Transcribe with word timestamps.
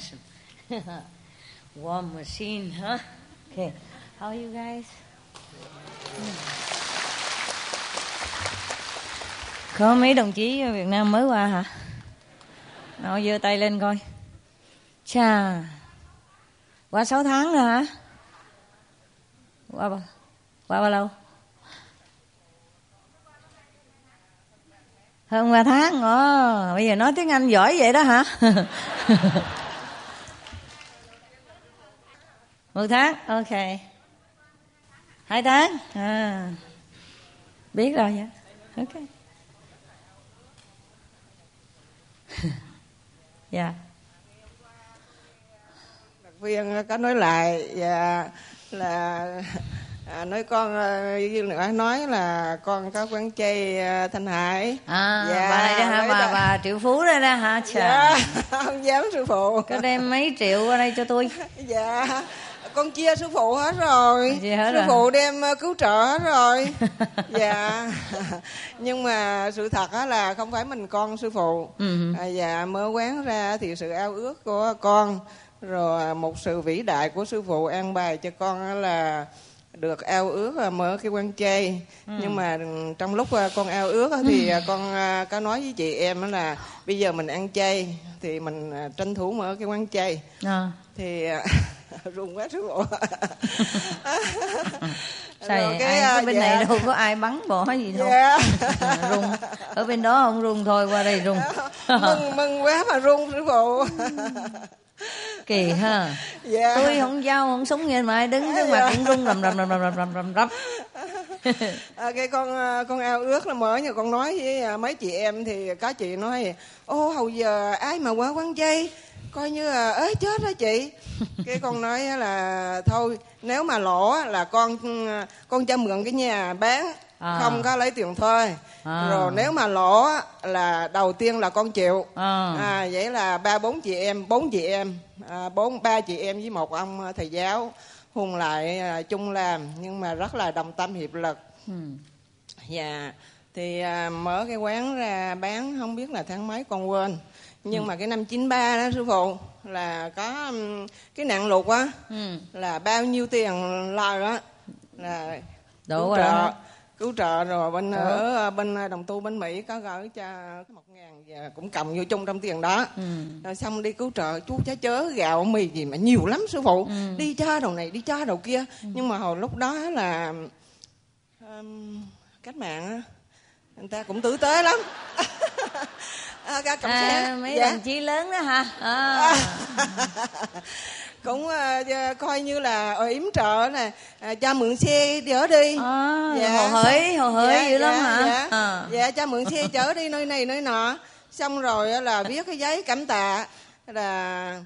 some 0.00 0.18
invention. 0.68 1.02
Warm 1.80 2.14
machine, 2.14 2.70
huh? 2.70 2.98
Okay. 3.50 3.72
How 4.18 4.28
are 4.28 4.34
you 4.34 4.52
guys? 4.52 4.84
Có 9.78 9.94
mấy 9.94 10.14
đồng 10.14 10.32
chí 10.32 10.60
ở 10.60 10.72
Việt 10.72 10.86
Nam 10.86 11.12
mới 11.12 11.24
qua 11.24 11.46
hả? 11.46 11.64
Nào 12.98 13.20
giơ 13.20 13.38
tay 13.42 13.58
lên 13.58 13.80
coi. 13.80 13.98
Chà. 15.04 15.62
Qua 16.90 17.04
6 17.04 17.24
tháng 17.24 17.52
rồi 17.52 17.62
hả? 17.62 17.86
Qua 19.70 19.88
bao, 19.88 20.02
qua 20.68 20.80
bao 20.80 20.90
lâu? 20.90 21.08
Hơn 25.26 25.52
3 25.52 25.64
tháng. 25.64 26.02
Ồ, 26.02 26.74
bây 26.74 26.86
giờ 26.86 26.96
nói 26.96 27.12
tiếng 27.16 27.30
Anh 27.30 27.48
giỏi 27.48 27.76
vậy 27.78 27.92
đó 27.92 28.02
hả? 28.02 28.24
Một 32.82 32.88
tháng, 32.90 33.14
ok. 33.26 33.48
Hai 35.24 35.42
tháng, 35.42 35.76
à. 35.94 36.48
Biết 37.74 37.92
rồi 37.96 38.12
vậy. 38.12 38.28
Ok. 38.76 39.02
Dạ. 43.50 43.72
đặc 46.24 46.32
viên 46.40 46.82
có 46.88 46.96
nói 46.96 47.14
lại 47.14 47.68
và 47.76 48.28
là 48.70 49.26
à, 50.12 50.24
nói 50.24 50.42
con 50.42 50.76
à, 50.76 51.16
viên 51.16 51.48
nữa 51.48 51.66
nói 51.66 52.06
là 52.06 52.56
con 52.64 52.90
có 52.90 53.06
quán 53.10 53.32
chay 53.32 53.80
à, 53.80 54.08
thanh 54.08 54.26
hải 54.26 54.78
À, 54.86 55.26
Dạ, 55.28 55.50
bà 55.50 55.78
đó 55.78 55.84
hả? 55.84 56.06
Bà, 56.08 56.32
bà 56.32 56.58
triệu 56.64 56.78
phú 56.78 57.04
đây 57.04 57.20
đó 57.20 57.34
hả? 57.34 57.60
Chà. 57.60 57.80
dạ 57.80 58.18
không 58.50 58.84
dám 58.84 59.04
sư 59.12 59.26
phụ 59.26 59.60
Có 59.62 59.78
đem 59.78 60.10
mấy 60.10 60.36
triệu 60.38 60.66
qua 60.66 60.76
đây 60.76 60.92
cho 60.96 61.04
tôi. 61.04 61.30
dạ 61.66 62.22
con 62.74 62.90
chia 62.90 63.16
sư 63.16 63.26
phụ 63.32 63.54
hết 63.54 63.74
rồi 63.80 64.38
Chia 64.42 64.56
hết 64.56 64.70
sư 64.72 64.78
rồi. 64.78 64.84
phụ 64.88 65.10
đem 65.10 65.44
à, 65.44 65.54
cứu 65.54 65.74
trợ 65.78 66.04
hết 66.04 66.18
rồi 66.24 66.68
dạ 67.38 67.92
nhưng 68.78 69.02
mà 69.02 69.50
sự 69.54 69.68
thật 69.68 69.92
á 69.92 70.06
là 70.06 70.34
không 70.34 70.50
phải 70.50 70.64
mình 70.64 70.86
con 70.86 71.16
sư 71.16 71.30
phụ 71.30 71.68
Ừ. 71.78 72.12
à, 72.18 72.26
dạ 72.26 72.64
mở 72.66 72.86
quán 72.94 73.24
ra 73.24 73.56
thì 73.56 73.76
sự 73.76 73.90
ao 73.90 74.14
ước 74.14 74.44
của 74.44 74.74
con 74.80 75.20
rồi 75.60 76.14
một 76.14 76.38
sự 76.38 76.60
vĩ 76.60 76.82
đại 76.82 77.08
của 77.08 77.24
sư 77.24 77.42
phụ 77.46 77.66
an 77.66 77.94
bài 77.94 78.16
cho 78.16 78.30
con 78.38 78.60
á 78.68 78.74
là 78.74 79.26
được 79.72 80.00
ao 80.00 80.30
ước 80.30 80.56
là 80.56 80.70
mở 80.70 80.98
cái 81.02 81.10
quán 81.10 81.32
chay 81.36 81.80
Ừ. 82.06 82.12
nhưng 82.20 82.36
mà 82.36 82.58
trong 82.98 83.14
lúc 83.14 83.32
à, 83.32 83.48
con 83.56 83.68
ao 83.68 83.86
ước 83.88 84.12
á 84.12 84.18
thì 84.28 84.48
à, 84.48 84.60
con 84.66 84.94
có 85.30 85.40
nói 85.40 85.60
với 85.60 85.72
chị 85.76 85.94
em 85.94 86.22
á 86.22 86.28
là 86.28 86.56
bây 86.86 86.98
giờ 86.98 87.12
mình 87.12 87.26
ăn 87.26 87.48
chay 87.54 87.96
thì 88.22 88.40
mình 88.40 88.72
tranh 88.96 89.14
thủ 89.14 89.32
mở 89.32 89.56
cái 89.58 89.66
quán 89.68 89.86
chay 89.88 90.20
À. 90.44 90.70
thì 90.96 91.26
run 92.14 92.36
quá 92.36 92.48
sư 92.52 92.62
phụ 92.68 92.84
Sao 95.48 95.58
Rồi 95.58 95.76
cái, 95.78 95.88
ai, 95.88 96.00
à, 96.00 96.16
có 96.20 96.26
bên 96.26 96.34
dạ. 96.34 96.40
này 96.40 96.64
đâu 96.64 96.78
có 96.86 96.92
ai 96.92 97.16
bắn 97.16 97.40
bỏ 97.48 97.72
gì 97.72 97.92
đâu. 97.98 98.08
Dạ. 98.10 98.38
rung. 99.10 99.24
Ở 99.74 99.84
bên 99.84 100.02
đó 100.02 100.22
không 100.24 100.42
rung 100.42 100.64
thôi, 100.64 100.86
qua 100.86 101.02
đây 101.02 101.22
rung. 101.24 101.38
mừng 101.88 102.36
mừng 102.36 102.62
quá 102.62 102.84
mà 102.88 102.98
run 102.98 103.30
sư 103.32 103.44
phụ 103.46 103.84
Kỳ 105.46 105.70
ha. 105.70 106.16
dạ 106.44 106.76
Tôi 106.76 107.00
không 107.00 107.22
dao, 107.22 107.46
không 107.46 107.66
súng 107.66 107.86
nghe 107.86 108.02
mà 108.02 108.14
ai 108.14 108.28
đứng 108.28 108.54
trước 108.56 108.68
mặt 108.70 108.92
cũng 108.96 109.04
rung 109.04 109.24
rầm 109.24 109.42
rầm 109.42 109.56
rầm 109.56 109.68
rầm 109.68 109.80
rầm 109.80 109.94
rầm 109.96 110.14
rầm 110.14 110.34
rầm. 110.34 110.48
à, 111.96 112.12
cái 112.12 112.28
con 112.28 112.56
à, 112.56 112.84
con 112.88 113.00
ao 113.00 113.20
ước 113.20 113.46
là 113.46 113.54
mới 113.54 113.82
nhưng 113.82 113.94
con 113.94 114.10
nói 114.10 114.38
với 114.38 114.62
à, 114.62 114.76
mấy 114.76 114.94
chị 114.94 115.12
em 115.12 115.44
thì 115.44 115.74
có 115.74 115.92
chị 115.92 116.16
nói 116.16 116.54
ô 116.86 117.08
hầu 117.08 117.28
giờ 117.28 117.72
ai 117.72 117.98
mà 117.98 118.10
qua 118.10 118.28
quán 118.28 118.54
chay 118.54 118.90
coi 119.32 119.50
như 119.50 119.64
là 119.70 119.90
ế 119.92 120.14
chết 120.14 120.42
đó 120.42 120.52
chị 120.58 120.90
cái 121.46 121.58
con 121.58 121.80
nói 121.80 122.00
là 122.00 122.82
thôi 122.86 123.18
nếu 123.42 123.64
mà 123.64 123.78
lỗ 123.78 124.24
là 124.24 124.44
con 124.44 124.76
con 125.48 125.66
cho 125.66 125.76
mượn 125.76 126.04
cái 126.04 126.12
nhà 126.12 126.54
bán 126.54 126.92
À. 127.18 127.38
không 127.42 127.62
có 127.62 127.76
lấy 127.76 127.90
tiền 127.90 128.14
thuê 128.14 128.54
À. 128.84 129.08
rồi 129.10 129.30
nếu 129.34 129.52
mà 129.52 129.66
lỗ 129.66 130.08
là 130.42 130.88
đầu 130.88 131.12
tiên 131.12 131.38
là 131.38 131.50
con 131.50 131.72
chịu 131.72 132.06
À. 132.14 132.54
à 132.58 132.88
vậy 132.92 133.10
là 133.10 133.38
ba 133.38 133.58
bốn 133.58 133.80
chị 133.80 133.94
em 133.94 134.28
bốn 134.28 134.50
chị 134.50 134.66
em 134.66 134.98
à, 135.28 135.48
bốn 135.48 135.82
ba 135.82 136.00
chị 136.00 136.16
em 136.18 136.40
với 136.40 136.50
một 136.50 136.72
ông 136.72 137.00
à, 137.06 137.12
thầy 137.12 137.28
giáo 137.28 137.72
hùng 138.14 138.36
lại 138.36 138.78
à, 138.78 139.02
chung 139.02 139.30
làm 139.32 139.60
nhưng 139.80 140.00
mà 140.00 140.14
rất 140.14 140.34
là 140.34 140.50
đồng 140.50 140.72
tâm 140.72 140.94
hiệp 140.94 141.14
lực 141.14 141.38
Ừ. 141.68 141.72
dạ 142.68 143.12
thì 143.54 143.80
à, 143.80 144.10
mở 144.10 144.44
cái 144.48 144.56
quán 144.56 144.96
ra 144.96 145.34
bán 145.34 145.76
không 145.80 145.96
biết 145.96 146.10
là 146.10 146.22
tháng 146.22 146.46
mấy 146.46 146.64
con 146.64 146.90
quên 146.90 147.18
nhưng 147.64 147.86
mà 147.86 147.96
cái 147.96 148.06
năm 148.06 148.24
93 148.24 148.76
đó 148.76 148.90
sư 148.94 149.04
phụ 149.04 149.36
là 149.64 150.08
có 150.16 150.52
cái 151.14 151.26
nạn 151.26 151.46
lụt 151.46 151.66
á 151.66 151.88
Ừ. 152.10 152.36
là 152.52 152.78
bao 152.78 153.04
nhiêu 153.04 153.26
tiền 153.26 153.52
lời 153.94 154.20
đó 154.20 154.38
là 154.98 155.38
Đủ 155.86 155.98
cứu 156.06 156.16
trợ 156.16 156.22
đó. 156.22 156.52
cứu 156.98 157.12
trợ 157.16 157.44
rồi 157.44 157.70
bên 157.70 157.90
Đủ. 157.90 157.96
ở 157.98 158.50
bên 158.50 158.76
đồng 158.90 159.04
tu 159.04 159.20
bên 159.20 159.38
mỹ 159.38 159.62
có 159.62 159.80
gửi 159.80 160.08
cho 160.08 160.24
một 160.68 160.82
ngàn 160.94 161.24
và 161.26 161.50
cũng 161.54 161.70
cầm 161.70 161.96
vô 161.96 162.04
chung 162.08 162.26
trong 162.26 162.40
tiền 162.40 162.60
đó 162.60 162.86
Ừ. 162.96 163.02
rồi 163.44 163.54
xong 163.54 163.82
đi 163.82 163.92
cứu 163.92 164.10
trợ 164.14 164.40
chú 164.40 164.58
chá 164.66 164.74
chớ 164.74 165.08
gạo 165.14 165.44
mì 165.44 165.68
gì 165.68 165.84
mà 165.84 165.96
nhiều 165.96 166.26
lắm 166.26 166.40
sư 166.48 166.62
phụ 166.62 166.84
Ừ. 166.84 167.14
đi 167.18 167.34
cho 167.34 167.60
đầu 167.60 167.72
này 167.72 167.90
đi 167.90 168.00
cho 168.00 168.24
đầu 168.24 168.36
kia 168.36 168.64
nhưng 168.82 169.08
mà 169.08 169.18
hồi 169.18 169.36
lúc 169.36 169.56
đó 169.56 169.74
là 169.74 170.34
um, 171.40 172.02
cách 172.42 172.56
mạng 172.56 172.88
á 172.88 173.02
người 173.76 173.88
ta 173.88 174.02
cũng 174.02 174.20
tử 174.20 174.36
tế 174.36 174.62
lắm 174.62 174.78
à, 176.46 176.62
cầm 176.80 176.90
À, 176.90 177.00
xe 177.24 177.34
mấy 177.34 177.54
dạ. 177.56 177.70
đồng 177.70 177.80
chí 177.80 178.00
lớn 178.00 178.30
đó 178.30 178.40
hả? 178.40 178.64
À. 178.80 179.36
cũng 181.24 181.48
à, 181.48 181.78
dạ, 181.78 182.14
coi 182.14 182.40
như 182.40 182.58
là 182.60 182.92
ở 182.92 183.06
yếm 183.06 183.22
trợ 183.34 183.68
nè 183.72 183.90
à, 184.20 184.34
cho 184.34 184.54
mượn 184.54 184.76
xe 184.76 185.20
chở 185.26 185.46
đi 185.46 185.76
À, 185.76 186.58
hồ 186.58 186.68
hởi, 186.68 187.14
hồ 187.16 187.30
hởi 187.30 187.54
dạ, 187.64 187.68
dữ 187.70 187.78
lắm 187.78 187.94
dạ, 187.96 188.02
hả? 188.02 188.26
dạ. 188.26 188.48
À. 188.50 188.84
dạ 188.90 189.10
cho 189.10 189.26
mượn 189.26 189.44
xe 189.50 189.66
chở 189.72 189.94
đi 189.94 190.08
nơi 190.08 190.26
này 190.26 190.46
nơi 190.46 190.60
nọ 190.60 190.98
xong 191.30 191.60
rồi 191.60 191.92
á 191.92 192.00
là 192.00 192.22
viết 192.22 192.46
cái 192.46 192.58
giấy 192.58 192.82
cảm 192.82 193.06
tạ 193.06 193.46
là 193.86 194.60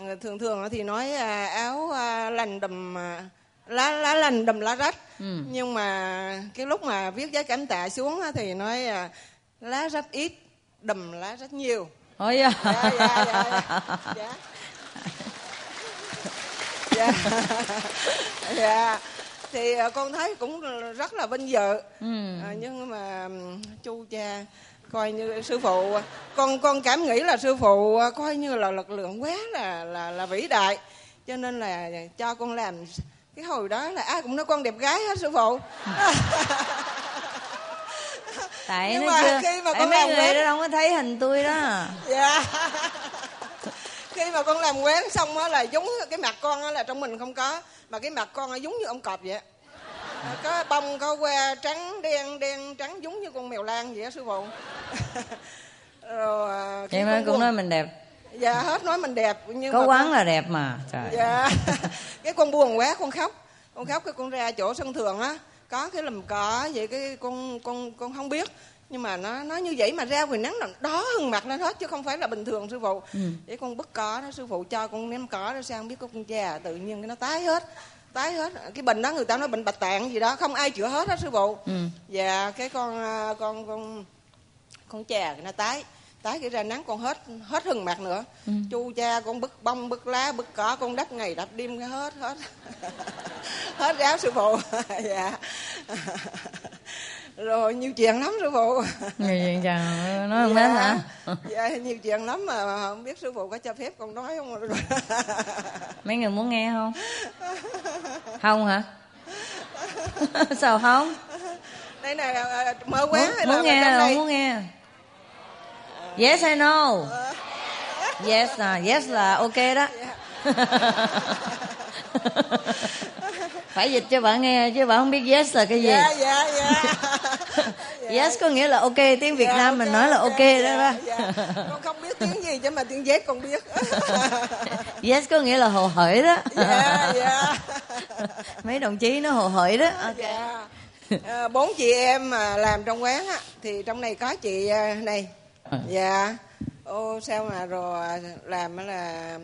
ờ, 0.00 0.14
thường 0.20 0.38
thường 0.38 0.68
thì 0.72 0.82
nói 0.82 1.12
à, 1.12 1.46
áo 1.46 1.90
à, 1.94 2.30
lành 2.30 2.60
đùm 2.60 2.98
à, 2.98 3.22
lá 3.66 3.90
lá 3.90 4.14
lành 4.14 4.46
đùm 4.46 4.60
lá 4.60 4.74
rách 4.74 4.96
Ừ. 5.20 5.38
nhưng 5.50 5.74
mà 5.74 6.42
cái 6.54 6.66
lúc 6.66 6.82
mà 6.82 7.10
viết 7.10 7.32
giấy 7.32 7.44
cảm 7.44 7.66
tạ 7.66 7.88
xuống 7.88 8.20
thì 8.34 8.54
nói 8.54 8.86
à, 8.86 9.08
lá 9.60 9.88
rách 9.88 10.10
ít 10.12 10.32
đùm 10.84 11.12
lá 11.12 11.36
rách 11.36 11.52
nhiều. 11.52 11.88
Ôi 12.16 12.38
da. 12.38 12.50
dạ 12.64 12.90
dạ 12.98 13.24
dạ 13.26 13.62
dạ. 14.16 14.32
Dạ. 16.96 17.12
Dạ. 18.56 18.98
Thì 19.52 19.74
à, 19.74 19.90
con 19.90 20.12
thấy 20.12 20.34
cũng 20.34 20.60
rất 20.92 21.12
là 21.14 21.26
vinh 21.26 21.48
dự. 21.48 21.80
Ừ. 22.00 22.40
à, 22.44 22.54
nhưng 22.60 22.90
mà 22.90 23.28
chu 23.82 24.04
cha 24.10 24.44
coi 24.92 25.12
như 25.12 25.42
sư 25.42 25.58
phụ 25.58 25.98
con 26.36 26.58
con 26.58 26.82
cảm 26.82 27.02
nghĩ 27.02 27.20
là 27.20 27.36
sư 27.36 27.56
phụ 27.56 27.96
à, 27.96 28.10
coi 28.10 28.36
như 28.36 28.56
là 28.56 28.70
lực 28.70 28.90
lượng 28.90 29.22
quá 29.22 29.36
là 29.52 29.84
là 29.84 30.10
là 30.10 30.26
vĩ 30.26 30.48
đại. 30.48 30.78
Cho 31.26 31.36
nên 31.36 31.60
là 31.60 31.90
cho 32.18 32.34
con 32.34 32.54
làm 32.54 32.74
cái 33.36 33.44
hồi 33.44 33.68
đó 33.68 33.90
là 33.90 34.02
ai 34.02 34.22
cũng 34.22 34.36
nói 34.36 34.44
con 34.44 34.62
đẹp 34.62 34.78
gái 34.78 35.00
hết 35.08 35.18
sư 35.18 35.30
phụ 35.32 35.58
Tại 38.66 38.90
Nhưng 38.92 39.06
nó 39.06 39.12
mà 39.12 39.22
chưa, 39.22 39.38
khi 39.42 39.62
mà 39.62 39.72
tại 39.72 39.80
con 39.80 39.90
mấy 39.90 39.98
làm 40.00 40.08
người 40.08 40.18
web- 40.18 40.34
đó 40.34 40.40
đâu 40.44 40.58
có 40.58 40.68
thấy 40.68 40.94
hình 40.94 41.18
tôi 41.18 41.42
đó. 41.42 41.84
dạ. 42.08 42.44
Khi 44.14 44.30
mà 44.30 44.42
con 44.42 44.58
làm 44.58 44.80
quán 44.82 45.10
xong 45.10 45.38
á 45.38 45.48
là 45.48 45.60
giống 45.62 45.88
cái 46.10 46.18
mặt 46.18 46.34
con 46.40 46.62
á 46.62 46.70
là 46.70 46.82
trong 46.82 47.00
mình 47.00 47.18
không 47.18 47.34
có 47.34 47.62
mà 47.90 47.98
cái 47.98 48.10
mặt 48.10 48.28
con 48.32 48.50
á 48.50 48.56
giống 48.56 48.72
như 48.80 48.84
ông 48.86 49.00
cọp 49.00 49.20
vậy 49.22 49.40
À, 50.24 50.36
có 50.42 50.64
bông 50.68 50.98
có 50.98 51.16
que 51.16 51.54
trắng 51.62 52.02
đen 52.02 52.38
đen 52.38 52.74
trắng 52.74 53.02
giống 53.02 53.22
như 53.22 53.30
con 53.30 53.48
mèo 53.48 53.62
lan 53.62 53.94
vậy 53.94 54.04
á 54.04 54.10
sư 54.10 54.22
phụ. 54.26 54.44
Rồi 56.16 56.48
mà 56.50 56.88
con 56.90 57.24
cũng 57.24 57.34
quần- 57.34 57.40
nói 57.40 57.52
mình 57.52 57.68
đẹp. 57.68 57.86
dạ 58.32 58.54
hết 58.62 58.84
nói 58.84 58.98
mình 58.98 59.14
đẹp 59.14 59.38
nhưng 59.46 59.72
có 59.72 59.78
mà 59.80 59.86
quán 59.86 60.02
con- 60.04 60.12
là 60.12 60.24
đẹp 60.24 60.44
mà. 60.48 60.78
Trời 60.92 61.02
dạ. 61.12 61.50
cái 62.22 62.32
con 62.32 62.50
buồn 62.50 62.78
quá 62.78 62.94
con 62.98 63.10
khóc. 63.10 63.32
Con 63.74 63.86
khóc 63.86 64.04
cái 64.04 64.12
con 64.12 64.30
ra 64.30 64.50
chỗ 64.52 64.74
sân 64.74 64.92
thượng 64.92 65.20
á 65.20 65.38
có 65.74 65.88
cái 65.88 66.02
lùm 66.02 66.22
cỏ 66.22 66.68
vậy 66.74 66.86
cái 66.86 67.16
con 67.16 67.60
con 67.60 67.92
con 67.92 68.14
không 68.14 68.28
biết. 68.28 68.48
Nhưng 68.90 69.02
mà 69.02 69.16
nó 69.16 69.42
nó 69.42 69.56
như 69.56 69.74
vậy 69.78 69.92
mà 69.92 70.04
ra 70.04 70.24
ngoài 70.24 70.38
nắng 70.38 70.54
là 70.58 70.68
đó 70.80 71.04
hừng 71.18 71.30
mặt 71.30 71.46
lên 71.46 71.60
hết 71.60 71.78
chứ 71.78 71.86
không 71.86 72.04
phải 72.04 72.18
là 72.18 72.26
bình 72.26 72.44
thường 72.44 72.70
sư 72.70 72.78
phụ. 72.82 73.02
Ừ. 73.12 73.20
để 73.46 73.56
con 73.56 73.76
bứt 73.76 73.92
cỏ 73.92 74.20
đó 74.20 74.30
sư 74.30 74.46
phụ 74.46 74.64
cho 74.70 74.88
con 74.88 75.10
ném 75.10 75.26
cỏ 75.26 75.54
đó 75.54 75.62
sang 75.62 75.88
biết 75.88 75.96
có 75.98 76.06
con 76.14 76.24
cha 76.24 76.58
tự 76.58 76.76
nhiên 76.76 77.02
cái 77.02 77.08
nó 77.08 77.14
tái 77.14 77.44
hết 77.44 77.64
tái 78.12 78.32
hết. 78.32 78.52
Cái 78.74 78.82
bệnh 78.82 79.02
đó 79.02 79.12
người 79.12 79.24
ta 79.24 79.36
nói 79.36 79.48
bệnh 79.48 79.64
bạch 79.64 79.80
tạng 79.80 80.12
gì 80.12 80.20
đó 80.20 80.36
không 80.36 80.54
ai 80.54 80.70
chữa 80.70 80.86
hết 80.86 81.08
á 81.08 81.16
sư 81.16 81.30
phụ. 81.32 81.58
Ừ. 81.66 81.72
dạ 82.08 82.50
cái 82.50 82.68
con 82.68 82.98
à, 82.98 83.34
con 83.38 83.66
con 83.66 84.04
con 84.88 85.04
chà 85.04 85.36
nó 85.42 85.52
tái 85.52 85.84
tái 86.24 86.38
cái 86.40 86.50
ra 86.50 86.62
nắng 86.62 86.82
con 86.86 86.98
hết 86.98 87.18
hết 87.42 87.64
hừng 87.64 87.84
mặt 87.84 88.00
nữa. 88.00 88.24
Ừ. 88.46 88.52
chu 88.70 88.92
cha 88.96 89.20
con 89.20 89.40
bứt 89.40 89.62
bông 89.62 89.88
bứt 89.88 90.06
lá 90.06 90.32
bứt 90.32 90.46
cỏ 90.54 90.76
con 90.80 90.96
đắp 90.96 91.12
ngày 91.12 91.34
đắp 91.34 91.48
đêm 91.56 91.80
hết 91.80 92.14
hết. 92.14 92.36
Hết 93.76 93.98
ráo 93.98 94.18
sư 94.18 94.30
phụ. 94.34 94.56
Dạ. 95.04 95.38
Rồi 97.36 97.74
nhiều 97.74 97.92
chuyện 97.92 98.20
lắm 98.20 98.32
sư 98.40 98.50
phụ. 98.52 98.82
Người 99.18 99.40
chuyện 99.44 99.62
chàng 99.62 100.30
nói 100.30 100.48
không 100.48 100.56
hết 100.56 100.68
hả? 100.68 100.98
Dạ 101.48 101.68
nhiều 101.68 101.98
chuyện 101.98 102.26
lắm 102.26 102.46
mà 102.46 102.88
không 102.88 103.04
biết 103.04 103.18
sư 103.18 103.32
phụ 103.34 103.48
có 103.48 103.58
cho 103.58 103.74
phép 103.74 103.92
con 103.98 104.14
nói 104.14 104.36
không? 104.36 104.68
Mấy 106.04 106.16
người 106.16 106.30
muốn 106.30 106.48
nghe 106.48 106.72
không? 106.72 106.92
Không 108.42 108.66
hả? 108.66 108.82
Sao 110.56 110.78
không? 110.78 111.14
Đây 112.02 112.14
này 112.14 112.34
à, 112.34 112.74
mơ 112.86 113.06
quán 113.10 113.30
muốn, 113.46 113.56
muốn 113.56 113.64
nghe 113.64 113.82
không 113.84 113.98
đây? 113.98 114.14
Muốn 114.14 114.28
nghe 114.28 114.62
yes 116.18 116.42
hay 116.42 116.56
no 116.56 116.96
yes 118.26 118.50
à 118.58 118.80
yes 118.86 119.08
là 119.08 119.34
ok 119.34 119.56
đó. 119.74 119.86
Phải 123.74 123.92
dịch 123.92 124.04
cho 124.10 124.20
bạn 124.20 124.42
nghe 124.42 124.70
chứ 124.74 124.86
bạn 124.86 124.98
không 124.98 125.10
biết 125.10 125.22
yes 125.32 125.56
là 125.56 125.64
cái 125.64 125.82
gì. 125.82 125.88
Dạ 125.88 126.10
dạ 126.18 126.44
dạ 126.58 126.82
yes 128.10 128.34
có 128.40 128.48
nghĩa 128.48 128.68
là 128.68 128.78
ok 128.78 128.94
tiếng 128.96 129.36
việt 129.36 129.46
Dạ, 129.48 129.56
nam 129.56 129.78
mình 129.78 129.92
nói 129.92 130.08
là 130.08 130.16
ok 130.18 130.38
đó 130.38 130.44
dạ, 130.62 130.76
đó. 130.76 130.92
dạ. 131.04 131.16
con 131.70 131.82
không 131.82 131.96
biết 132.02 132.18
tiếng 132.18 132.44
gì 132.44 132.58
chứ 132.58 132.70
mà 132.70 132.84
tiếng 132.84 133.04
Z 133.04 133.20
con 133.26 133.40
biết. 133.42 133.64
Yes 135.02 135.24
có 135.30 135.40
nghĩa 135.40 135.56
là 135.58 135.68
hồ 135.68 135.86
hởi 135.86 136.22
đó. 136.22 136.36
Dạ 136.56 137.12
dạ 137.14 137.54
mấy 138.62 138.78
đồng 138.78 138.96
chí 138.96 139.20
nó 139.20 139.30
hồ 139.30 139.48
hởi 139.48 139.78
đó. 139.78 139.90
Ok. 140.02 140.16
Dạ 140.18 140.66
Ờ, 141.26 141.48
bốn 141.48 141.72
chị 141.76 141.92
em 141.92 142.30
mà 142.30 142.56
làm 142.56 142.84
trong 142.84 143.02
quán 143.02 143.26
á 143.28 143.38
thì 143.62 143.82
trong 143.86 144.00
này 144.00 144.14
có 144.14 144.34
chị 144.42 144.68
à, 144.68 144.94
này. 144.94 145.26
Dạ. 145.88 146.36
Ô 146.84 147.20
sao 147.20 147.44
mà 147.44 147.66
rồi 147.66 148.20
làm 148.44 148.76
á 148.76 148.84
là 148.84 149.38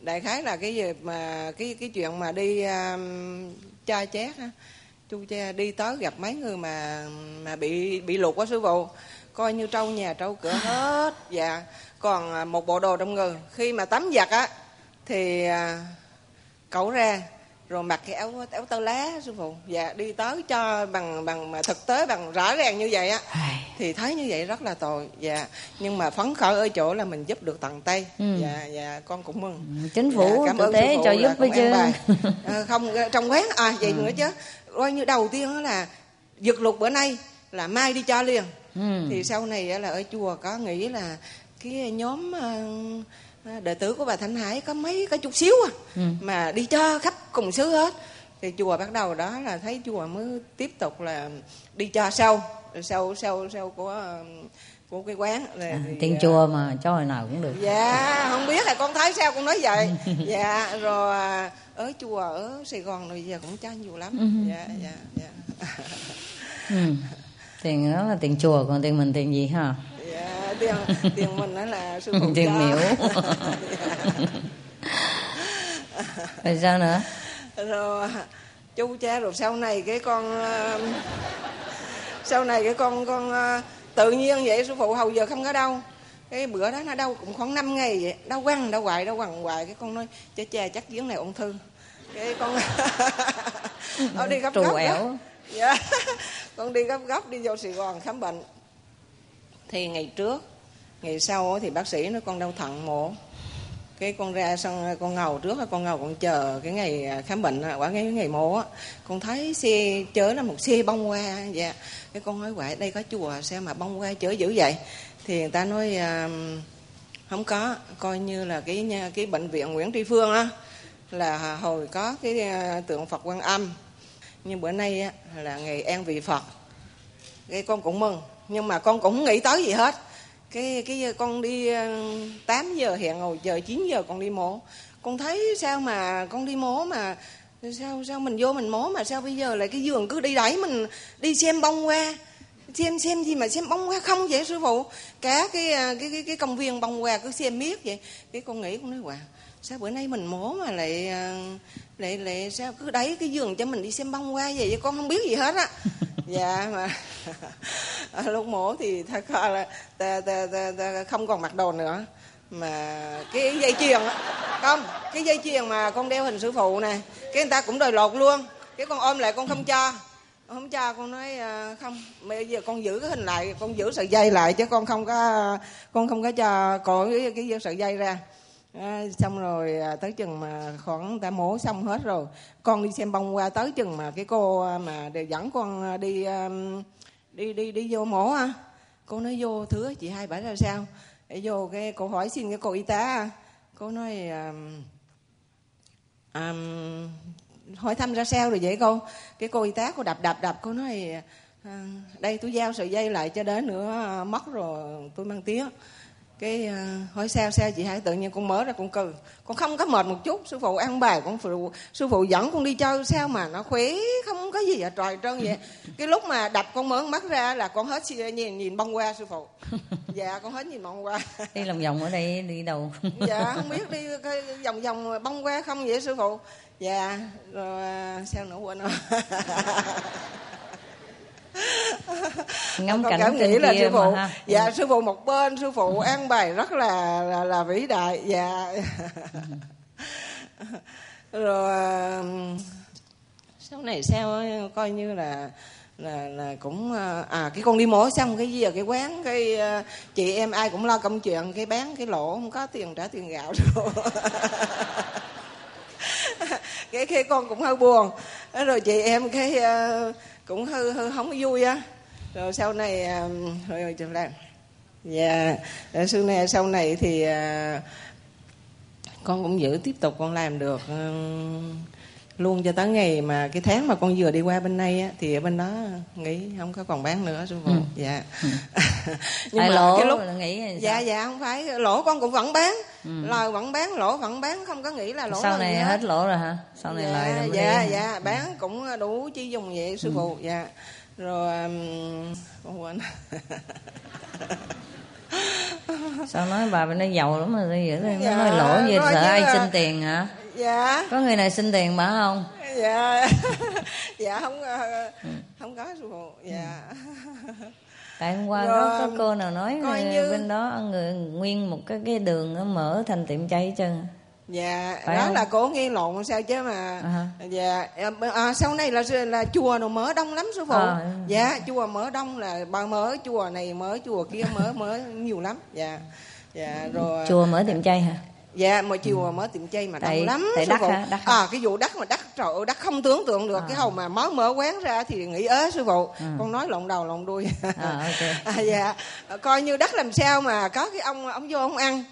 đại 0.00 0.20
khái 0.20 0.42
là 0.42 0.56
cái 0.56 0.74
gì 0.74 0.92
mà 1.02 1.52
cái 1.58 1.76
cái 1.80 1.88
chuyện 1.88 2.18
mà 2.18 2.32
đi 2.32 2.64
um, 2.64 3.54
cha 3.86 4.04
chét 4.04 4.36
á. 4.38 4.50
Chu 5.08 5.24
cha 5.28 5.52
đi 5.52 5.72
tới 5.72 5.96
gặp 5.96 6.14
mấy 6.18 6.34
người 6.34 6.56
mà 6.56 7.06
mà 7.42 7.56
bị 7.56 8.00
bị 8.00 8.16
lụt 8.16 8.36
quá 8.36 8.46
sư 8.46 8.60
phụ. 8.62 8.88
Coi 9.32 9.52
như 9.52 9.66
trâu 9.66 9.90
nhà 9.90 10.12
trâu 10.12 10.34
cửa 10.34 10.52
hết. 10.62 11.14
Dạ. 11.30 11.62
Còn 11.98 12.34
à, 12.34 12.44
một 12.44 12.66
bộ 12.66 12.80
đồ 12.80 12.96
trong 12.96 13.14
người. 13.14 13.34
Khi 13.52 13.72
mà 13.72 13.84
tắm 13.84 14.10
giặt 14.14 14.28
á 14.30 14.48
thì 15.06 15.44
à, 15.44 15.84
cẩu 16.70 16.90
ra 16.90 17.22
rồi 17.70 17.82
mặc 17.82 18.00
cái 18.06 18.14
áo 18.14 18.32
áo 18.50 18.64
tơ 18.68 18.80
lá 18.80 19.10
sư 19.24 19.34
phụ. 19.36 19.54
Dạ 19.66 19.92
đi 19.92 20.12
tới 20.12 20.42
cho 20.42 20.86
bằng 20.86 21.24
bằng 21.24 21.50
mà 21.50 21.62
thực 21.62 21.86
tế 21.86 22.06
bằng 22.06 22.32
rõ 22.32 22.56
ràng 22.56 22.78
như 22.78 22.88
vậy 22.92 23.10
á. 23.10 23.20
Thì 23.78 23.92
thấy 23.92 24.14
như 24.14 24.26
vậy 24.28 24.44
rất 24.44 24.62
là 24.62 24.74
tồi. 24.74 25.08
Dạ 25.20 25.46
nhưng 25.78 25.98
mà 25.98 26.10
phấn 26.10 26.34
khởi 26.34 26.54
ở 26.54 26.68
chỗ 26.68 26.94
là 26.94 27.04
mình 27.04 27.24
giúp 27.24 27.42
được 27.42 27.60
tận 27.60 27.80
tay. 27.80 28.06
Ừ. 28.18 28.24
dạ 28.40 28.64
dạ 28.64 29.00
con 29.04 29.22
cũng 29.22 29.40
mừng. 29.40 29.88
Chính 29.94 30.12
phủ 30.16 30.44
Dạ, 30.46 30.52
cảm 30.52 30.58
ơn 30.58 30.72
tế 30.72 30.96
cho 31.04 31.12
giúp 31.12 31.30
với 31.38 31.50
chứ. 31.54 31.70
Ờ, 32.44 32.64
không 32.68 32.94
trong 33.12 33.30
quán 33.30 33.48
à 33.56 33.74
vậy 33.80 33.92
nữa 33.92 34.10
chứ. 34.16 34.30
Coi 34.76 34.92
như 34.92 35.04
đầu 35.04 35.28
tiên 35.28 35.62
là 35.62 35.86
giật 36.40 36.60
lục 36.60 36.78
bữa 36.78 36.90
nay 36.90 37.18
là 37.52 37.66
mai 37.66 37.92
đi 37.92 38.02
cho 38.02 38.22
liền. 38.22 38.44
Ừ. 38.74 39.06
thì 39.10 39.24
sau 39.24 39.46
này 39.46 39.70
á 39.72 39.78
là 39.78 39.88
ở 39.88 40.02
chùa 40.12 40.36
có 40.36 40.58
nghĩ 40.58 40.88
là 40.88 41.16
cái 41.62 41.90
nhóm 41.90 42.32
ờ, 42.32 42.62
đệ 43.62 43.74
tử 43.74 43.94
của 43.94 44.04
bà 44.04 44.16
Thanh 44.16 44.36
Hải 44.36 44.60
có 44.60 44.74
mấy 44.74 45.06
có 45.10 45.16
chút 45.16 45.34
xíu 45.34 45.54
à. 45.66 45.70
Ừ. 45.96 46.02
mà 46.20 46.52
đi 46.52 46.66
cho 46.66 46.98
khắp 46.98 47.14
cùng 47.32 47.52
xứ 47.52 47.70
hết. 47.70 47.94
Thì 48.42 48.52
chùa 48.58 48.76
bắt 48.76 48.92
đầu 48.92 49.14
đó 49.14 49.40
là 49.40 49.58
thấy 49.58 49.80
chùa 49.86 50.06
mới 50.06 50.40
tiếp 50.56 50.78
tục 50.78 51.00
là 51.00 51.30
đi 51.76 51.86
cho 51.86 52.10
sau 52.10 52.42
sau 52.82 53.14
sau 53.14 53.48
sau 53.52 53.70
của 53.70 53.88
ờ, 53.88 54.24
của 54.90 55.02
cái 55.02 55.14
quán. 55.14 55.46
À, 55.60 55.80
thì, 55.88 55.94
tiền 56.00 56.14
ờ, 56.14 56.18
chùa 56.22 56.46
mà 56.46 56.76
cho 56.82 56.92
hồi 56.92 57.04
nào 57.04 57.26
cũng 57.30 57.42
được. 57.42 57.54
Dạ 57.60 58.26
không 58.30 58.46
biết 58.46 58.66
là 58.66 58.74
con 58.74 58.94
thấy 58.94 59.12
sao 59.12 59.32
con 59.32 59.44
nói 59.44 59.58
vậy. 59.62 59.90
Dạ 60.26 60.76
rồi 60.80 61.14
à, 61.14 61.50
ở 61.74 61.92
chùa 62.00 62.18
ở 62.18 62.62
sài 62.66 62.80
gòn 62.80 63.08
rồi 63.08 63.24
giờ 63.24 63.38
cũng 63.42 63.56
cho 63.56 63.70
nhiều 63.70 63.96
lắm. 63.96 64.18
Ừ. 64.18 64.50
dạ 64.50 64.66
dạ 64.82 64.92
dạ. 65.16 65.66
Ừ. 66.70 66.94
tiền 67.62 67.92
đó 67.92 68.02
là 68.02 68.16
tiền 68.20 68.36
chùa 68.40 68.64
còn 68.64 68.82
tiền 68.82 68.98
mình 68.98 69.12
tiền 69.12 69.34
gì 69.34 69.46
ha? 69.46 69.74
dạ 69.89 69.89
tiền 70.60 70.74
tiền 71.16 71.36
mình 71.36 71.54
đó 71.54 71.64
là 71.64 72.00
sư 72.00 72.12
phụ 72.20 72.26
tiền 72.34 72.58
miễu 72.58 72.76
rồi 76.44 76.58
sao 76.62 76.78
nữa? 76.78 77.00
Rồi 77.56 78.08
chú 78.76 78.96
cha 79.00 79.20
rồi 79.20 79.34
sau 79.34 79.56
này 79.56 79.82
cái 79.82 79.98
con 79.98 80.34
ờ, 80.34 80.80
sau 82.24 82.44
này 82.44 82.64
cái 82.64 82.74
con 82.74 83.06
con 83.06 83.32
ờ, 83.32 83.62
tự 83.94 84.10
nhiên 84.10 84.44
vậy 84.44 84.64
sư 84.64 84.74
phụ 84.78 84.94
hầu 84.94 85.10
giờ 85.10 85.26
không 85.26 85.44
có 85.44 85.52
đâu. 85.52 85.80
Cái 86.30 86.46
bữa 86.46 86.70
đó 86.70 86.80
nó 86.86 86.94
đau 86.94 87.14
cũng 87.14 87.34
khoảng 87.34 87.54
5 87.54 87.74
ngày 87.74 87.98
vậy. 88.02 88.14
Đau 88.26 88.42
quăng 88.42 88.70
đau 88.70 88.82
hoài 88.82 89.04
đau 89.04 89.14
quằn 89.16 89.42
hoài. 89.42 89.66
Cái 89.66 89.74
con 89.80 89.94
nói 89.94 90.06
cha 90.36 90.44
cha 90.50 90.68
chắc 90.68 90.88
giếng 90.88 91.08
này 91.08 91.16
ung 91.16 91.32
thư. 91.32 91.54
Cái 92.14 92.34
con 92.34 92.56
ở 94.16 94.26
đi 94.26 94.38
gấp 94.38 94.54
trù 94.54 94.62
gấp 94.62 94.76
ẻo. 94.76 95.16
Dạ. 95.52 95.74
Con 96.56 96.72
đi 96.72 96.84
gấp 96.84 96.98
gấp 97.06 97.28
đi 97.28 97.38
vô 97.38 97.56
sài 97.56 97.72
gòn 97.72 98.00
khám 98.00 98.20
bệnh. 98.20 98.42
Thì 99.68 99.88
ngày 99.88 100.10
trước 100.16 100.49
ngày 101.02 101.20
sau 101.20 101.58
thì 101.60 101.70
bác 101.70 101.86
sĩ 101.88 102.08
nói 102.08 102.20
con 102.20 102.38
đau 102.38 102.52
thận 102.56 102.86
mổ. 102.86 103.12
Cái 103.98 104.12
con 104.12 104.32
ra 104.32 104.56
xong 104.56 104.96
con 105.00 105.14
ngầu 105.14 105.38
trước 105.38 105.58
con 105.70 105.84
ngầu 105.84 105.98
con 105.98 106.14
chờ 106.14 106.60
cái 106.62 106.72
ngày 106.72 107.04
à, 107.04 107.22
khám 107.22 107.42
bệnh 107.42 107.62
quả 107.78 107.90
cái 107.92 108.02
ngày 108.02 108.28
mổ 108.28 108.54
á. 108.54 108.64
Con 109.04 109.20
thấy 109.20 109.54
xe 109.54 110.04
chở 110.14 110.32
là 110.32 110.42
một 110.42 110.54
xe 110.58 110.82
bông 110.82 111.10
qua 111.10 111.44
dạ. 111.52 111.74
Cái 112.12 112.22
con 112.24 112.40
nói 112.42 112.52
vậy 112.52 112.76
đây 112.76 112.90
có 112.90 113.02
chùa 113.10 113.32
sao 113.42 113.60
mà 113.60 113.74
bông 113.74 114.00
qua 114.00 114.14
chở 114.14 114.30
dữ 114.30 114.52
vậy? 114.56 114.76
Thì 115.24 115.40
người 115.40 115.50
ta 115.50 115.64
nói 115.64 115.96
à, 115.96 116.28
không 117.30 117.44
có 117.44 117.76
coi 117.98 118.18
như 118.18 118.44
là 118.44 118.60
cái 118.60 118.86
cái 119.14 119.26
bệnh 119.26 119.48
viện 119.48 119.72
Nguyễn 119.72 119.92
Tri 119.92 120.04
Phương 120.04 120.32
á 120.32 120.48
là 121.10 121.56
hồi 121.56 121.86
có 121.86 122.16
cái 122.22 122.40
à, 122.40 122.82
tượng 122.86 123.06
Phật 123.06 123.20
Quan 123.24 123.40
Âm. 123.40 123.74
Nhưng 124.44 124.60
bữa 124.60 124.72
nay 124.72 125.00
á, 125.00 125.12
là 125.36 125.58
ngày 125.58 125.82
an 125.82 126.04
vị 126.04 126.20
Phật. 126.20 126.42
Cái 127.48 127.62
con 127.62 127.82
cũng 127.82 127.98
mừng 127.98 128.20
nhưng 128.48 128.68
mà 128.68 128.78
con 128.78 129.00
cũng 129.00 129.16
không 129.16 129.24
nghĩ 129.24 129.40
tới 129.40 129.64
gì 129.64 129.72
hết 129.72 129.94
cái 130.50 130.82
cái 130.86 131.12
con 131.18 131.42
đi 131.42 131.68
ờ, 131.68 132.02
8 132.46 132.74
giờ 132.74 132.96
hẹn 132.96 133.20
rồi 133.20 133.40
giờ 133.42 133.60
9 133.66 133.86
giờ 133.86 134.02
con 134.02 134.20
đi 134.20 134.30
mổ. 134.30 134.60
Con 135.02 135.18
thấy 135.18 135.54
sao 135.58 135.80
mà 135.80 136.26
con 136.30 136.44
đi 136.44 136.56
mổ 136.56 136.84
mà 136.84 137.16
sao 137.72 138.04
sao 138.04 138.20
mình 138.20 138.36
vô 138.38 138.52
mình 138.52 138.68
mổ 138.68 138.88
mà 138.88 139.04
sao 139.04 139.20
bây 139.20 139.36
giờ 139.36 139.54
lại 139.54 139.68
cái 139.68 139.82
giường 139.82 140.08
cứ 140.08 140.20
đi 140.20 140.34
đẩy 140.34 140.56
mình 140.56 140.86
đi 141.20 141.34
xem 141.34 141.60
bông 141.60 141.82
hoa? 141.82 142.14
Xem 142.74 142.98
xem 142.98 143.22
gì 143.24 143.34
mà 143.34 143.48
xem 143.48 143.68
bông 143.68 143.86
hoa 143.86 144.00
không 144.00 144.28
vậy 144.28 144.44
sư 144.44 144.58
phụ? 144.60 144.84
Cả 145.20 145.48
cái 145.52 145.72
ờ, 145.72 145.94
cái 146.00 146.10
cái, 146.10 146.22
cái 146.22 146.36
công 146.36 146.56
viên 146.56 146.80
bông 146.80 147.00
hoa 147.00 147.18
cứ 147.18 147.30
xem 147.32 147.58
miết 147.58 147.84
vậy. 147.84 147.98
Cái 148.32 148.42
con 148.42 148.60
nghĩ 148.60 148.76
con 148.76 148.90
nói 148.90 149.00
wow 149.00 149.18
sao 149.62 149.78
bữa 149.78 149.90
nay 149.90 150.08
mình 150.08 150.26
mổ 150.26 150.52
mà 150.52 150.70
lại 150.70 151.08
à, 151.08 151.38
lại 151.98 152.18
lại 152.18 152.50
sao 152.50 152.72
cứ 152.72 152.90
đẩy 152.90 153.16
cái 153.20 153.28
giường 153.28 153.56
cho 153.56 153.64
mình 153.64 153.82
đi 153.82 153.92
xem 153.92 154.12
bông 154.12 154.32
hoa 154.32 154.52
vậy? 154.56 154.78
Con 154.82 154.96
không 154.96 155.08
biết 155.08 155.20
gì 155.28 155.34
hết 155.34 155.54
á. 155.54 155.68
Dạ 156.26 156.68
mà 156.72 156.88
à, 158.12 158.22
lúc 158.22 158.46
mổ 158.46 158.76
thì 158.76 159.02
thật 159.02 159.24
ra 159.28 159.48
là 159.48 159.66
ta, 159.98 160.20
ta, 160.20 160.46
ta, 160.52 160.72
ta 160.78 161.04
không 161.04 161.26
còn 161.26 161.40
mặc 161.40 161.54
đồ 161.54 161.72
nữa. 161.72 162.04
Mà 162.50 163.24
cái 163.32 163.58
dây 163.58 163.74
chuyền 163.80 164.02
á 164.02 164.14
không 164.62 164.82
cái 165.12 165.22
dây 165.22 165.40
chuyền 165.44 165.68
mà 165.68 165.90
con 165.90 166.08
đeo 166.08 166.24
hình 166.24 166.40
sư 166.40 166.52
phụ 166.52 166.80
nè 166.80 166.98
cái 167.20 167.44
người 167.44 167.50
ta 167.50 167.60
cũng 167.60 167.78
đòi 167.78 167.92
lột 167.92 168.14
luôn. 168.14 168.44
Cái 168.76 168.86
con 168.86 168.98
ôm 168.98 169.18
lại 169.18 169.32
con 169.32 169.48
không 169.48 169.64
cho. 169.64 169.92
Không 170.48 170.70
cho 170.70 170.92
con 170.92 171.10
nói 171.10 171.38
à, 171.38 171.76
không 171.80 172.02
bây 172.22 172.48
giờ 172.48 172.60
con 172.66 172.84
giữ 172.84 172.98
cái 172.98 173.10
hình 173.10 173.24
lại 173.24 173.54
con 173.60 173.78
giữ 173.78 173.92
sợi 173.92 174.08
dây 174.08 174.30
lại 174.30 174.52
chứ 174.52 174.66
con 174.66 174.86
không 174.86 175.04
có 175.04 175.58
con 175.92 176.08
không 176.08 176.22
có 176.22 176.32
cho 176.32 176.78
cội 176.78 177.32
cái, 177.34 177.48
cái 177.48 177.60
sợi 177.60 177.76
dây 177.76 177.96
ra 177.96 178.18
À, 178.72 179.04
xong 179.18 179.38
rồi 179.38 179.78
à, 179.78 179.96
tới 179.96 180.12
chừng 180.12 180.40
mà 180.40 180.72
khoảng 180.84 181.20
ta 181.20 181.30
mổ 181.30 181.58
xong 181.58 181.84
hết 181.84 182.04
rồi. 182.04 182.26
Con 182.62 182.82
đi 182.82 182.92
xem 182.92 183.12
bông 183.12 183.36
qua 183.36 183.48
tới 183.48 183.72
chừng 183.72 183.96
mà 183.96 184.10
cái 184.16 184.24
cô 184.24 184.60
à, 184.60 184.78
mà 184.78 185.08
để 185.12 185.22
dẫn 185.22 185.50
con 185.50 185.82
à, 185.82 185.96
đi 185.96 186.24
à, 186.24 186.48
đi 187.32 187.52
đi 187.52 187.72
đi 187.72 187.88
vô 187.90 188.04
mổ 188.04 188.32
à. 188.32 188.52
Cô 189.06 189.20
nói 189.20 189.36
vô 189.40 189.66
thứ 189.66 189.94
chị 189.98 190.08
hai 190.08 190.26
bảy 190.26 190.42
ra 190.42 190.56
sao? 190.56 190.86
Để 191.28 191.40
vô 191.42 191.68
cái 191.72 191.92
cô 191.92 192.08
hỏi 192.08 192.28
xin 192.28 192.48
cái 192.48 192.58
cô 192.58 192.72
y 192.72 192.82
tá 192.82 192.98
à. 192.98 193.30
cô 193.78 193.90
nói 193.90 194.28
à, 194.28 194.52
à, 196.32 196.52
hỏi 197.76 197.94
thăm 197.94 198.12
ra 198.12 198.24
sao 198.24 198.50
rồi 198.50 198.58
vậy 198.62 198.76
cô? 198.80 198.98
Cái 199.38 199.48
cô 199.48 199.62
y 199.62 199.70
tá 199.70 199.92
cô 199.96 200.02
đập 200.02 200.18
đập 200.22 200.36
đập 200.42 200.58
cô 200.62 200.72
nói 200.72 201.22
à, 201.62 201.86
đây 202.18 202.38
tôi 202.38 202.52
giao 202.52 202.72
sợi 202.72 202.90
dây 202.90 203.10
lại 203.10 203.30
cho 203.30 203.42
đến 203.42 203.66
nữa 203.66 204.24
mất 204.26 204.46
rồi 204.46 205.10
tôi 205.16 205.26
mang 205.26 205.42
tiếng 205.42 205.68
cái 206.40 206.68
uh, 206.68 207.14
hỏi 207.14 207.28
sao 207.28 207.50
sao 207.50 207.70
chị 207.76 207.82
hải 207.84 208.00
tự 208.00 208.12
nhiên 208.12 208.30
con 208.30 208.48
mở 208.48 208.64
ra 208.64 208.72
con 208.72 208.88
cười 208.88 209.12
con 209.44 209.56
không 209.56 209.76
có 209.76 209.86
mệt 209.86 210.06
một 210.06 210.24
chút 210.24 210.42
sư 210.46 210.58
phụ 210.58 210.76
ăn 210.76 211.00
bài 211.00 211.22
con 211.24 211.38
phụ 211.38 211.72
sư 211.92 212.08
phụ 212.08 212.24
dẫn 212.24 212.50
con 212.52 212.64
đi 212.64 212.74
chơi 212.74 213.04
sao 213.04 213.28
mà 213.28 213.48
nó 213.48 213.62
khỏe 213.62 213.82
không 214.26 214.50
có 214.52 214.60
gì 214.60 214.80
à 214.80 214.90
trời 214.90 215.18
trơn 215.22 215.40
vậy. 215.40 215.58
Cái 215.98 216.06
lúc 216.06 216.24
mà 216.24 216.48
đập 216.48 216.66
con 216.74 216.88
mở 216.88 217.02
mắt 217.02 217.22
ra 217.28 217.54
là 217.54 217.68
con 217.68 217.86
hết 217.86 218.02
nhìn 218.10 218.58
nhìn 218.58 218.76
bông 218.76 218.96
qua 218.96 219.14
sư 219.18 219.26
phụ. 219.28 219.46
Dạ 220.14 220.38
con 220.38 220.52
hết 220.52 220.66
nhìn 220.66 220.82
bông 220.82 221.04
qua 221.04 221.20
đi 221.54 221.64
lòng 221.64 221.82
vòng 221.82 222.02
ở 222.02 222.10
đây 222.10 222.42
đi 222.42 222.62
đâu? 222.62 222.92
Dạ 223.28 223.52
không 223.54 223.68
biết 223.68 223.90
đi 223.90 224.06
cái 224.22 224.42
vòng 224.64 224.80
vòng 224.80 225.22
bông 225.22 225.44
qua 225.44 225.62
không 225.62 225.86
vậy 225.86 226.00
sư 226.00 226.14
phụ? 226.18 226.38
Dạ 226.78 227.20
rồi 227.52 227.82
à, 227.82 228.22
sao 228.26 228.44
nữa 228.44 228.56
quên 228.56 228.78
rồi 228.78 228.90
ngắm 232.78 233.02
con 233.02 233.10
cảnh 233.10 233.20
cảm 233.20 233.36
nghĩ 233.36 233.58
là 233.58 233.74
sư 233.78 233.88
phụ 233.92 234.12
ha. 234.12 234.30
dạ 234.46 234.64
ừ. 234.64 234.70
sư 234.70 234.86
phụ 234.88 235.00
một 235.00 235.26
bên 235.26 235.56
sư 235.56 235.70
phụ 235.70 235.98
an 235.98 236.28
bài 236.28 236.52
rất 236.52 236.72
là 236.72 237.22
là, 237.22 237.44
là 237.44 237.62
vĩ 237.62 237.86
đại 237.86 238.20
dạ 238.26 238.72
rồi 241.32 242.24
sau 243.58 243.82
này 243.82 244.02
sao 244.02 244.42
coi 244.74 244.90
như 244.90 245.14
là 245.14 245.50
là 245.98 246.28
là 246.28 246.54
cũng 246.60 246.92
à 247.30 247.50
cái 247.54 247.62
con 247.62 247.78
đi 247.78 247.86
mổ 247.86 248.10
xong 248.10 248.36
cái 248.36 248.52
gì 248.52 248.62
ở 248.62 248.70
cái 248.70 248.82
quán 248.82 249.22
cái 249.24 249.58
chị 250.14 250.34
em 250.34 250.50
ai 250.50 250.70
cũng 250.70 250.84
lo 250.84 250.98
công 250.98 251.20
chuyện 251.20 251.52
cái 251.52 251.66
bán 251.66 251.96
cái 251.96 252.06
lỗ 252.06 252.30
không 252.30 252.50
có 252.50 252.66
tiền 252.66 252.94
trả 252.94 253.08
tiền 253.08 253.28
gạo 253.28 253.52
rồi 253.74 253.88
cái 256.92 257.06
khi 257.06 257.22
con 257.22 257.48
cũng 257.48 257.60
hơi 257.60 257.76
buồn 257.76 258.10
rồi 258.66 258.80
chị 258.80 259.00
em 259.02 259.30
cái 259.30 259.56
cũng 260.50 260.64
hư 260.64 260.92
hư 260.92 261.10
không 261.10 261.32
vui 261.38 261.62
á. 261.62 261.82
Rồi 262.34 262.52
sau 262.52 262.72
này 262.72 263.04
à, 263.04 263.28
rồi 263.68 263.82
rồi 263.82 263.94
chậm 263.94 264.12
lại 264.12 264.30
dạ 265.04 265.56
sau 266.06 266.22
này 266.22 266.48
sau 266.48 266.66
này 266.66 266.96
thì 266.96 267.22
à, 267.22 267.82
con 269.24 269.42
cũng 269.42 269.60
giữ 269.60 269.80
tiếp 269.84 269.94
tục 270.00 270.14
con 270.18 270.32
làm 270.32 270.58
được 270.58 270.80
uh, 270.80 271.64
luôn 272.40 272.62
cho 272.62 272.72
tới 272.72 272.88
ngày 272.88 273.20
mà 273.20 273.48
cái 273.52 273.62
tháng 273.62 273.86
mà 273.86 273.94
con 273.94 274.14
vừa 274.18 274.30
đi 274.30 274.40
qua 274.40 274.60
bên 274.60 274.78
đây 274.78 275.00
á, 275.00 275.10
thì 275.20 275.34
ở 275.34 275.40
bên 275.40 275.56
đó 275.56 275.68
nghĩ 276.14 276.40
không 276.58 276.72
có 276.72 276.84
còn 276.84 277.02
bán 277.02 277.24
nữa 277.24 277.44
sư 277.48 277.56
phụ. 277.64 277.72
Ừ. 277.72 277.78
dạ. 277.96 278.22
Ừ. 278.42 278.48
nhưng 279.52 279.62
mà 279.62 279.68
lỗ 279.68 279.96
cái 279.96 280.06
lúc 280.06 280.20
nghĩ 280.38 280.78
dạ 280.78 280.98
dạ 280.98 281.24
không 281.24 281.40
phải. 281.40 281.64
Lỗ 281.64 282.02
con 282.02 282.20
cũng 282.20 282.30
vẫn 282.30 282.52
bán. 282.52 282.74
Ừ. 283.04 283.10
lời 283.26 283.52
vẫn 283.52 283.72
bán 283.72 283.94
lỗ 283.94 284.16
vẫn 284.16 284.40
bán 284.40 284.64
không 284.66 284.82
có 284.82 284.90
nghĩ 284.90 285.12
là 285.12 285.26
lỗ 285.26 285.42
sau 285.42 285.58
này 285.58 285.76
hết 285.76 286.02
lỗ 286.02 286.26
rồi 286.26 286.38
hả? 286.38 286.58
Sau 286.82 286.92
này 286.92 287.04
dạ, 287.04 287.12
lời 287.12 287.32
rồi 287.38 287.50
dạ 287.52 287.82
đi. 287.82 287.92
dạ 287.92 288.20
bán 288.24 288.54
cũng 288.58 288.98
đủ 288.98 289.28
chi 289.34 289.50
dùng 289.50 289.74
vậy 289.74 289.96
sư 289.96 290.08
ừ. 290.08 290.12
phụ. 290.14 290.36
Dạ. 290.40 290.66
Rồi 291.18 291.62
um, 291.62 292.34
con 292.64 292.82
quên. 292.82 292.98
Sao 296.28 296.46
nói 296.46 296.68
bà 296.72 296.86
bên 296.86 296.98
đó 296.98 297.04
giàu 297.04 297.40
lắm 297.40 297.52
mà 297.52 297.68
bây 297.68 297.86
giờ 297.86 297.98
dạ, 298.20 298.36
nói 298.36 298.50
lỗ 298.50 298.88
gì 298.88 298.98
sợ 299.12 299.22
ai 299.22 299.44
xin 299.52 299.62
tiền 299.72 300.02
hả 300.02 300.28
dạ. 300.60 301.06
Có 301.10 301.20
người 301.20 301.36
này 301.36 301.50
xin 301.50 301.72
tiền 301.72 301.96
bà 301.96 302.08
không? 302.08 302.44
Dạ. 302.76 303.28
Dạ 304.18 304.40
không 304.40 304.62
ờ, 304.62 305.10
không 305.58 305.76
có 305.76 305.84
sư 305.98 306.08
phụ 306.10 306.30
dạ. 306.44 306.82
Tại 308.18 308.36
hôm 308.36 308.46
qua 308.46 308.64
Rồi, 308.64 308.80
có, 308.80 308.98
có 308.98 309.14
cô 309.18 309.34
nào 309.34 309.50
nói 309.50 309.74
như... 310.12 310.28
bên 310.30 310.48
đó 310.48 310.80
người 310.90 311.12
nguyên 311.12 311.70
một 311.70 311.78
cái 311.86 312.00
cái 312.06 312.18
đường 312.18 312.74
mở 312.74 313.02
thành 313.06 313.26
tiệm 313.26 313.48
chay 313.48 313.74
trơn. 313.78 314.06
Dạ 314.48 315.00
Phải 315.04 315.16
đó 315.16 315.22
không? 315.24 315.34
là 315.34 315.44
cổ 315.44 315.68
nghe 315.68 315.90
lộn 315.90 316.24
sao 316.24 316.42
chứ 316.42 316.62
mà. 316.62 317.02
Uh-huh. 317.02 317.48
dạ 317.50 317.88
à, 318.34 318.54
sau 318.54 318.74
này 318.74 318.90
là 318.90 319.02
là 319.26 319.44
chùa 319.44 319.78
nó 319.80 319.88
mở 319.88 320.12
đông 320.12 320.34
lắm 320.34 320.50
sư 320.56 320.64
phụ 320.68 320.74
à, 320.74 321.00
dạ 321.26 321.60
chùa 321.66 321.86
mở 321.86 322.10
đông 322.10 322.38
là 322.38 322.64
bà 322.70 322.86
mở 322.86 323.16
chùa 323.24 323.50
này 323.52 323.74
mở 323.74 323.98
chùa 324.04 324.24
kia 324.24 324.42
mở 324.54 324.72
mở 324.74 324.98
nhiều 325.14 325.40
lắm. 325.40 325.58
Dạ. 325.72 325.98
Dạ 326.54 326.88
rồi 326.92 327.26
chùa 327.28 327.46
mở 327.46 327.64
tiệm 327.66 327.82
chay 327.82 328.00
hả 328.00 328.16
dạ 328.54 328.82
mà 328.82 328.96
chiều 328.96 329.24
ừ. 329.24 329.30
mới 329.30 329.48
tiệm 329.48 329.68
chay 329.68 329.88
mà 329.88 329.98
đông 329.98 330.26
lắm 330.26 330.52
tại 330.56 330.66
đắt 330.66 330.80
hả? 330.80 331.06
đắt 331.10 331.20
à 331.24 331.48
cái 331.50 331.60
vụ 331.60 331.76
đắt 331.76 331.96
mà 331.96 332.04
đắt 332.04 332.20
trời 332.36 332.46
ơi 332.46 332.66
đắt 332.66 332.78
không 332.78 333.02
tưởng 333.02 333.24
tượng 333.26 333.48
được. 333.48 333.54
À. 333.54 333.64
cái 333.68 333.76
hầu 333.76 333.90
mà 333.90 334.08
mới 334.08 334.30
mở 334.30 334.48
quán 334.56 334.80
ra 334.80 335.04
thì 335.04 335.26
nghĩ 335.26 335.46
ế 335.46 335.70
sư 335.70 335.84
phụ. 335.84 336.06
À. 336.06 336.36
con 336.38 336.52
nói 336.52 336.66
lộn 336.68 336.88
đầu 336.88 337.06
lộn 337.06 337.26
đuôi. 337.26 337.46
À, 337.62 338.12
okay. 338.12 338.36
à, 338.44 338.60
dạ. 338.60 338.94
Coi 339.42 339.62
như 339.62 339.76
đắt 339.76 339.94
làm 339.94 340.12
sao 340.12 340.40
mà 340.40 340.68
có 340.68 340.90
cái 340.90 341.00
ông 341.00 341.26
ông 341.26 341.48
vô 341.48 341.58
ông 341.58 341.76
ăn. 341.76 342.04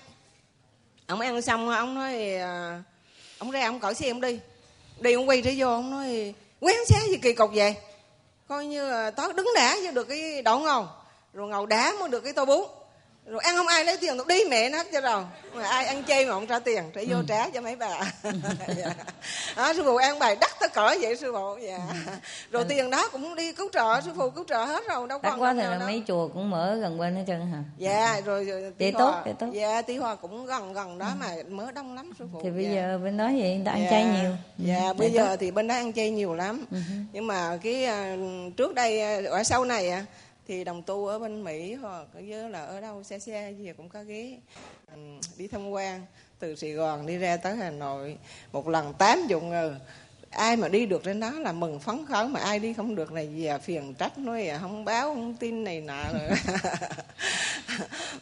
Ông 1.07 1.21
ăn 1.21 1.43
xong 1.43 1.69
ông 1.69 1.95
nói 1.95 2.35
à, 2.35 2.83
ông 3.39 3.51
ra 3.51 3.67
ông 3.67 3.81
cởi 3.81 3.95
xe 3.95 4.09
ông 4.09 4.21
đi. 4.21 4.39
Đi 5.01 5.13
ông 5.13 5.29
quay 5.29 5.43
trở 5.43 5.51
vô 5.57 5.69
ông 5.69 5.91
nói 5.91 6.35
quán 6.61 6.77
xá 6.89 6.99
gì 7.09 7.17
kỳ 7.23 7.33
cục 7.33 7.51
vậy? 7.55 7.75
Coi 8.49 8.67
như 8.67 9.11
tối 9.11 9.33
đứng 9.33 9.49
đã 9.55 9.77
cho 9.85 9.91
được 9.91 10.05
cái 10.05 10.43
đậu 10.43 10.59
ngon 10.59 10.89
rồi 11.33 11.49
ngầu 11.49 11.67
đá 11.67 11.93
mới 12.01 12.09
được 12.09 12.21
cái 12.21 12.33
tô 12.33 12.45
bún 12.45 12.65
rồi 13.31 13.41
ăn 13.45 13.57
không 13.57 13.67
ai 13.67 13.85
lấy 13.85 13.97
tiền 13.97 14.17
đi 14.29 14.45
mẹ 14.51 14.69
nó 14.69 14.83
cho 14.93 15.01
rồi 15.01 15.23
mà 15.55 15.63
ai 15.63 15.87
ăn 15.87 16.05
chay 16.05 16.27
mà 16.27 16.33
không 16.33 16.47
trả 16.47 16.59
tiền 16.59 16.83
phải 16.95 17.07
vô 17.07 17.17
ừ. 17.17 17.25
trả 17.29 17.51
cho 17.51 17.61
mấy 17.61 17.77
bà 17.77 18.13
dạ. 18.77 18.95
đó, 19.57 19.73
sư 19.73 19.83
phụ 19.85 19.97
ăn 19.97 20.19
bài 20.19 20.37
đắt 20.41 20.51
tới 20.61 20.69
cỡ 20.69 20.95
vậy 21.01 21.17
sư 21.17 21.33
phụ 21.33 21.57
dạ. 21.67 21.79
Ừ. 22.07 22.13
rồi 22.51 22.63
ừ. 22.63 22.67
tiền 22.69 22.91
đó 22.91 23.09
cũng 23.13 23.35
đi 23.35 23.53
cứu 23.53 23.69
trợ 23.73 24.01
sư 24.05 24.11
phụ 24.17 24.31
cứu 24.31 24.45
trợ 24.49 24.65
hết 24.65 24.83
rồi 24.89 25.09
đâu 25.09 25.19
còn 25.19 25.43
quá 25.43 25.55
thì 25.55 25.63
là 25.63 25.79
mấy 25.79 26.03
chùa 26.07 26.29
cũng 26.29 26.51
mở 26.51 26.75
gần 26.75 26.99
bên 26.99 27.17
hết 27.17 27.25
trơn 27.27 27.41
hả 27.41 27.63
dạ 27.79 28.21
rồi, 28.25 28.45
rồi 28.45 28.73
tí 28.79 28.91
tốt 28.91 29.15
tí 29.25 29.31
tốt 29.39 29.47
dạ 29.53 29.83
tí 29.83 29.97
hoa 29.97 30.15
cũng 30.15 30.47
gần 30.47 30.73
gần 30.73 30.99
đó 30.99 31.07
ừ. 31.07 31.15
mà 31.21 31.35
mở 31.49 31.71
đông 31.73 31.95
lắm 31.95 32.11
sư 32.19 32.25
phụ 32.33 32.41
thì 32.43 32.51
bây 32.51 32.65
dạ. 32.65 32.71
giờ 32.71 32.99
bên 33.05 33.17
đó 33.17 33.25
vậy 33.25 33.55
người 33.55 33.67
ta 33.67 33.73
ăn 33.73 33.83
dạ. 33.83 33.91
chay 33.91 34.05
nhiều 34.05 34.31
dạ 34.59 34.87
ừ. 34.87 34.93
bây 34.93 35.11
giờ 35.11 35.27
tốt. 35.27 35.37
thì 35.41 35.51
bên 35.51 35.69
đó 35.69 35.75
ăn 35.75 35.93
chay 35.93 36.11
nhiều 36.11 36.35
lắm 36.35 36.65
nhưng 37.13 37.27
mà 37.27 37.59
cái 37.63 37.87
uh, 37.87 38.57
trước 38.57 38.75
đây 38.75 39.19
uh, 39.19 39.31
ở 39.31 39.43
sau 39.43 39.65
này 39.65 39.91
thì 40.49 40.65
đồng 40.65 40.83
tu 40.83 41.07
ở 41.07 41.19
bên 41.19 41.45
mỹ 41.45 41.75
hoặc 41.75 42.07
với 42.13 42.51
là 42.51 42.65
ở 42.65 42.81
đâu 42.81 43.03
xe 43.03 43.19
xe 43.19 43.53
gì 43.59 43.73
cũng 43.77 43.89
có 43.89 44.03
ghế. 44.03 44.39
Đi 45.37 45.49
tham 45.49 45.71
quan 45.71 46.07
từ 46.39 46.57
sài 46.57 46.73
gòn 46.73 47.07
đi 47.07 47.19
ra 47.19 47.37
tới 47.37 47.57
hà 47.57 47.71
nội. 47.71 48.19
Một 48.53 48.69
lần 48.69 48.95
tám 48.95 49.19
chục 49.29 49.43
người 49.43 49.71
ai 50.31 50.57
mà 50.57 50.69
đi 50.69 50.87
được 50.87 51.05
đến 51.05 51.21
đó 51.21 51.31
là 51.31 51.53
mừng 51.53 51.81
phấn 51.81 52.07
khởi 52.07 52.29
mà 52.29 52.41
ai 52.41 52.59
đi 52.59 52.73
không 52.73 52.95
được 52.95 53.13
là 53.13 53.21
gì 53.21 53.45
à 53.45 53.59
phiền 53.59 53.95
trách 53.95 54.19
nói 54.19 54.47
à 54.47 54.59
không 54.59 54.85
báo 54.85 55.15
không 55.15 55.37
tin 55.37 55.65
này 55.65 55.81
nọ 55.81 56.03
rồi. 56.13 56.31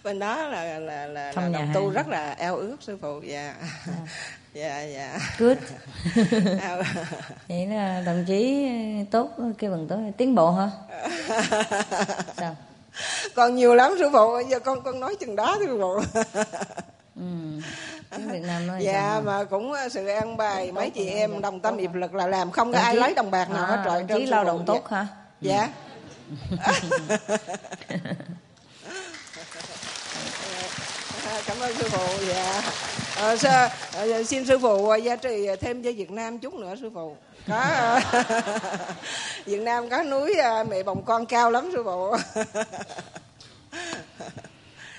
Bên 0.04 0.18
đó 0.18 0.48
là 0.48 0.78
là 0.78 1.06
là, 1.06 1.32
là 1.32 1.48
đồng 1.48 1.70
tu 1.74 1.90
rất 1.90 2.08
là 2.08 2.32
eo 2.32 2.56
ước 2.56 2.76
sư 2.80 2.98
phụ 3.00 3.20
dạ. 3.24 3.54
À. 3.60 3.92
dạ 4.56 4.82
dạ. 4.82 5.18
Good. 5.38 5.56
Vậy 7.48 7.66
là 7.66 8.02
đồng 8.06 8.24
chí 8.26 8.68
tốt 9.10 9.30
kêu 9.58 9.70
bằng 9.70 9.86
tốt 9.88 9.96
tiến 10.16 10.34
bộ 10.34 10.50
hả? 10.50 10.70
Sao? 12.36 12.56
Còn 13.34 13.54
nhiều 13.54 13.74
lắm 13.74 13.94
sư 13.98 14.10
phụ. 14.12 14.40
Giờ 14.48 14.58
con 14.58 14.82
con 14.82 15.00
nói 15.00 15.16
chừng 15.20 15.36
đó 15.36 15.56
sư 15.60 15.78
phụ. 15.80 16.00
Ừ. 17.16 17.22
Việt 18.10 18.42
Nam 18.42 18.66
nói 18.66 18.84
dạ 18.84 18.92
sao? 18.92 19.22
mà 19.22 19.44
cũng 19.44 19.72
ờ, 19.72 19.88
sự 19.88 20.06
an 20.06 20.36
bài 20.36 20.72
mấy 20.72 20.90
chị 20.90 21.08
em 21.08 21.40
đồng 21.40 21.60
tâm 21.60 21.78
hiệp 21.78 21.94
lực 21.94 22.14
là 22.14 22.26
làm. 22.26 22.50
Không 22.50 22.72
có 22.72 22.78
ai 22.78 22.96
lấy 22.96 23.14
đồng 23.14 23.30
bạc 23.30 23.50
nào 23.50 23.64
à, 23.64 23.66
hết 23.66 23.82
trời 23.84 24.04
chí 24.08 24.26
lao 24.26 24.44
động 24.44 24.64
tốt 24.66 24.88
hả? 24.88 25.06
Dạ. 25.40 25.68
Cảm 31.46 31.60
ơn 31.60 31.74
sư 31.74 31.88
phụ 31.90 32.06
dạ 32.28 32.62
à, 33.16 33.36
sư, 33.36 33.48
à, 33.48 34.22
xin 34.26 34.46
sư 34.46 34.58
phụ 34.58 34.94
gia 35.04 35.16
trì 35.16 35.46
thêm 35.60 35.82
cho 35.82 35.92
Việt 35.96 36.10
Nam 36.10 36.38
chút 36.38 36.54
nữa 36.54 36.74
sư 36.80 36.90
phụ. 36.94 37.16
Có 37.46 38.00
Việt 39.44 39.60
Nam 39.60 39.88
có 39.88 40.02
núi 40.02 40.34
mẹ 40.68 40.82
bồng 40.82 41.04
con 41.04 41.26
cao 41.26 41.50
lắm 41.50 41.70
sư 41.72 41.82
phụ. 41.84 42.16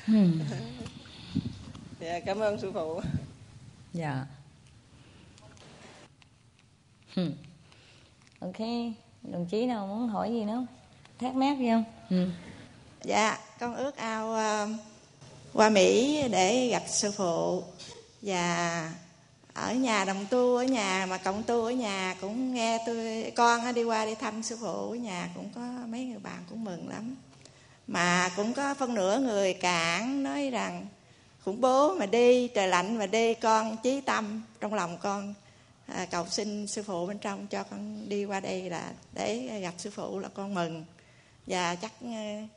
Hmm. 0.06 0.40
dạ 2.00 2.20
cảm 2.26 2.40
ơn 2.40 2.60
sư 2.60 2.72
phụ. 2.74 3.02
Dạ. 3.94 4.26
Hmm. 7.16 7.32
ok 8.40 8.60
đồng 9.24 9.46
chí 9.46 9.66
nào 9.66 9.88
muốn 9.88 10.08
hỏi 10.08 10.32
gì 10.32 10.46
nữa? 10.46 10.66
Thắc 11.20 11.36
mắc 11.36 11.58
gì 11.60 11.70
không? 11.70 11.84
Hmm. 12.10 12.32
dạ 13.04 13.38
con 13.60 13.76
ước 13.76 13.96
ao 13.96 14.30
uh, 14.30 14.70
qua 15.54 15.70
mỹ 15.70 16.24
để 16.32 16.68
gặp 16.72 16.84
sư 16.88 17.12
phụ 17.18 17.64
và 18.28 18.92
ở 19.54 19.74
nhà 19.74 20.06
đồng 20.06 20.26
tu 20.30 20.56
ở 20.56 20.64
nhà 20.64 21.06
mà 21.10 21.18
cộng 21.18 21.44
tu 21.44 21.64
ở 21.64 21.72
nhà 21.72 22.16
cũng 22.22 22.54
nghe 22.54 22.80
tôi 22.86 23.32
con 23.36 23.74
đi 23.74 23.84
qua 23.84 24.06
đi 24.06 24.16
thăm 24.16 24.44
sư 24.44 24.58
phụ 24.62 24.92
ở 24.92 24.96
nhà 24.96 25.30
cũng 25.36 25.50
có 25.56 25.62
mấy 25.88 26.06
người 26.06 26.20
bạn 26.20 26.44
cũng 26.50 26.64
mừng 26.64 26.90
lắm. 26.90 27.16
Mà 27.88 28.32
cũng 28.36 28.54
có 28.54 28.74
phân 28.74 28.94
nửa 28.94 29.20
người 29.20 29.54
cản 29.54 30.24
nói 30.24 30.50
rằng 30.50 30.88
khủng 31.46 31.62
bố 31.62 31.96
mà 31.96 32.06
đi 32.06 32.48
trời 32.48 32.68
lạnh 32.68 32.98
mà 32.98 33.06
đi 33.06 33.34
con 33.34 33.78
chí 33.84 34.02
tâm 34.02 34.42
trong 34.60 34.74
lòng 34.74 34.98
con 34.98 35.34
à, 35.88 36.08
cầu 36.12 36.26
xin 36.30 36.68
sư 36.68 36.84
phụ 36.84 37.06
bên 37.06 37.20
trong 37.20 37.48
cho 37.48 37.64
con 37.64 38.10
đi 38.10 38.26
qua 38.26 38.40
đây 38.40 38.70
là 38.70 38.92
để 39.14 39.60
gặp 39.62 39.74
sư 39.78 39.90
phụ 39.90 40.20
là 40.20 40.30
con 40.34 40.54
mừng. 40.54 40.86
Và 41.48 41.76
chắc 41.76 41.92
ờ, 42.02 42.48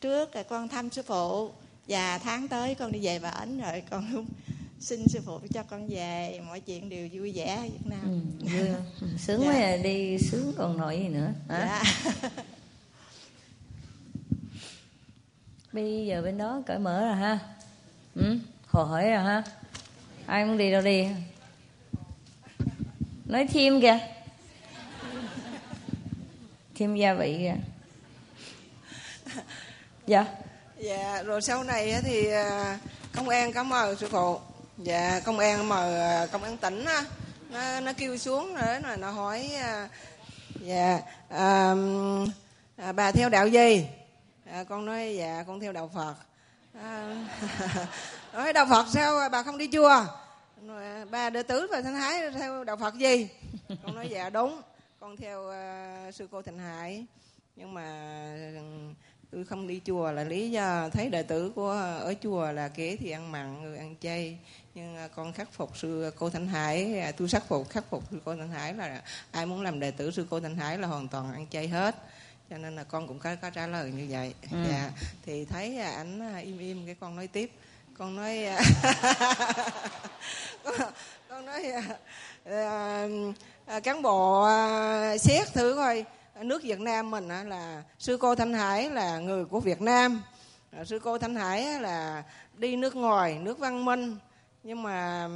trước 0.00 0.36
là 0.36 0.42
con 0.42 0.68
thăm 0.68 0.90
sư 0.90 1.02
phụ 1.02 1.50
và 1.88 2.18
tháng 2.18 2.48
tới 2.48 2.74
con 2.74 2.92
đi 2.92 2.98
về 3.02 3.18
bển 3.18 3.60
rồi 3.60 3.82
con 3.90 4.26
xin 4.80 5.08
sư 5.08 5.20
phụ 5.24 5.40
cho 5.54 5.62
con 5.62 5.88
về 5.88 6.40
mọi 6.46 6.60
chuyện 6.60 6.88
đều 6.88 7.08
vui 7.12 7.32
vẻ 7.34 7.56
ở 7.56 7.62
Việt 7.62 7.86
Nam. 7.86 8.00
Ừ, 8.02 8.20
vui 8.40 8.68
sướng 9.18 9.40
dạ. 9.40 9.52
quá 9.52 9.76
đi 9.76 10.18
sướng 10.18 10.52
còn 10.56 10.78
nổi 10.78 10.98
gì 10.98 11.08
nữa 11.08 11.32
hả? 11.48 11.82
Dạ. 12.12 12.30
bây 15.72 16.06
giờ 16.06 16.22
bên 16.22 16.38
đó 16.38 16.62
cởi 16.66 16.78
mở 16.78 17.04
rồi 17.04 17.16
ha. 17.16 17.38
Ừ 18.14 18.38
hồ 18.68 18.84
hởi 18.84 19.10
rồi 19.10 19.22
ha. 19.22 19.42
Ai 20.26 20.44
muốn 20.44 20.58
đi 20.58 20.72
đâu 20.72 20.82
đi? 20.82 21.08
Nói 23.24 23.46
thêm 23.52 23.80
kìa. 23.80 23.98
Thêm 26.74 26.96
gia 26.96 27.14
vị 27.14 27.36
kìa. 27.38 27.56
Dạ. 30.06 30.26
Dạ 30.78 31.22
rồi 31.22 31.42
sau 31.42 31.64
này 31.64 31.94
thì 32.04 32.26
à, 32.26 32.78
công 33.14 33.28
an 33.28 33.52
có 33.52 33.62
mời 33.64 33.96
sư 33.96 34.08
phụ 34.10 34.38
dạ 34.78 35.20
công 35.24 35.38
an 35.38 35.68
mời 35.68 36.00
ờ, 36.00 36.26
công 36.32 36.42
an 36.42 36.56
tỉnh 36.56 36.84
á 36.84 37.04
nó 37.50 37.80
nó 37.80 37.92
kêu 37.96 38.16
xuống 38.16 38.54
rồi 38.54 38.80
nó 38.82 38.96
nó 38.96 39.10
hỏi 39.10 39.50
ờ, 39.62 39.88
dạ 40.60 41.00
à, 41.28 41.74
à, 42.76 42.92
bà 42.92 43.12
theo 43.12 43.28
đạo 43.28 43.46
gì? 43.46 43.86
À, 44.44 44.64
con 44.64 44.86
nói 44.86 45.16
dạ 45.18 45.44
con 45.46 45.60
theo 45.60 45.72
đạo 45.72 45.90
phật. 45.94 46.14
À, 46.82 47.16
nói 48.32 48.52
đạo 48.52 48.66
phật 48.70 48.86
sao 48.92 49.28
bà 49.32 49.42
không 49.42 49.58
đi 49.58 49.68
chùa? 49.72 50.04
Ba 50.66 51.04
bà 51.10 51.30
đệ 51.30 51.42
tử 51.42 51.66
và 51.70 51.80
thanh 51.80 51.94
thái 51.94 52.30
theo 52.30 52.64
đạo 52.64 52.76
phật 52.76 52.94
gì? 52.94 53.28
Con 53.82 53.94
nói 53.94 54.08
dạ 54.08 54.30
đúng 54.30 54.62
con 55.00 55.16
theo 55.16 55.40
uh, 55.40 56.14
sư 56.14 56.28
cô 56.30 56.42
thịnh 56.42 56.58
hải. 56.58 57.04
Nhưng 57.56 57.74
mà 57.74 57.84
ừ, 58.56 58.62
tôi 59.30 59.44
không 59.44 59.66
đi 59.66 59.80
chùa 59.86 60.12
là 60.12 60.24
lý 60.24 60.50
do 60.50 60.88
thấy 60.92 61.08
đệ 61.08 61.22
tử 61.22 61.52
của 61.54 61.70
ở 62.00 62.14
chùa 62.22 62.52
là 62.52 62.68
kế 62.68 62.96
thì 62.96 63.10
ăn 63.10 63.32
mặn 63.32 63.62
người 63.62 63.78
ăn 63.78 63.94
chay 64.00 64.38
nhưng 64.78 64.96
à, 64.96 65.08
con 65.16 65.32
khắc 65.32 65.52
phục 65.52 65.76
sư 65.76 66.10
cô 66.18 66.30
thanh 66.30 66.48
hải 66.48 67.00
à, 67.00 67.12
tôi 67.12 67.28
khắc 67.28 67.48
phục 67.48 67.70
khắc 67.70 67.84
phục 67.90 68.04
sư 68.10 68.20
cô 68.24 68.36
thanh 68.36 68.50
hải 68.50 68.74
là 68.74 69.02
ai 69.30 69.46
muốn 69.46 69.62
làm 69.62 69.80
đệ 69.80 69.90
tử 69.90 70.10
sư 70.10 70.26
cô 70.30 70.40
thanh 70.40 70.56
hải 70.56 70.78
là 70.78 70.88
hoàn 70.88 71.08
toàn 71.08 71.32
ăn 71.32 71.46
chay 71.50 71.68
hết. 71.68 71.94
Cho 72.50 72.58
nên 72.58 72.76
là 72.76 72.84
con 72.84 73.08
cũng 73.08 73.18
có, 73.18 73.36
có 73.42 73.50
trả 73.50 73.66
lời 73.66 73.90
như 73.90 74.06
vậy. 74.10 74.34
Ừ. 74.52 74.58
dạ. 74.70 74.90
Thì 75.26 75.44
thấy 75.44 75.78
ảnh 75.78 76.42
im 76.44 76.58
im 76.58 76.86
cái 76.86 76.94
con 77.00 77.16
nói 77.16 77.26
tiếp. 77.26 77.50
Con 77.98 78.16
nói 78.16 78.46
con, 80.64 80.74
con 81.28 81.46
nói 81.46 81.72
uh, 82.48 83.82
cán 83.84 84.02
bộ 84.02 84.42
uh, 84.42 85.20
xét 85.20 85.52
thử 85.54 85.74
coi. 85.76 86.04
Nước 86.42 86.62
Việt 86.62 86.80
Nam 86.80 87.10
mình 87.10 87.28
là 87.28 87.82
sư 87.98 88.18
cô 88.20 88.34
Thanh 88.34 88.54
Hải 88.54 88.90
là 88.90 89.18
người 89.18 89.44
của 89.44 89.60
Việt 89.60 89.80
Nam. 89.80 90.22
Sư 90.84 90.98
cô 90.98 91.18
Thanh 91.18 91.34
Hải 91.34 91.80
là 91.80 92.22
đi 92.56 92.76
nước 92.76 92.96
ngoài 92.96 93.38
nước 93.38 93.58
văn 93.58 93.84
minh 93.84 94.16
nhưng 94.68 94.82
mà 94.82 95.28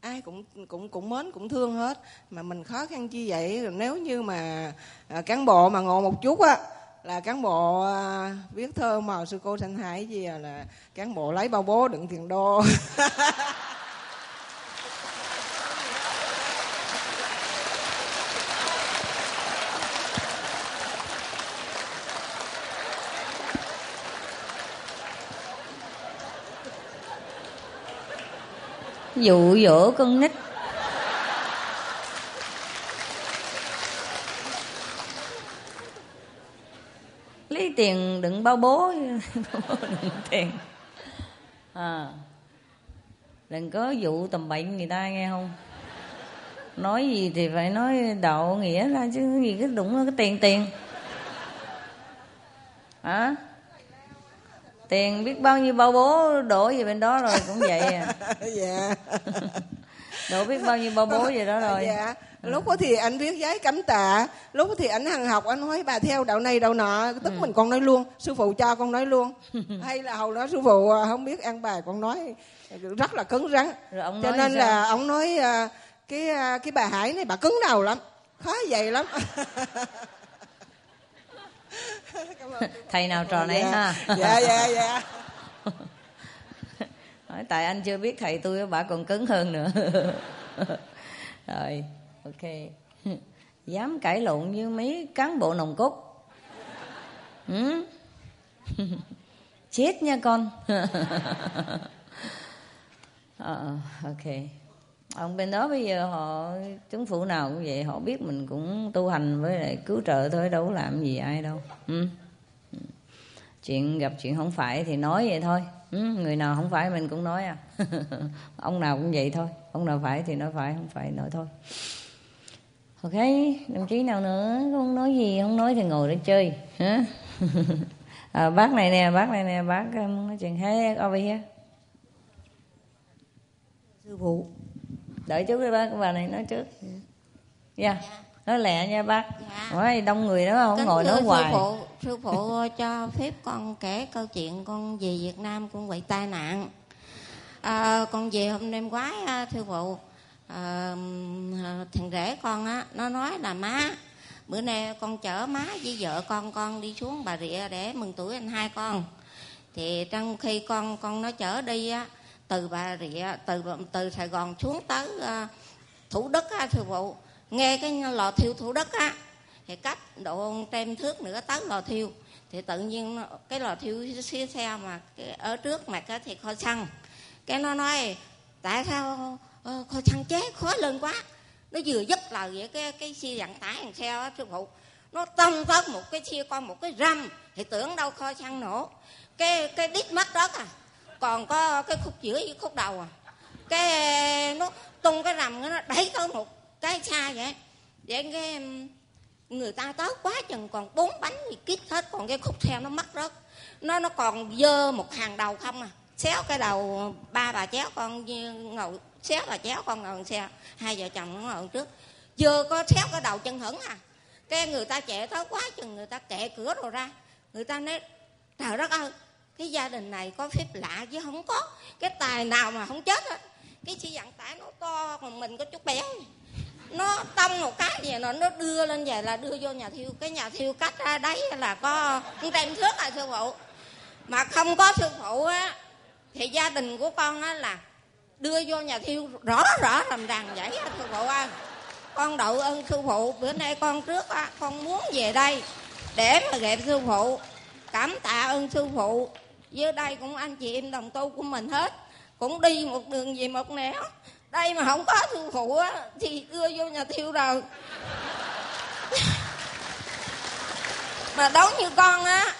ai 0.00 0.20
cũng 0.20 0.44
cũng 0.68 0.88
cũng 0.88 1.10
mến 1.10 1.32
cũng 1.32 1.48
thương 1.48 1.74
hết. 1.74 2.00
Mà 2.30 2.42
mình 2.42 2.64
khó 2.64 2.86
khăn 2.86 3.08
chi 3.08 3.30
vậy? 3.30 3.68
Nếu 3.72 3.96
như 3.96 4.22
mà 4.22 4.72
à, 5.08 5.22
cán 5.22 5.44
bộ 5.44 5.68
mà 5.68 5.80
ngộ 5.80 6.00
một 6.00 6.22
chút 6.22 6.40
á 6.40 6.58
là 7.02 7.20
cán 7.20 7.42
bộ 7.42 7.80
à, 7.82 8.36
viết 8.52 8.74
thơ 8.74 9.00
màu 9.00 9.26
sư 9.26 9.38
cô 9.44 9.56
Thanh 9.56 9.76
Hải 9.76 10.06
gì 10.06 10.24
à, 10.24 10.38
là 10.38 10.64
cán 10.94 11.14
bộ 11.14 11.32
lấy 11.32 11.48
bao 11.48 11.62
bố 11.62 11.88
đựng 11.88 12.08
tiền 12.08 12.28
đô. 12.28 12.62
dụ 29.16 29.58
dỗ 29.58 29.90
con 29.90 30.20
nít. 30.20 30.32
Lấy 37.48 37.72
tiền 37.76 38.20
đựng 38.20 38.42
bao 38.44 38.56
bố. 38.56 38.92
Đựng 40.02 40.10
tiền. 40.30 40.50
À. 41.72 42.08
Đừng 43.50 43.70
có 43.70 43.90
dụ 43.90 44.26
tầm 44.26 44.48
bệnh 44.48 44.76
người 44.76 44.86
ta 44.86 45.08
nghe 45.08 45.28
không? 45.30 45.50
Nói 46.76 47.08
gì 47.10 47.32
thì 47.34 47.48
phải 47.54 47.70
nói 47.70 48.16
đạo 48.20 48.58
nghĩa 48.60 48.88
ra 48.88 49.08
chứ. 49.14 49.40
Gì 49.42 49.56
cái 49.58 49.68
đụng 49.68 50.06
cái 50.06 50.14
tiền 50.16 50.38
tiền. 50.38 50.66
Hả? 53.02 53.12
à? 53.12 53.34
Tiền 54.92 55.24
biết 55.24 55.40
bao 55.40 55.58
nhiêu 55.58 55.74
bao 55.74 55.92
bố 55.92 56.40
đổ 56.42 56.68
về 56.68 56.84
bên 56.84 57.00
đó 57.00 57.22
rồi 57.22 57.32
cũng 57.46 57.58
vậy 57.58 57.78
à. 57.78 58.14
Dạ. 58.54 58.94
Đổ 60.30 60.44
biết 60.44 60.62
bao 60.66 60.78
nhiêu 60.78 60.92
bao 60.94 61.06
bố 61.06 61.24
về 61.24 61.46
đó 61.46 61.60
rồi. 61.60 61.84
Dạ. 61.86 62.14
Lúc 62.42 62.68
đó 62.68 62.76
thì 62.76 62.94
anh 62.94 63.18
viết 63.18 63.38
giấy 63.38 63.58
cấm 63.58 63.82
tạ 63.82 64.26
lúc 64.52 64.68
đó 64.68 64.74
thì 64.78 64.86
anh 64.86 65.06
hằng 65.06 65.26
học 65.26 65.44
anh 65.44 65.60
nói 65.60 65.82
bà 65.82 65.98
theo 65.98 66.24
đạo 66.24 66.40
này 66.40 66.60
đạo 66.60 66.74
nọ. 66.74 67.12
Tức 67.12 67.32
ừ. 67.32 67.40
mình 67.40 67.52
còn 67.52 67.70
nói 67.70 67.80
luôn 67.80 68.04
sư 68.18 68.34
phụ 68.34 68.52
cho 68.58 68.74
con 68.74 68.92
nói 68.92 69.06
luôn. 69.06 69.32
Hay 69.82 70.02
là 70.02 70.14
hầu 70.14 70.34
đó 70.34 70.46
sư 70.50 70.60
phụ 70.64 70.90
à, 70.90 71.04
không 71.08 71.24
biết 71.24 71.42
ăn 71.42 71.62
bài 71.62 71.82
con 71.86 72.00
nói. 72.00 72.34
Rất 72.98 73.14
là 73.14 73.24
cứng 73.24 73.48
rắn. 73.48 73.70
Rồi 73.90 74.02
ông 74.02 74.20
cho 74.22 74.30
nên 74.30 74.52
là 74.52 74.84
ông 74.84 75.06
nói 75.06 75.36
à, 75.38 75.68
cái 76.08 76.28
à, 76.28 76.58
cái 76.58 76.72
bà 76.72 76.86
hải 76.86 77.12
này 77.12 77.24
bà 77.24 77.36
cứng 77.36 77.58
đầu 77.68 77.82
lắm 77.82 77.98
khó 78.44 78.54
dày 78.70 78.90
lắm 78.90 79.06
thầy 82.90 83.08
nào 83.08 83.24
trò 83.24 83.44
này 83.46 83.60
dạ. 83.62 83.70
ha? 83.70 83.94
Dạ 84.16 84.40
dạ 84.40 84.66
dạ. 84.66 85.02
Tại 87.48 87.64
anh 87.64 87.82
chưa 87.82 87.98
biết 87.98 88.16
thầy 88.18 88.38
tôi 88.38 88.66
bà 88.66 88.82
còn 88.82 89.04
cứng 89.04 89.26
hơn 89.26 89.52
nữa. 89.52 89.68
Rồi 91.46 91.84
ok. 92.24 92.50
Dám 93.66 93.98
cãi 94.00 94.20
lộn 94.20 94.52
như 94.52 94.68
mấy 94.68 95.08
cán 95.14 95.38
bộ 95.38 95.54
nồng 95.54 95.76
cốt. 95.76 96.24
Ừ? 97.48 97.86
chết 99.70 100.02
nha 100.02 100.18
con. 100.22 100.50
Ờ, 103.38 103.76
ok 104.04 104.24
ông 105.14 105.36
bên 105.36 105.50
đó 105.50 105.68
bây 105.68 105.84
giờ 105.84 106.06
họ 106.06 106.52
chính 106.90 107.06
phủ 107.06 107.24
nào 107.24 107.48
cũng 107.48 107.64
vậy 107.64 107.82
họ 107.82 107.98
biết 107.98 108.22
mình 108.22 108.46
cũng 108.46 108.90
tu 108.94 109.08
hành 109.08 109.42
với 109.42 109.58
lại 109.58 109.78
cứu 109.86 110.00
trợ 110.06 110.28
thôi 110.28 110.48
đâu 110.48 110.66
có 110.66 110.72
làm 110.72 111.04
gì 111.04 111.16
ai 111.16 111.42
đâu. 111.42 111.60
Ừ. 111.86 112.06
ừ. 112.72 112.78
chuyện 113.64 113.98
gặp 113.98 114.12
chuyện 114.22 114.36
không 114.36 114.50
phải 114.50 114.84
thì 114.84 114.96
nói 114.96 115.28
vậy 115.28 115.40
thôi. 115.40 115.62
Ừ. 115.90 115.98
người 115.98 116.36
nào 116.36 116.56
không 116.56 116.70
phải 116.70 116.90
mình 116.90 117.08
cũng 117.08 117.24
nói 117.24 117.44
à. 117.44 117.56
Ông 118.56 118.80
nào 118.80 118.96
cũng 118.96 119.12
vậy 119.12 119.30
thôi. 119.30 119.48
Ông 119.72 119.84
nào 119.84 120.00
phải 120.02 120.22
thì 120.26 120.34
nói 120.34 120.50
phải 120.54 120.74
không 120.74 120.88
phải 120.88 121.10
nói 121.10 121.30
thôi. 121.30 121.46
Ok 123.02 123.12
đồng 123.68 123.86
chí 123.88 124.02
nào 124.02 124.20
nữa? 124.20 124.58
Không 124.72 124.94
nói 124.94 125.14
gì? 125.14 125.40
Không 125.42 125.56
nói 125.56 125.74
thì 125.74 125.82
ngồi 125.82 126.08
để 126.08 126.18
chơi. 126.24 126.54
Hả? 126.78 127.04
À, 128.32 128.50
bác 128.50 128.72
này 128.72 128.90
nè 128.90 129.10
bác 129.10 129.30
này 129.30 129.44
nè 129.44 129.62
bác 129.62 129.84
um, 129.94 130.26
nói 130.26 130.36
chuyện 130.40 130.56
hết 130.56 130.96
over 131.06 131.22
here. 131.22 131.40
Sư 134.04 134.16
phụ 134.20 134.46
đợi 135.32 135.44
chút 135.44 135.60
đi 135.60 135.70
bác 135.70 135.88
bà 136.00 136.12
này 136.12 136.26
nói 136.26 136.44
trước. 136.48 136.64
Dạ 137.76 137.92
yeah. 137.92 138.04
nói 138.46 138.58
lẹ 138.58 138.86
nha 138.88 139.02
bác. 139.02 139.24
Dạ. 139.40 139.70
Ôi, 139.72 140.00
đông 140.00 140.26
người 140.26 140.46
đó 140.46 140.54
không 140.56 140.76
Kính 140.76 140.86
ngồi 140.86 141.04
nói 141.04 141.22
hoài. 141.22 141.42
sư 141.42 141.48
phụ 141.52 141.76
sư 142.02 142.18
phụ 142.22 142.68
cho 142.78 143.08
phép 143.18 143.34
con 143.42 143.74
kể 143.80 144.06
câu 144.12 144.26
chuyện 144.26 144.64
con 144.64 144.98
về 144.98 145.18
việt 145.20 145.38
nam 145.38 145.68
con 145.68 145.88
bị 145.88 146.00
tai 146.00 146.26
nạn. 146.26 146.68
À, 147.60 148.04
con 148.10 148.30
về 148.30 148.48
hôm 148.48 148.70
đêm 148.70 148.88
ngoái 148.88 149.12
sư 149.52 149.64
phụ. 149.68 149.98
À, 150.48 150.94
thằng 151.92 152.10
rể 152.12 152.36
con 152.42 152.66
á 152.66 152.84
nó 152.94 153.08
nói 153.08 153.38
là 153.38 153.54
má 153.54 153.90
bữa 154.48 154.60
nay 154.60 154.94
con 155.00 155.18
chở 155.18 155.46
má 155.46 155.64
với 155.84 155.96
vợ 156.00 156.22
con 156.28 156.52
con 156.52 156.80
đi 156.80 156.94
xuống 156.94 157.24
bà 157.24 157.36
rịa 157.36 157.68
để 157.70 157.92
mừng 157.92 158.12
tuổi 158.12 158.34
anh 158.34 158.48
hai 158.48 158.68
con. 158.68 159.04
Thì 159.74 160.04
trong 160.10 160.36
khi 160.36 160.58
con 160.68 160.96
con 160.96 161.22
nó 161.22 161.30
chở 161.30 161.60
đi 161.60 161.88
á 161.88 162.06
từ 162.52 162.68
bà 162.68 162.96
rịa 162.96 163.26
từ 163.46 163.62
từ 163.92 164.10
sài 164.10 164.28
gòn 164.28 164.54
xuống 164.58 164.80
tới 164.86 165.08
uh, 165.16 165.48
thủ 166.10 166.28
đức 166.28 166.50
á 166.50 166.66
thưa 166.66 166.82
phụ 166.88 167.16
nghe 167.50 167.78
cái 167.78 168.02
lò 168.12 168.30
thiêu 168.30 168.54
thủ 168.54 168.72
đức 168.72 168.92
á 168.92 169.14
thì 169.66 169.76
cách 169.76 169.98
độ 170.18 170.64
tem 170.70 170.96
thước 170.96 171.20
nữa 171.20 171.40
tới 171.46 171.60
lò 171.66 171.80
thiêu. 171.80 172.12
Thì 172.50 172.62
tự 172.62 172.78
nhiên 172.78 173.22
cái 173.48 173.60
lò 173.60 173.74
thiêu 173.74 174.22
xe 174.22 174.46
xe 174.46 174.76
mà 174.76 175.00
cái 175.16 175.30
ở 175.30 175.56
trước 175.56 175.88
mặt 175.88 176.04
á 176.08 176.18
thì 176.18 176.34
kho 176.34 176.54
xăng. 176.54 176.86
Cái 177.46 177.58
nó 177.58 177.74
nói 177.74 178.16
tại 178.62 178.84
sao 178.84 179.38
uh, 179.68 179.88
kho 179.88 180.00
xăng 180.06 180.24
chế 180.24 180.40
khó 180.54 180.74
lên 180.76 180.98
quá? 180.98 181.14
Nó 181.70 181.80
vừa 181.86 182.00
dứt 182.00 182.18
lời 182.30 182.50
vậy 182.54 182.68
cái 182.68 182.92
cái 182.92 183.14
xe 183.14 183.28
vận 183.38 183.54
tải 183.54 183.74
hàng 183.74 183.94
xe 183.94 184.08
á 184.08 184.30
thưa 184.38 184.44
phụ 184.50 184.68
nó 185.12 185.24
tông 185.24 185.64
tới 185.64 185.82
một 185.88 186.02
cái 186.10 186.24
xe 186.24 186.42
con 186.42 186.66
một 186.66 186.80
cái 186.80 186.94
râm 186.98 187.28
thì 187.56 187.64
tưởng 187.64 187.96
đâu 187.96 188.10
kho 188.10 188.34
xăng 188.34 188.60
nổ. 188.60 188.88
Cái 189.38 189.68
cái 189.68 189.88
đít 189.88 190.12
mắt 190.12 190.34
đó 190.34 190.48
à 190.54 190.66
còn 191.22 191.46
có 191.46 191.82
cái 191.82 191.96
khúc 192.04 192.22
giữa 192.22 192.34
với 192.34 192.54
khúc 192.60 192.74
đầu 192.74 193.00
à. 193.00 193.06
Cái, 193.68 194.54
nó 194.54 194.70
tung 195.02 195.22
cái 195.22 195.36
rầm 195.36 195.62
nó 195.62 195.80
đẩy 195.88 196.10
tới 196.14 196.28
một 196.28 196.48
cái 196.80 197.00
xa 197.02 197.32
vậy. 197.32 197.54
Vậy 198.02 198.30
cái 198.32 198.54
um, 198.54 198.88
người 199.48 199.72
ta 199.72 199.92
tới 199.92 200.08
quá 200.22 200.32
chừng 200.48 200.68
còn 200.68 200.88
bốn 200.94 201.10
bánh 201.20 201.36
thì 201.50 201.56
kít 201.66 201.80
hết, 201.90 202.10
còn 202.10 202.26
cái 202.26 202.38
khúc 202.38 202.60
theo 202.60 202.80
nó 202.80 202.88
mất 202.88 203.06
rớt. 203.14 203.32
Nó 203.80 203.98
nó 203.98 204.08
còn 204.08 204.56
dơ 204.58 204.92
một 204.92 205.14
hàng 205.14 205.36
đầu 205.36 205.56
không 205.56 205.82
à. 205.82 205.88
Xéo 206.16 206.42
cái 206.48 206.58
đầu 206.58 207.14
ba 207.32 207.52
bà 207.52 207.66
chéo 207.66 207.88
con 207.94 208.24
ngồi, 208.74 208.98
xéo 209.22 209.42
bà 209.46 209.58
chéo 209.58 209.82
con 209.82 210.02
ngồi 210.02 210.24
xe, 210.24 210.48
hai 210.76 210.96
vợ 210.96 211.08
chồng 211.08 211.34
nó 211.34 211.54
ngồi 211.54 211.68
trước. 211.68 211.88
Vừa 212.38 212.64
có, 212.70 212.84
xéo 212.88 213.06
cái 213.12 213.20
đầu 213.20 213.38
chân 213.38 213.58
hững 213.58 213.80
à. 213.80 213.96
Cái 214.48 214.66
người 214.66 214.84
ta 214.84 215.00
chạy 215.00 215.26
tới 215.26 215.44
quá 215.44 215.60
chừng 215.76 215.96
người 215.96 216.06
ta 216.06 216.18
kệ 216.18 216.48
cửa 216.48 216.74
rồi 216.82 216.90
ra. 216.90 217.10
Người 217.52 217.64
ta 217.64 217.80
nói, 217.80 218.00
trời 218.58 218.76
đất 218.76 218.90
ơi 218.90 219.10
cái 219.58 219.70
gia 219.70 219.88
đình 219.88 220.10
này 220.10 220.32
có 220.36 220.48
phép 220.48 220.66
lạ 220.74 221.06
chứ 221.12 221.20
không 221.24 221.42
có. 221.42 221.62
Cái 222.00 222.10
tài 222.18 222.44
nào 222.44 222.70
mà 222.70 222.86
không 222.86 223.02
chết 223.02 223.24
hết 223.30 223.40
cái 223.86 223.94
chị 223.94 224.08
dặn 224.08 224.32
tải 224.32 224.54
nó 224.54 224.64
to, 224.78 225.16
còn 225.20 225.40
mình 225.40 225.56
có 225.56 225.64
chút 225.64 225.84
béo 225.84 226.04
nó 226.90 227.24
tông 227.34 227.60
một 227.60 227.78
cái 227.78 228.00
gì 228.02 228.12
nó 228.18 228.32
nó 228.32 228.48
đưa 228.50 228.86
lên 228.86 229.04
về 229.04 229.22
là 229.22 229.36
đưa 229.36 229.56
vô 229.60 229.72
nhà 229.72 229.90
thiêu. 229.90 230.10
Cái 230.20 230.30
nhà 230.30 230.48
thiêu 230.48 230.72
cách 230.72 230.98
ra 230.98 231.18
đấy 231.18 231.42
là 231.58 231.74
có 231.74 232.20
tem 232.52 232.74
thước 232.74 232.96
à 232.96 233.10
sư 233.14 233.22
phụ. 233.30 233.52
Mà 234.28 234.44
không 234.44 234.76
có 234.76 234.92
sư 234.96 235.08
phụ 235.22 235.44
á, 235.44 235.74
thì 236.34 236.48
gia 236.48 236.70
đình 236.70 236.98
của 236.98 237.10
con 237.10 237.42
á 237.42 237.54
là 237.54 237.78
đưa 238.38 238.64
vô 238.66 238.80
nhà 238.80 238.98
thiêu 238.98 239.28
rõ 239.42 239.64
rõ 239.80 240.02
ràng 240.10 240.26
ràng 240.26 240.48
vậy 240.56 240.76
á, 240.76 240.84
sư 240.98 241.04
phụ 241.12 241.26
ơi. 241.26 241.48
Con 242.14 242.36
đậu 242.36 242.60
ơn 242.60 242.84
sư 242.88 242.96
phụ, 243.06 243.32
bữa 243.32 243.52
nay 243.52 243.74
con 243.74 244.02
trước 244.02 244.28
á, 244.28 244.50
con 244.60 244.84
muốn 244.84 245.00
về 245.12 245.32
đây 245.32 245.62
để 246.16 246.48
mà 246.52 246.58
gặp 246.58 246.78
sư 246.86 247.00
phụ. 247.06 247.40
Cảm 247.92 248.18
tạ 248.22 248.42
ơn 248.42 248.70
sư 248.70 248.86
phụ 248.94 249.30
dưới 249.72 249.92
đây 249.92 250.16
cũng 250.16 250.36
anh 250.36 250.56
chị 250.56 250.74
em 250.74 250.90
đồng 250.90 251.10
tu 251.10 251.28
của 251.28 251.42
mình 251.42 251.68
hết. 251.68 251.92
Cũng 252.38 252.60
đi 252.60 252.86
một 252.90 253.08
đường 253.08 253.36
gì 253.36 253.48
một 253.48 253.70
nẻo. 253.70 254.02
Đây 254.50 254.74
mà 254.74 254.84
không 254.84 255.04
có 255.04 255.14
sư 255.32 255.50
phụ 255.52 255.76
á, 255.76 256.04
thì 256.20 256.46
đưa 256.50 256.68
vô 256.76 256.88
nhà 256.88 257.04
thiêu 257.04 257.32
rồi. 257.32 257.62
Mà 261.36 261.48
đối 261.48 261.72
như 261.78 261.90
con 261.96 262.24
á, 262.24 262.54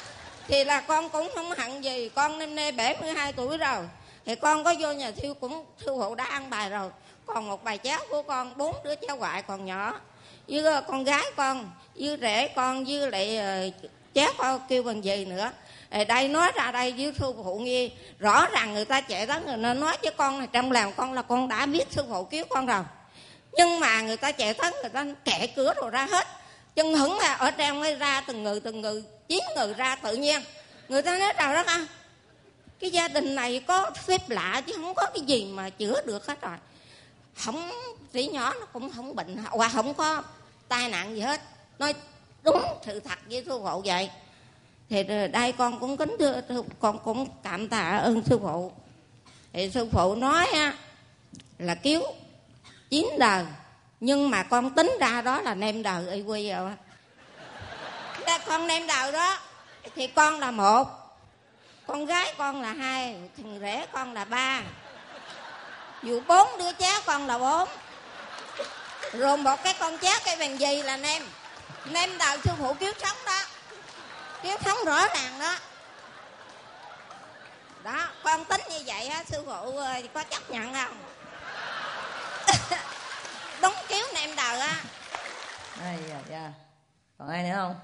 thì 0.49 0.65
là 0.65 0.81
con 0.81 1.09
cũng 1.09 1.31
không 1.35 1.51
hận 1.51 1.81
gì. 1.81 2.09
Con 2.09 2.39
năm 2.39 2.55
nay 2.55 2.73
72 2.73 3.33
tuổi 3.33 3.59
rồi. 3.59 3.79
Thì 4.25 4.35
con 4.35 4.65
có 4.65 4.75
vô 4.81 4.93
nhà 4.93 5.11
thiêu 5.11 5.35
cũng 5.35 5.65
sư 5.79 5.97
phụ 6.01 6.15
đã 6.15 6.25
ăn 6.25 6.51
bài 6.51 6.71
rồi. 6.71 6.91
Còn 7.27 7.49
một 7.49 7.65
bài 7.65 7.79
cháu 7.79 8.01
của 8.11 8.23
con, 8.23 8.57
bốn 8.57 8.77
đứa 8.85 8.95
cháu 8.95 9.17
ngoại 9.17 9.43
còn 9.43 9.65
nhỏ. 9.65 10.01
Với 10.49 10.83
con 10.89 11.05
gái 11.05 11.25
con 11.37 11.71
với 11.95 12.19
rể 12.21 12.49
con 12.49 12.85
với 12.85 13.11
lại 13.11 13.37
ờ, 13.37 13.71
cháu 14.15 14.33
con 14.39 14.61
kêu 14.69 14.83
bằng 14.83 15.05
gì 15.05 15.25
nữa 15.25 15.51
ở 15.93 16.05
đây 16.05 16.29
nói 16.29 16.53
ra 16.55 16.71
đây 16.73 16.95
với 16.99 17.13
sư 17.19 17.33
phụ 17.45 17.59
nghe. 17.59 17.89
Rõ 18.19 18.47
ràng 18.47 18.75
người 18.75 18.85
ta 18.85 19.01
chạy 19.01 19.27
tới 19.27 19.41
người 19.47 19.57
nó 19.57 19.75
nói 19.75 19.97
với 20.03 20.13
con 20.17 20.39
này, 20.39 20.49
trong 20.53 20.73
lòng 20.73 20.93
con 20.97 21.13
là 21.13 21.23
con 21.23 21.49
đã 21.49 21.67
biết 21.67 21.85
sư 21.91 22.03
phụ 22.09 22.25
cứu 22.25 22.45
con 22.49 22.67
rồi. 22.67 22.83
Nhưng 23.53 23.81
mà 23.81 24.01
người 24.01 24.17
ta 24.17 24.33
chạy 24.33 24.55
tới 24.55 24.73
người 24.73 24.91
ta 24.91 25.05
kẻ 25.25 25.47
cửa 25.57 25.75
rồi 25.77 25.91
ra 25.91 26.07
hết. 26.11 26.27
Chân 26.75 26.95
hững 26.95 27.19
là 27.19 27.35
ở 27.35 27.51
trong 27.51 27.81
mới 27.81 27.95
ra 27.95 28.21
từng 28.21 28.43
người 28.43 28.61
từng 28.61 28.81
người, 28.81 29.05
chín 29.29 29.41
người 29.57 29.75
ra 29.75 29.97
tự 29.97 30.17
nhiên. 30.17 30.41
Người 30.89 31.03
ta 31.03 31.19
nói 31.19 31.33
trời 31.39 31.55
đất 31.55 31.67
à 31.67 31.87
cái 32.81 32.91
gia 32.91 33.09
đình 33.09 33.35
này 33.35 33.61
có 33.67 33.91
phép 33.91 34.31
lạ 34.31 34.63
chứ 34.67 34.73
không 34.77 34.95
có 34.95 35.07
cái 35.15 35.21
gì 35.21 35.45
mà 35.45 35.71
chữa 35.71 36.03
được 36.07 36.27
hết 36.27 36.41
rồi. 36.41 36.57
Không, 37.37 37.71
trẻ 38.13 38.23
nhỏ 38.23 38.55
nó 38.61 38.67
cũng 38.67 38.91
không 38.91 39.15
bệnh, 39.15 39.37
hoặc 39.51 39.73
không 39.73 39.95
có 39.95 40.23
tai 40.69 40.89
nạn 40.89 41.15
gì 41.15 41.21
hết. 41.21 41.41
Nói 41.79 41.95
đúng 42.43 42.63
sự 42.87 43.01
thật 43.01 43.19
với 43.31 43.45
sư 43.47 43.61
phụ 43.65 43.83
vậy 43.85 44.11
thì 44.91 45.03
đây 45.33 45.53
con 45.53 45.81
cũng 45.81 45.97
kính 45.97 46.17
thưa 46.19 46.43
con 46.81 46.99
cũng 46.99 47.29
cảm 47.43 47.69
tạ 47.69 48.01
ơn 48.03 48.23
sư 48.27 48.39
phụ. 48.43 48.73
Thì 49.53 49.71
sư 49.71 49.89
phụ 49.93 50.15
nói 50.15 50.47
á, 50.47 50.75
là 51.59 51.75
cứu 51.75 52.03
chín 52.91 53.07
đời, 53.19 53.45
nhưng 54.01 54.31
mà 54.31 54.43
con 54.43 54.71
tính 54.71 54.97
ra 55.01 55.23
đó 55.23 55.41
là 55.41 55.55
nem 55.55 55.83
đời 55.83 56.11
y 56.13 56.23
quy 56.23 56.53
rồi. 56.53 56.71
Con 58.47 58.67
nem 58.67 58.87
đời 58.87 59.13
đó, 59.13 59.39
thì 59.97 60.07
con 60.07 60.41
là 60.41 60.51
một, 60.51 60.89
con 61.87 62.07
gái 62.07 62.35
con 62.39 62.63
là 62.63 62.73
hai, 62.73 63.17
thằng 63.37 63.59
rể 63.61 63.87
con 63.93 64.13
là 64.13 64.25
ba, 64.25 64.63
dù 66.03 66.21
bốn 66.29 66.59
đứa 66.59 66.73
cháu 66.73 67.01
con 67.07 67.27
là 67.27 67.39
bốn. 67.39 67.69
Rồi 69.13 69.37
một 69.37 69.57
cái 69.65 69.75
con 69.81 69.99
cháu, 69.99 70.21
cái 70.25 70.37
bằng 70.37 70.61
gì 70.61 70.83
là 70.83 70.97
nem 70.97 71.23
nem 71.85 72.19
đời 72.19 72.39
sư 72.45 72.51
phụ 72.59 72.75
cứu 72.75 72.93
sống 73.03 73.17
đó 73.27 73.41
cứu 74.43 74.57
sống 74.65 74.79
rõ 74.87 75.07
ràng 75.15 75.39
đó. 75.41 75.55
Đó 77.85 78.09
con 78.23 78.45
tính 78.45 78.61
như 78.71 78.79
vậy 78.87 79.07
á 79.07 79.25
sư 79.25 79.43
phụ 79.47 79.77
ờ, 79.77 80.03
có 80.15 80.25
chấp 80.25 80.51
nhận 80.51 80.75
không? 80.75 80.97
Đúng 83.63 83.75
cứu 83.89 84.07
nem 84.15 84.31
đời 84.37 84.61
á. 84.61 84.77
Ai 85.81 85.99
dạ 86.09 86.19
dạ 86.31 86.53
còn 87.19 87.29
ai 87.29 87.43
nữa 87.43 87.55
không? 87.57 87.81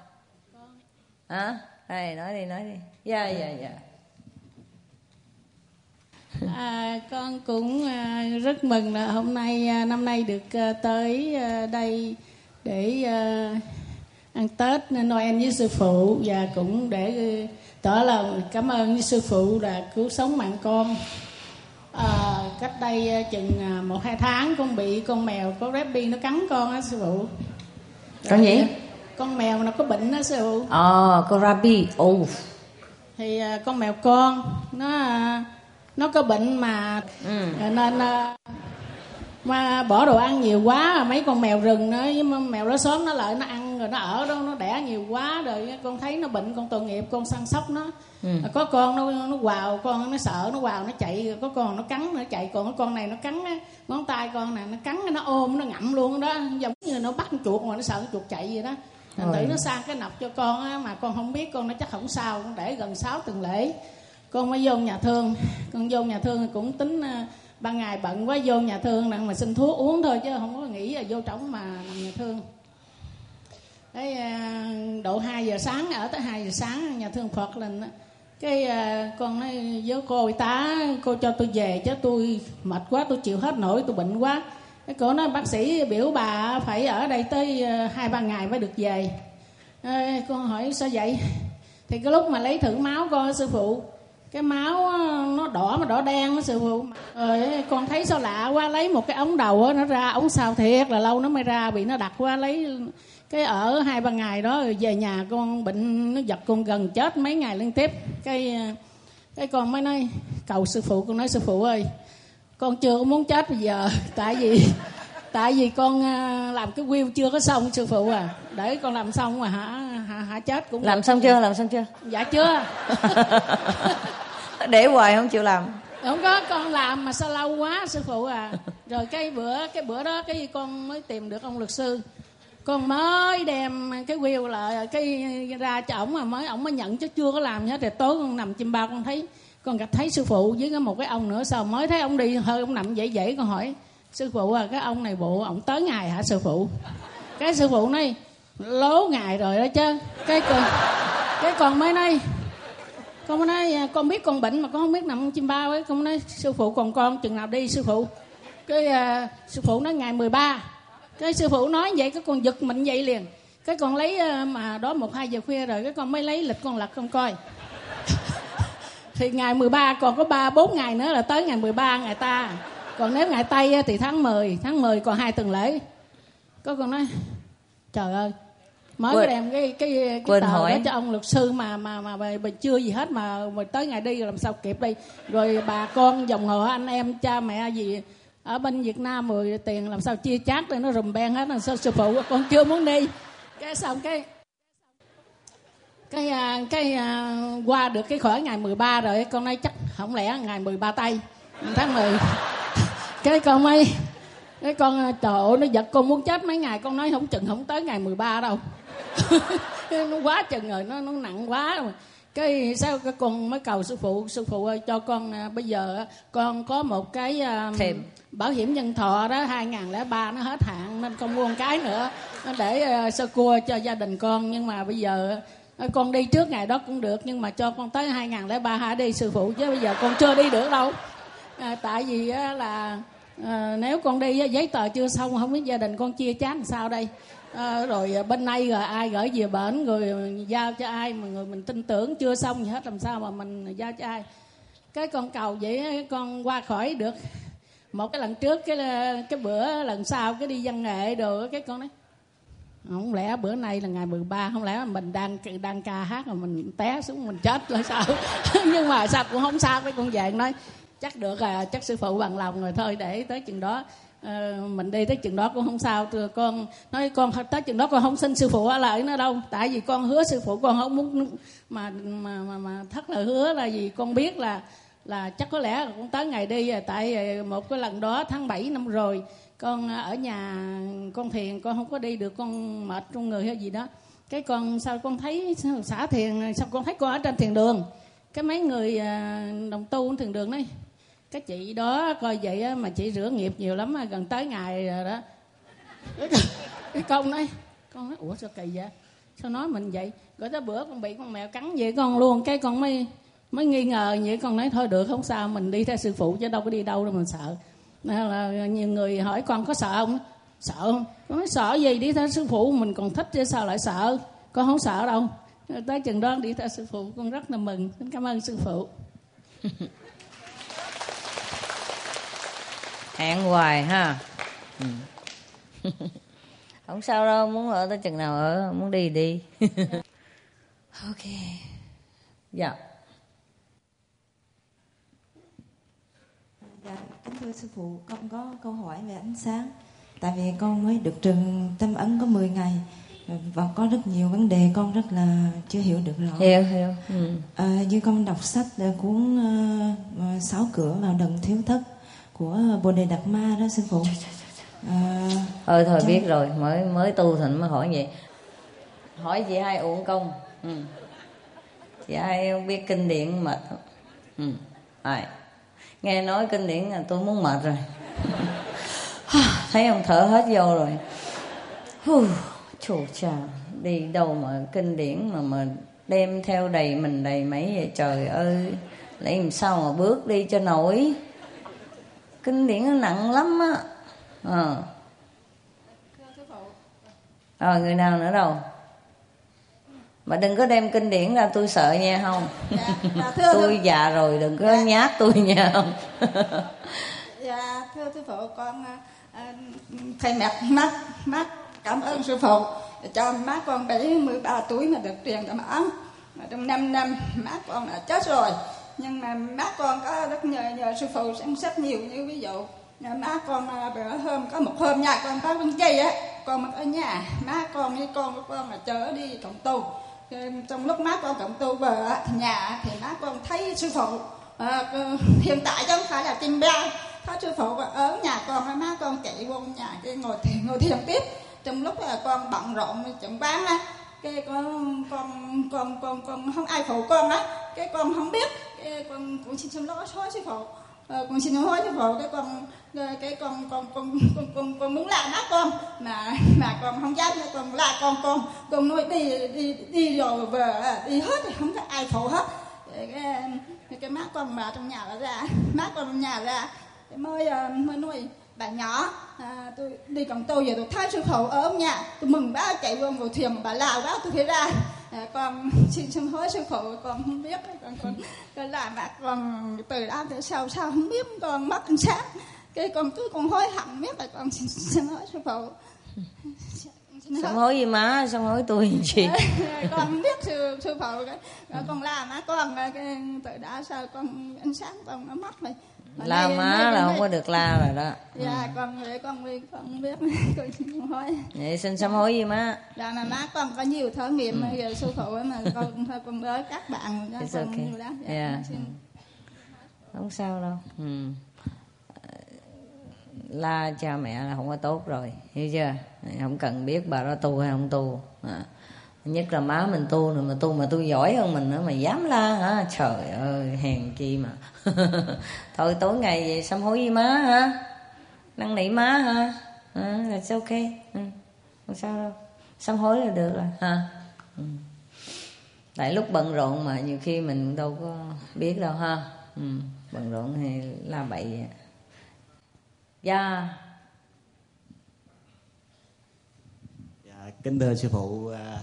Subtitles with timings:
[1.28, 1.58] Hả?
[1.88, 2.74] Đây nói đi nói đi.
[3.04, 3.48] Dạ dạ.
[3.60, 3.70] dạ
[6.56, 11.34] À, con cũng à, rất mừng là hôm nay à, năm nay được à, tới
[11.34, 12.16] à, đây
[12.64, 13.52] để à,
[14.38, 19.02] ăn Tết Noel với sư phụ và cũng để à, tỏ lòng cảm ơn với
[19.02, 20.96] sư phụ là cứu sống mạng con.
[21.92, 23.50] À, cách đây à, chừng
[23.88, 27.24] một hai tháng con bị con mèo có rabi nó cắn con á sư phụ.
[28.30, 28.62] con gì
[29.18, 30.66] Con mèo nó có bệnh đó sư phụ.
[30.70, 32.16] ờ con rabi ồ
[33.16, 34.88] Thì con mèo con nó
[35.96, 37.46] nó có bệnh mà ừ.
[37.74, 37.98] Nên
[39.44, 43.04] mà bỏ đồ ăn nhiều quá mấy con mèo rừng nó với mèo đó sớm
[43.04, 46.16] nó lại nó ăn rồi nó ở đó nó đẻ nhiều quá rồi con thấy
[46.16, 47.90] nó bệnh con tội nghiệp con săn sóc nó.
[48.22, 48.28] Ừ.
[48.54, 51.82] có con nó nó quào con nó sợ nó quào nó chạy có con nó
[51.82, 55.00] cắn nó chạy còn con này nó cắn á, ngón tay con này nó cắn
[55.12, 56.34] nó ôm nó ngậm luôn đó.
[56.58, 58.74] Giống như nó bắt chuột mà nó sợ chuột chạy vậy đó.
[59.16, 61.74] Thành tự nó sang cái nọc cho con á, mà con không biết con nó
[61.80, 63.72] chắc không sao con để gần 6 tuần lễ.
[64.30, 65.34] Con mới vô nhà thương.
[65.72, 67.26] Con vô nhà thương cũng tính à,
[67.60, 70.62] ban ngày bận quá vô nhà thương mà xin thuốc uống thôi chứ không có
[70.62, 72.40] nghĩ là vô trống mà nằm nhà thương
[73.94, 74.70] cái à,
[75.04, 77.82] độ 2 giờ sáng ở tới 2 giờ sáng nhà thương Phật lên
[78.40, 82.82] cái à, con nói với cô y tá cô cho tôi về chứ tôi mệt
[82.90, 84.42] quá tôi chịu hết nổi tôi bệnh quá.
[84.86, 88.46] Cái cô nói bác sĩ biểu bà phải ở đây tới à, hai ba ngày
[88.46, 89.10] mới được về.
[89.82, 91.18] Ê, con hỏi sao vậy?
[91.88, 93.82] Thì cái lúc mà lấy thử máu con sư phụ
[94.32, 94.92] cái máu
[95.36, 96.84] nó đỏ mà đỏ đen đó sư phụ.
[97.14, 100.54] Rồi con thấy sao lạ quá lấy một cái ống đầu nó ra ống sao
[100.54, 102.78] thiệt là lâu nó mới ra bị nó đặt quá lấy
[103.30, 107.16] cái ở hai ba ngày đó về nhà con bệnh nó giật con gần chết
[107.16, 107.90] mấy ngày liên tiếp.
[108.24, 108.56] Cái
[109.36, 110.08] cái con mới nói
[110.46, 111.84] cầu sư phụ con nói sư phụ ơi
[112.58, 114.66] con chưa có muốn chết bây giờ tại vì
[115.32, 118.28] tại vì con à, làm cái wheel chưa có xong sư phụ à.
[118.56, 119.66] Để con làm xong mà hả
[120.08, 121.84] hả, hả chết cũng làm xong chưa làm xong chưa?
[122.08, 122.64] Dạ chưa.
[124.68, 125.64] Để hoài không chịu làm.
[126.02, 128.52] Không có con làm mà sao lâu quá sư phụ à.
[128.86, 132.00] Rồi cái bữa cái bữa đó cái con mới tìm được ông luật sư
[132.68, 135.24] con mới đem cái wheel lại cái
[135.58, 137.80] ra cho ổng mà mới ổng mới nhận chứ chưa có làm hết.
[137.80, 139.26] Rồi tối con nằm chim bao con thấy
[139.62, 141.44] con gặp thấy sư phụ với cái một cái ông nữa.
[141.44, 143.74] Sao mới thấy ông đi hơi ông nằm dễ dễ con hỏi
[144.12, 146.68] sư phụ à cái ông này bộ ổng tới ngày hả sư phụ?
[147.38, 148.14] Cái sư phụ nói
[148.58, 149.98] lố ngày rồi đó chứ.
[150.26, 150.62] Cái con
[151.42, 152.20] cái con mới nói
[153.28, 155.84] con mới nói con biết con bệnh mà con không biết nằm chim bao ấy
[155.84, 158.06] con mới nói sư phụ còn con chừng nào đi sư phụ?
[158.66, 160.62] Cái uh, sư phụ nói ngày 13
[161.18, 163.26] cái sư phụ nói vậy cái con giật mình vậy liền.
[163.64, 166.42] Cái con lấy à, mà đó một hai giờ khuya rồi cái con mới lấy
[166.42, 167.34] lịch con lật con coi.
[169.14, 172.50] Thì ngày 13 còn có 3 4 ngày nữa là tới ngày 13 ngày ta.
[172.98, 175.78] Còn nếu ngày tây thì tháng 10 tháng 10 còn hai tuần lễ.
[176.62, 177.06] Có con nói
[177.92, 178.32] trời ơi
[178.98, 180.72] mới quên, đem cái cái cái quên tờ hỏi.
[180.72, 183.64] đó cho ông luật sư mà mà mà, mà, mà chưa gì hết mà, mà
[183.64, 184.94] tới ngày đi làm sao kịp đi
[185.28, 188.02] rồi bà con dòng họ anh em cha mẹ gì
[188.48, 191.48] ở bên Việt Nam mười tiền làm sao chia chác đây nó rùm beng hết
[191.48, 193.08] là sao sư phụ con chưa muốn đi.
[193.60, 194.24] Cái xong cái
[196.10, 200.14] cái à, cái à, qua được cái khỏi ngày 13 rồi con nói chắc không
[200.14, 201.20] lẽ ngày 13 tây
[201.74, 202.12] tháng 10
[203.22, 203.86] cái con mới
[204.60, 207.26] cái con à, trời ơi nó giật con muốn chết mấy ngày con nói không
[207.26, 208.58] chừng không tới ngày 13 đâu.
[209.90, 211.92] Nó quá chừng rồi nó nó nặng quá rồi
[212.34, 215.64] cái sao cái con mới cầu sư phụ sư phụ ơi cho con à, bây
[215.64, 218.02] giờ con có một cái à, Thêm.
[218.32, 222.10] bảo hiểm nhân thọ đó 2003 nó hết hạn nên con mua một cái nữa.
[222.58, 225.40] Để à, sơ cua cho gia đình con nhưng mà bây giờ
[225.92, 229.12] con đi trước ngày đó cũng được nhưng mà cho con tới 2003 hả đi
[229.12, 230.92] sư phụ chứ bây giờ con chưa đi được đâu.
[231.58, 232.98] À, tại vì á, là
[233.44, 236.56] à, nếu con đi giấy tờ chưa xong không biết gia đình con chia chác
[236.56, 237.08] làm sao đây
[237.54, 241.26] à, rồi à, bên đây rồi ai gửi về bển rồi giao cho ai mà
[241.28, 244.24] người mình tin tưởng chưa xong gì hết làm sao mà mình giao cho ai?
[244.94, 247.14] Cái con cầu vậy con qua khỏi được.
[247.92, 251.46] Một cái lần trước cái à, cái bữa lần sau cái đi văn nghệ đồ
[251.52, 251.88] cái con nói
[252.88, 256.34] không lẽ bữa nay là ngày 13 không lẽ mình đang đang ca hát mà
[256.34, 258.04] mình té xuống mình chết là sao?
[258.66, 260.54] Nhưng mà sao cũng không sao cái con về nói
[261.00, 263.84] chắc được à chắc sư phụ bằng lòng rồi thôi để tới chừng đó
[264.22, 266.06] à, mình đi tới chừng đó cũng không sao.
[266.10, 269.16] Từ con nói con tới chừng đó con không xin sư phụ ở lại nữa
[269.16, 269.36] đâu.
[269.50, 271.26] Tại vì con hứa sư phụ con không muốn
[271.70, 273.90] mà mà mà, mà thất lời hứa là gì?
[273.96, 274.60] Con biết là
[275.04, 278.24] là chắc có lẽ là con tới ngày đi tại ờ, một cái lần đó
[278.24, 279.22] tháng 7 năm rồi
[279.58, 280.56] con ở nhà
[281.14, 283.86] con thiền con không có đi được con mệt trong người hay gì đó.
[284.30, 287.84] Cái con sao con thấy xả thiền sao con thấy con ở trên thiền đường?
[288.32, 290.66] Cái mấy người ờ, đồng tu thiền đường đấy
[291.30, 294.86] cái chị đó coi vậy á, mà chị rửa nghiệp nhiều lắm gần tới ngày
[294.86, 295.20] rồi đó.
[296.92, 297.48] Cái con nói
[297.94, 298.88] con nói ủa sao kỳ vậy?
[299.42, 300.12] Sao nói mình vậy?
[300.38, 303.06] Rồi tới bữa con bị con mèo cắn vậy con luôn cái con mới
[303.52, 304.36] mới nghi ngờ vậy.
[304.36, 306.82] Con nói thôi được không sao mình đi theo sư phụ chứ đâu có đi
[306.82, 307.56] đâu đâu mình sợ.
[308.04, 310.18] Nên là nhiều người hỏi con có sợ không?
[310.60, 311.04] Sợ không?
[311.28, 311.98] Con nói sợ gì?
[311.98, 314.18] Đi theo sư phụ mình còn thích chứ sao lại sợ?
[314.52, 315.26] Con không sợ đâu.
[315.86, 317.90] Tới chừng đó đi theo sư phụ con rất là mừng.
[318.12, 318.86] Cảm ơn sư phụ.
[323.18, 324.18] hẹn hoài ha.
[324.80, 324.86] Ừ.
[326.86, 329.40] không sao đâu muốn ở tới chừng nào ở muốn đi đi.
[331.06, 331.24] Ok.
[332.52, 332.74] Dạ.
[336.84, 339.70] Dạ kính thưa sư phụ con có câu hỏi về ánh sáng.
[340.20, 342.72] Tại vì con mới được trường tâm ấn có 10 ngày
[343.54, 346.36] và có rất nhiều vấn đề con rất là chưa hiểu được rõ.
[346.38, 346.94] Hiểu hiểu.
[347.08, 347.32] Ừ.
[347.54, 348.66] à, như con đọc sách
[348.98, 351.82] cuốn uh, sáu cửa vào đấng thiếu thất
[352.38, 354.02] của bồ đề đạt ma đó sư phụ.
[354.88, 355.28] À,
[355.66, 358.08] ơi thôi biết rồi mới mới tu thành mới hỏi vậy.
[359.22, 360.32] Hỏi chị hai uổng công.
[360.62, 360.70] Ừ.
[362.08, 363.58] chị hai không biết kinh điển mệt.
[364.38, 364.52] Ừ.
[365.02, 365.28] à,
[366.02, 367.76] nghe nói kinh điển là tôi muốn mệt rồi.
[369.72, 370.98] Thấy ông thở hết vô rồi.
[372.80, 373.32] Chù chà.
[373.82, 375.66] Đi đâu mà kinh điển mà mà
[376.08, 378.72] đem theo đầy mình đầy mấy vậy trời ơi.
[379.20, 381.14] Lấy làm sao mà bước đi cho nổi
[382.48, 383.82] kinh điển nó nặng lắm á.
[384.44, 384.82] Ờ.
[387.58, 388.56] À, người nào nữa đâu?
[390.26, 392.48] Mà đừng có đem kinh điển ra tôi sợ nha không?
[392.70, 393.82] Dạ, dạ, thưa tôi thưa...
[393.82, 394.82] già rồi đừng có dạ.
[394.82, 395.92] nhát tôi nha không?
[397.42, 399.54] Dạ thưa sư phụ con uh,
[400.20, 400.92] thầy mẹ mắt
[401.24, 401.46] mắt
[401.84, 402.64] cảm ơn sư phụ.
[403.14, 405.90] Cho má con bảy mươi ba tuổi mà được truyền ơn
[406.34, 408.50] mà trong 5 năm má con đã chết rồi
[408.98, 412.40] nhưng mà má con có rất nhờ nhờ sư phụ xem xét nhiều như ví
[412.40, 412.64] dụ
[413.00, 416.12] nhà má con à, bữa hôm có một hôm nhà con có con chay á
[416.46, 419.84] con mặc ở nhà má con với con của con là chở đi cộng tu.
[420.68, 421.96] Trong lúc má con cộng tu về
[422.36, 424.18] nhà thì má con thấy sư phụ
[424.58, 424.92] à,
[425.40, 426.90] hiện tại chứ không phải là tim ba
[427.26, 430.78] có sư phụ ở nhà con má con chạy vô nhà cái ngồi thiền ngồi
[430.78, 431.22] thiền tiếp.
[431.64, 433.78] Trong lúc là con bận rộn chậm bán á
[434.22, 438.48] cái con con con con con không ai phụ con á cái con không biết
[438.84, 440.64] cái con cũng xin xin lỗi thôi sư phụ
[441.08, 444.80] à, con xin lỗi sư phụ cái con ờ, cái con con con con con,
[444.80, 445.70] con muốn làm đó con.
[446.00, 450.46] Mà mà con không dám con là con con con nuôi đi đi đi rồi
[450.46, 452.44] về à, đi hết thì không có ai phụ hết.
[453.90, 455.42] Cái cái má con mà trong nhà ra
[455.74, 456.68] má con trong nhà ra
[457.16, 459.10] mới ờ, mới nuôi bà nhỏ.
[459.38, 462.02] À, tôi đi còn tôi giờ tôi thấy sư phụ ở nhà.
[462.20, 464.70] Tôi mừng bá chạy vô vào thuyền bà lào đó tôi phải ra
[465.32, 468.14] con xin xin hối sư phụ con không biết con con,
[468.56, 472.24] con làm mà con từ đó từ sau sau không biết con mất ánh sáng
[472.74, 475.68] cái con cứ con hối hận biết là con xin, xin hối sư phụ.
[477.42, 479.28] Sám hối gì má sám hối tôi gì?
[479.90, 481.38] Con không biết sư sư phụ cái.
[481.88, 485.74] Con làm á con cái, từ đó sau con ánh sáng con nó mất rồi
[486.24, 488.68] la má là không có được la rồi đó dạ ừ.
[488.74, 490.16] con để con biết con biết
[490.56, 494.10] con xin hối vậy xin sám hối gì má dạ mà má con có nhiều
[494.10, 494.76] thử nghiệm ừ.
[494.76, 497.84] giờ sư phụ mà con thôi con tới các bạn đó, con okay.
[497.84, 498.66] nhiều lắm dạ, yeah.
[498.68, 498.84] Xin...
[500.12, 501.30] không sao đâu ừ.
[503.48, 505.94] la cha mẹ là không có tốt rồi hiểu chưa
[506.40, 508.64] không cần biết bà đó tu hay không tu à
[509.32, 511.92] nhất là má mình tu rồi mà tu mà tu giỏi hơn mình nữa mà
[511.92, 512.86] dám la hả?
[512.98, 514.52] Trời ơi hèn chi mà.
[515.76, 517.86] Thôi tối ngày về sám hối với má hả?
[518.56, 519.54] Năn nỉ má hả?
[519.94, 520.70] À, là ok?
[521.14, 521.20] Ừ.
[521.86, 522.32] không sao đâu.
[522.78, 523.66] Sám hối là được rồi.
[523.80, 524.08] Ha
[524.56, 524.62] ừ.
[525.96, 528.16] tại lúc bận rộn mà nhiều khi mình đâu có
[528.54, 529.30] biết đâu ha.
[529.56, 529.62] Ừ.
[530.12, 531.64] bận rộn thì la bậy
[533.22, 533.68] dạ.
[537.24, 538.78] Dạ kính thưa sư phụ à,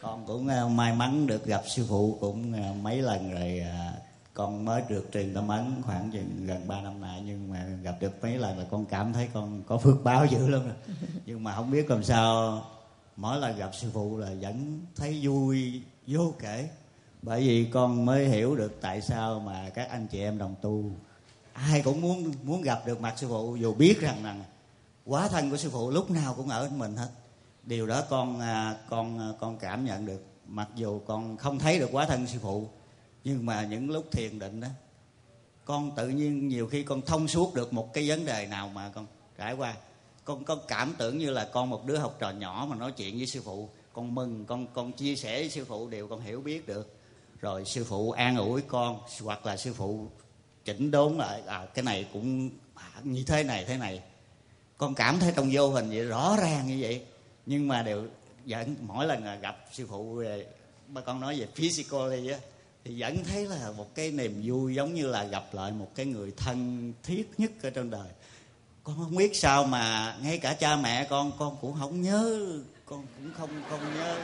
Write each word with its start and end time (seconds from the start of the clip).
con 0.00 0.26
cũng 0.26 0.48
ờ, 0.48 0.68
may 0.68 0.94
mắn 0.94 1.26
được 1.26 1.46
gặp 1.46 1.62
sư 1.66 1.86
phụ 1.88 2.18
cũng 2.20 2.52
ờ, 2.52 2.72
mấy 2.82 3.02
lần 3.02 3.32
rồi 3.32 3.58
ờ, 3.58 3.92
con 4.34 4.64
mới 4.64 4.82
được 4.88 5.08
truyền 5.12 5.34
tâm 5.34 5.48
ấn 5.48 5.82
khoảng 5.82 6.10
chừng 6.12 6.46
gần 6.46 6.68
3 6.68 6.80
năm 6.80 7.00
nay. 7.00 7.22
Nhưng 7.26 7.50
mà 7.50 7.64
gặp 7.82 7.96
được 8.00 8.22
mấy 8.22 8.38
lần 8.38 8.58
là 8.58 8.64
con 8.70 8.86
cảm 8.86 9.12
thấy 9.12 9.28
con 9.34 9.62
có 9.66 9.78
phước 9.78 10.04
báo 10.04 10.26
dữ 10.26 10.48
lắm 10.48 10.62
rồi. 10.64 10.96
Nhưng 11.26 11.44
mà 11.44 11.54
không 11.54 11.70
biết 11.70 11.90
làm 11.90 12.04
sao, 12.04 12.62
mỗi 13.16 13.38
lần 13.38 13.58
gặp 13.58 13.70
sư 13.74 13.90
phụ 13.92 14.18
là 14.18 14.30
vẫn 14.40 14.80
thấy 14.96 15.20
vui, 15.22 15.82
vô 16.06 16.34
kể. 16.38 16.68
Bởi 17.22 17.40
vì 17.40 17.64
con 17.64 18.06
mới 18.06 18.28
hiểu 18.28 18.56
được 18.56 18.78
tại 18.80 19.00
sao 19.00 19.40
mà 19.40 19.70
các 19.74 19.90
anh 19.90 20.06
chị 20.06 20.20
em 20.20 20.38
đồng 20.38 20.54
tu, 20.62 20.84
ai 21.52 21.82
cũng 21.82 22.00
muốn 22.00 22.32
muốn 22.42 22.62
gặp 22.62 22.86
được 22.86 23.00
mặt 23.00 23.14
sư 23.16 23.26
phụ, 23.28 23.56
dù 23.56 23.74
biết 23.74 24.00
rằng 24.00 24.24
là 24.24 24.36
quá 25.04 25.28
thân 25.28 25.50
của 25.50 25.56
sư 25.56 25.70
phụ 25.72 25.90
lúc 25.90 26.10
nào 26.10 26.34
cũng 26.34 26.48
ở 26.48 26.70
mình 26.76 26.96
hết 26.96 27.08
điều 27.68 27.86
đó 27.86 28.02
con 28.10 28.40
à, 28.40 28.76
con 28.90 29.18
à, 29.18 29.28
con 29.40 29.58
cảm 29.58 29.84
nhận 29.84 30.06
được. 30.06 30.24
Mặc 30.46 30.68
dù 30.74 31.00
con 31.06 31.36
không 31.36 31.58
thấy 31.58 31.78
được 31.78 31.88
quá 31.92 32.06
thân 32.06 32.26
sư 32.26 32.38
phụ, 32.42 32.68
nhưng 33.24 33.46
mà 33.46 33.64
những 33.64 33.90
lúc 33.90 34.06
thiền 34.12 34.38
định 34.38 34.60
đó, 34.60 34.68
con 35.64 35.96
tự 35.96 36.08
nhiên 36.08 36.48
nhiều 36.48 36.66
khi 36.66 36.82
con 36.82 37.02
thông 37.02 37.28
suốt 37.28 37.54
được 37.54 37.72
một 37.72 37.94
cái 37.94 38.08
vấn 38.08 38.24
đề 38.24 38.46
nào 38.46 38.68
mà 38.68 38.88
con 38.94 39.06
trải 39.38 39.54
qua. 39.54 39.74
Con 40.24 40.44
con 40.44 40.58
cảm 40.68 40.94
tưởng 40.98 41.18
như 41.18 41.30
là 41.30 41.48
con 41.52 41.70
một 41.70 41.86
đứa 41.86 41.96
học 41.96 42.16
trò 42.18 42.30
nhỏ 42.30 42.66
mà 42.70 42.76
nói 42.76 42.92
chuyện 42.92 43.16
với 43.16 43.26
sư 43.26 43.42
phụ. 43.44 43.68
Con 43.92 44.14
mừng, 44.14 44.44
con 44.44 44.66
con 44.66 44.92
chia 44.92 45.16
sẻ 45.16 45.40
với 45.40 45.50
sư 45.50 45.64
phụ 45.64 45.88
đều 45.88 46.08
con 46.08 46.20
hiểu 46.20 46.40
biết 46.40 46.66
được. 46.66 46.96
Rồi 47.40 47.64
sư 47.64 47.84
phụ 47.84 48.10
an 48.10 48.36
ủi 48.36 48.62
con, 48.62 49.00
hoặc 49.22 49.46
là 49.46 49.56
sư 49.56 49.72
phụ 49.72 50.06
chỉnh 50.64 50.90
đốn 50.90 51.16
lại 51.16 51.42
à 51.46 51.66
cái 51.74 51.82
này 51.82 52.06
cũng 52.12 52.50
à, 52.74 52.88
như 53.02 53.24
thế 53.26 53.42
này 53.44 53.64
thế 53.64 53.76
này. 53.76 54.02
Con 54.76 54.94
cảm 54.94 55.18
thấy 55.20 55.32
trong 55.36 55.48
vô 55.52 55.68
hình 55.68 55.88
vậy, 55.90 56.04
rõ 56.04 56.36
ràng 56.40 56.66
như 56.66 56.78
vậy 56.80 57.04
nhưng 57.48 57.68
mà 57.68 57.82
đều 57.82 58.06
vẫn 58.46 58.76
mỗi 58.80 59.06
lần 59.06 59.40
gặp 59.40 59.56
sư 59.72 59.86
phụ 59.90 60.14
về 60.14 60.46
bà 60.86 61.00
con 61.00 61.20
nói 61.20 61.40
về 61.40 61.46
physically 61.54 62.30
á 62.30 62.38
thì 62.84 63.00
vẫn 63.00 63.24
thấy 63.24 63.46
là 63.46 63.70
một 63.76 63.94
cái 63.94 64.10
niềm 64.10 64.42
vui 64.44 64.74
giống 64.74 64.94
như 64.94 65.06
là 65.06 65.24
gặp 65.24 65.44
lại 65.52 65.72
một 65.72 65.88
cái 65.94 66.06
người 66.06 66.32
thân 66.36 66.92
thiết 67.02 67.30
nhất 67.38 67.50
ở 67.62 67.70
trên 67.70 67.90
đời. 67.90 68.08
Con 68.84 68.96
không 68.96 69.16
biết 69.16 69.36
sao 69.36 69.64
mà 69.64 70.16
ngay 70.22 70.38
cả 70.38 70.54
cha 70.54 70.76
mẹ 70.76 71.06
con 71.10 71.32
con 71.38 71.56
cũng 71.60 71.76
không 71.78 72.02
nhớ 72.02 72.48
con 72.86 73.06
cũng 73.16 73.32
không 73.38 73.62
không 73.70 73.94
nhớ 73.94 74.18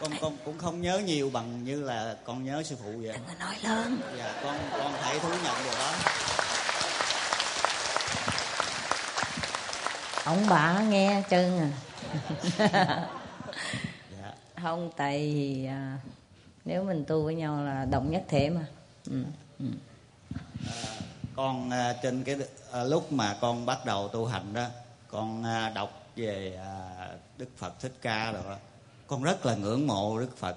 con 0.00 0.12
con 0.20 0.36
cũng 0.44 0.58
không 0.58 0.80
nhớ 0.80 1.02
nhiều 1.06 1.30
bằng 1.30 1.64
như 1.64 1.82
là 1.82 2.16
con 2.24 2.44
nhớ 2.44 2.62
sư 2.62 2.76
phụ 2.82 2.92
vậy. 3.02 3.12
Đừng 3.12 3.26
có 3.26 3.34
nói 3.38 3.56
lớn. 3.62 4.00
Dạ 4.18 4.40
con 4.42 4.58
con 4.78 4.92
thể 5.02 5.18
thú 5.18 5.28
nhận 5.28 5.56
điều 5.64 5.74
đó. 5.74 5.94
Ông 10.24 10.46
bà 10.48 10.82
nghe 10.82 11.22
chân 11.30 11.58
à 11.58 11.70
dạ. 14.10 14.34
không 14.62 14.90
tại 14.96 15.18
vì 15.34 15.66
à, 15.66 15.98
nếu 16.64 16.84
mình 16.84 17.04
tu 17.08 17.24
với 17.24 17.34
nhau 17.34 17.64
là 17.64 17.84
đồng 17.84 18.10
nhất 18.10 18.24
thể 18.28 18.50
mà 18.50 18.66
ừ. 19.10 19.24
Ừ. 19.58 19.66
À, 20.66 21.00
con 21.36 21.70
à, 21.70 21.94
trên 22.02 22.24
cái 22.24 22.36
à, 22.72 22.84
lúc 22.84 23.12
mà 23.12 23.36
con 23.40 23.66
bắt 23.66 23.84
đầu 23.84 24.08
tu 24.08 24.26
hành 24.26 24.52
đó 24.52 24.66
con 25.08 25.44
à, 25.44 25.72
đọc 25.74 26.02
về 26.16 26.58
à, 26.64 27.08
đức 27.38 27.48
phật 27.56 27.80
thích 27.80 27.92
ca 28.02 28.32
rồi 28.32 28.42
đó 28.48 28.56
con 29.06 29.22
rất 29.22 29.46
là 29.46 29.54
ngưỡng 29.54 29.86
mộ 29.86 30.18
đức 30.18 30.36
phật 30.36 30.56